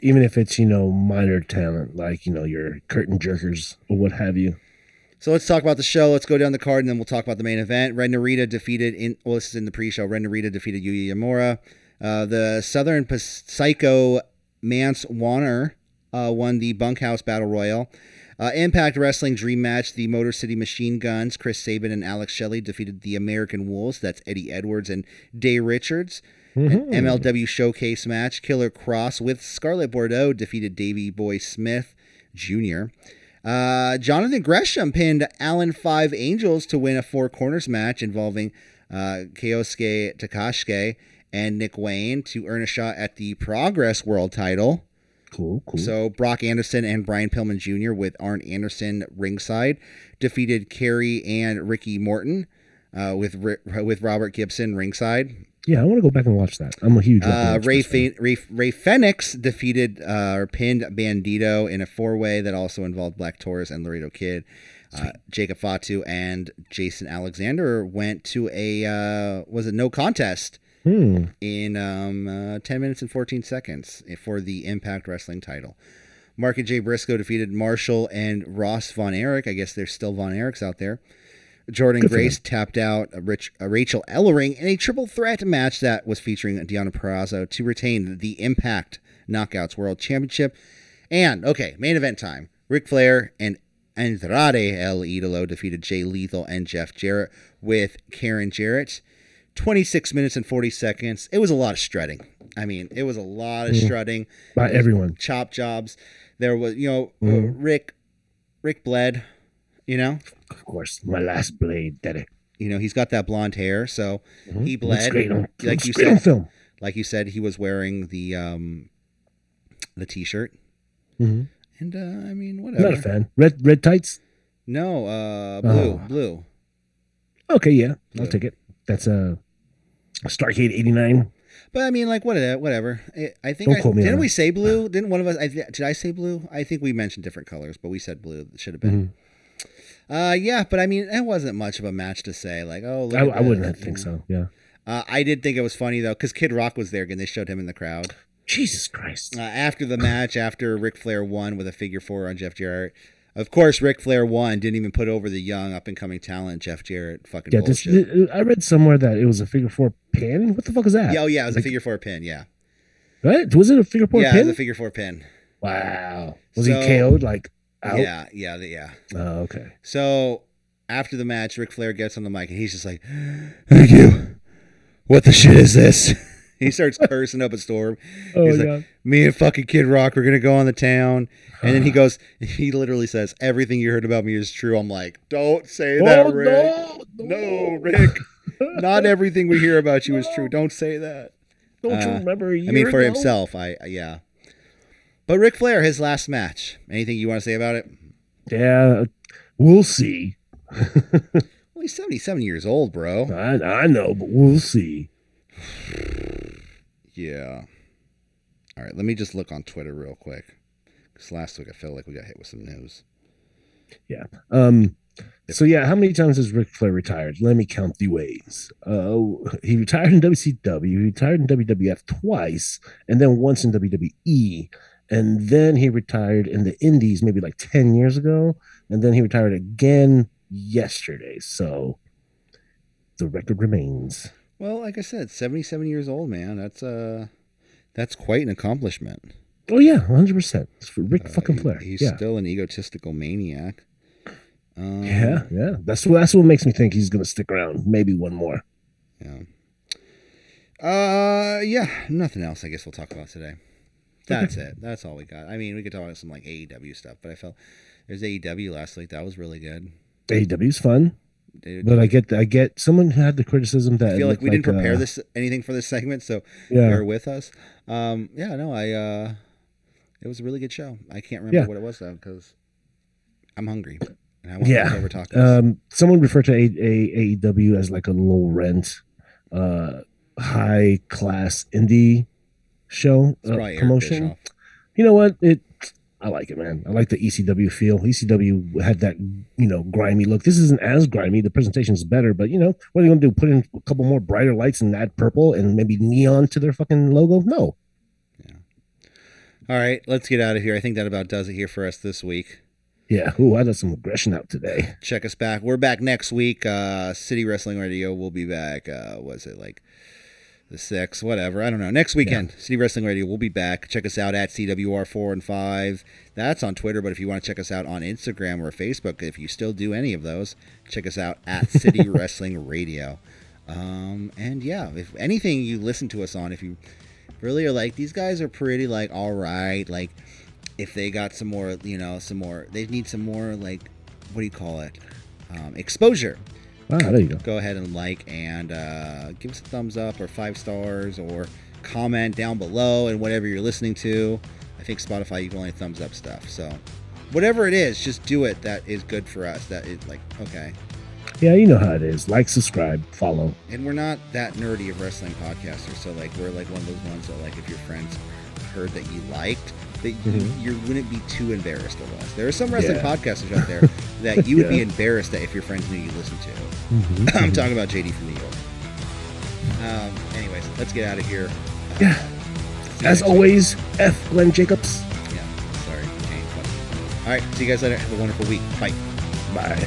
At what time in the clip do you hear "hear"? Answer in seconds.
189.60-189.78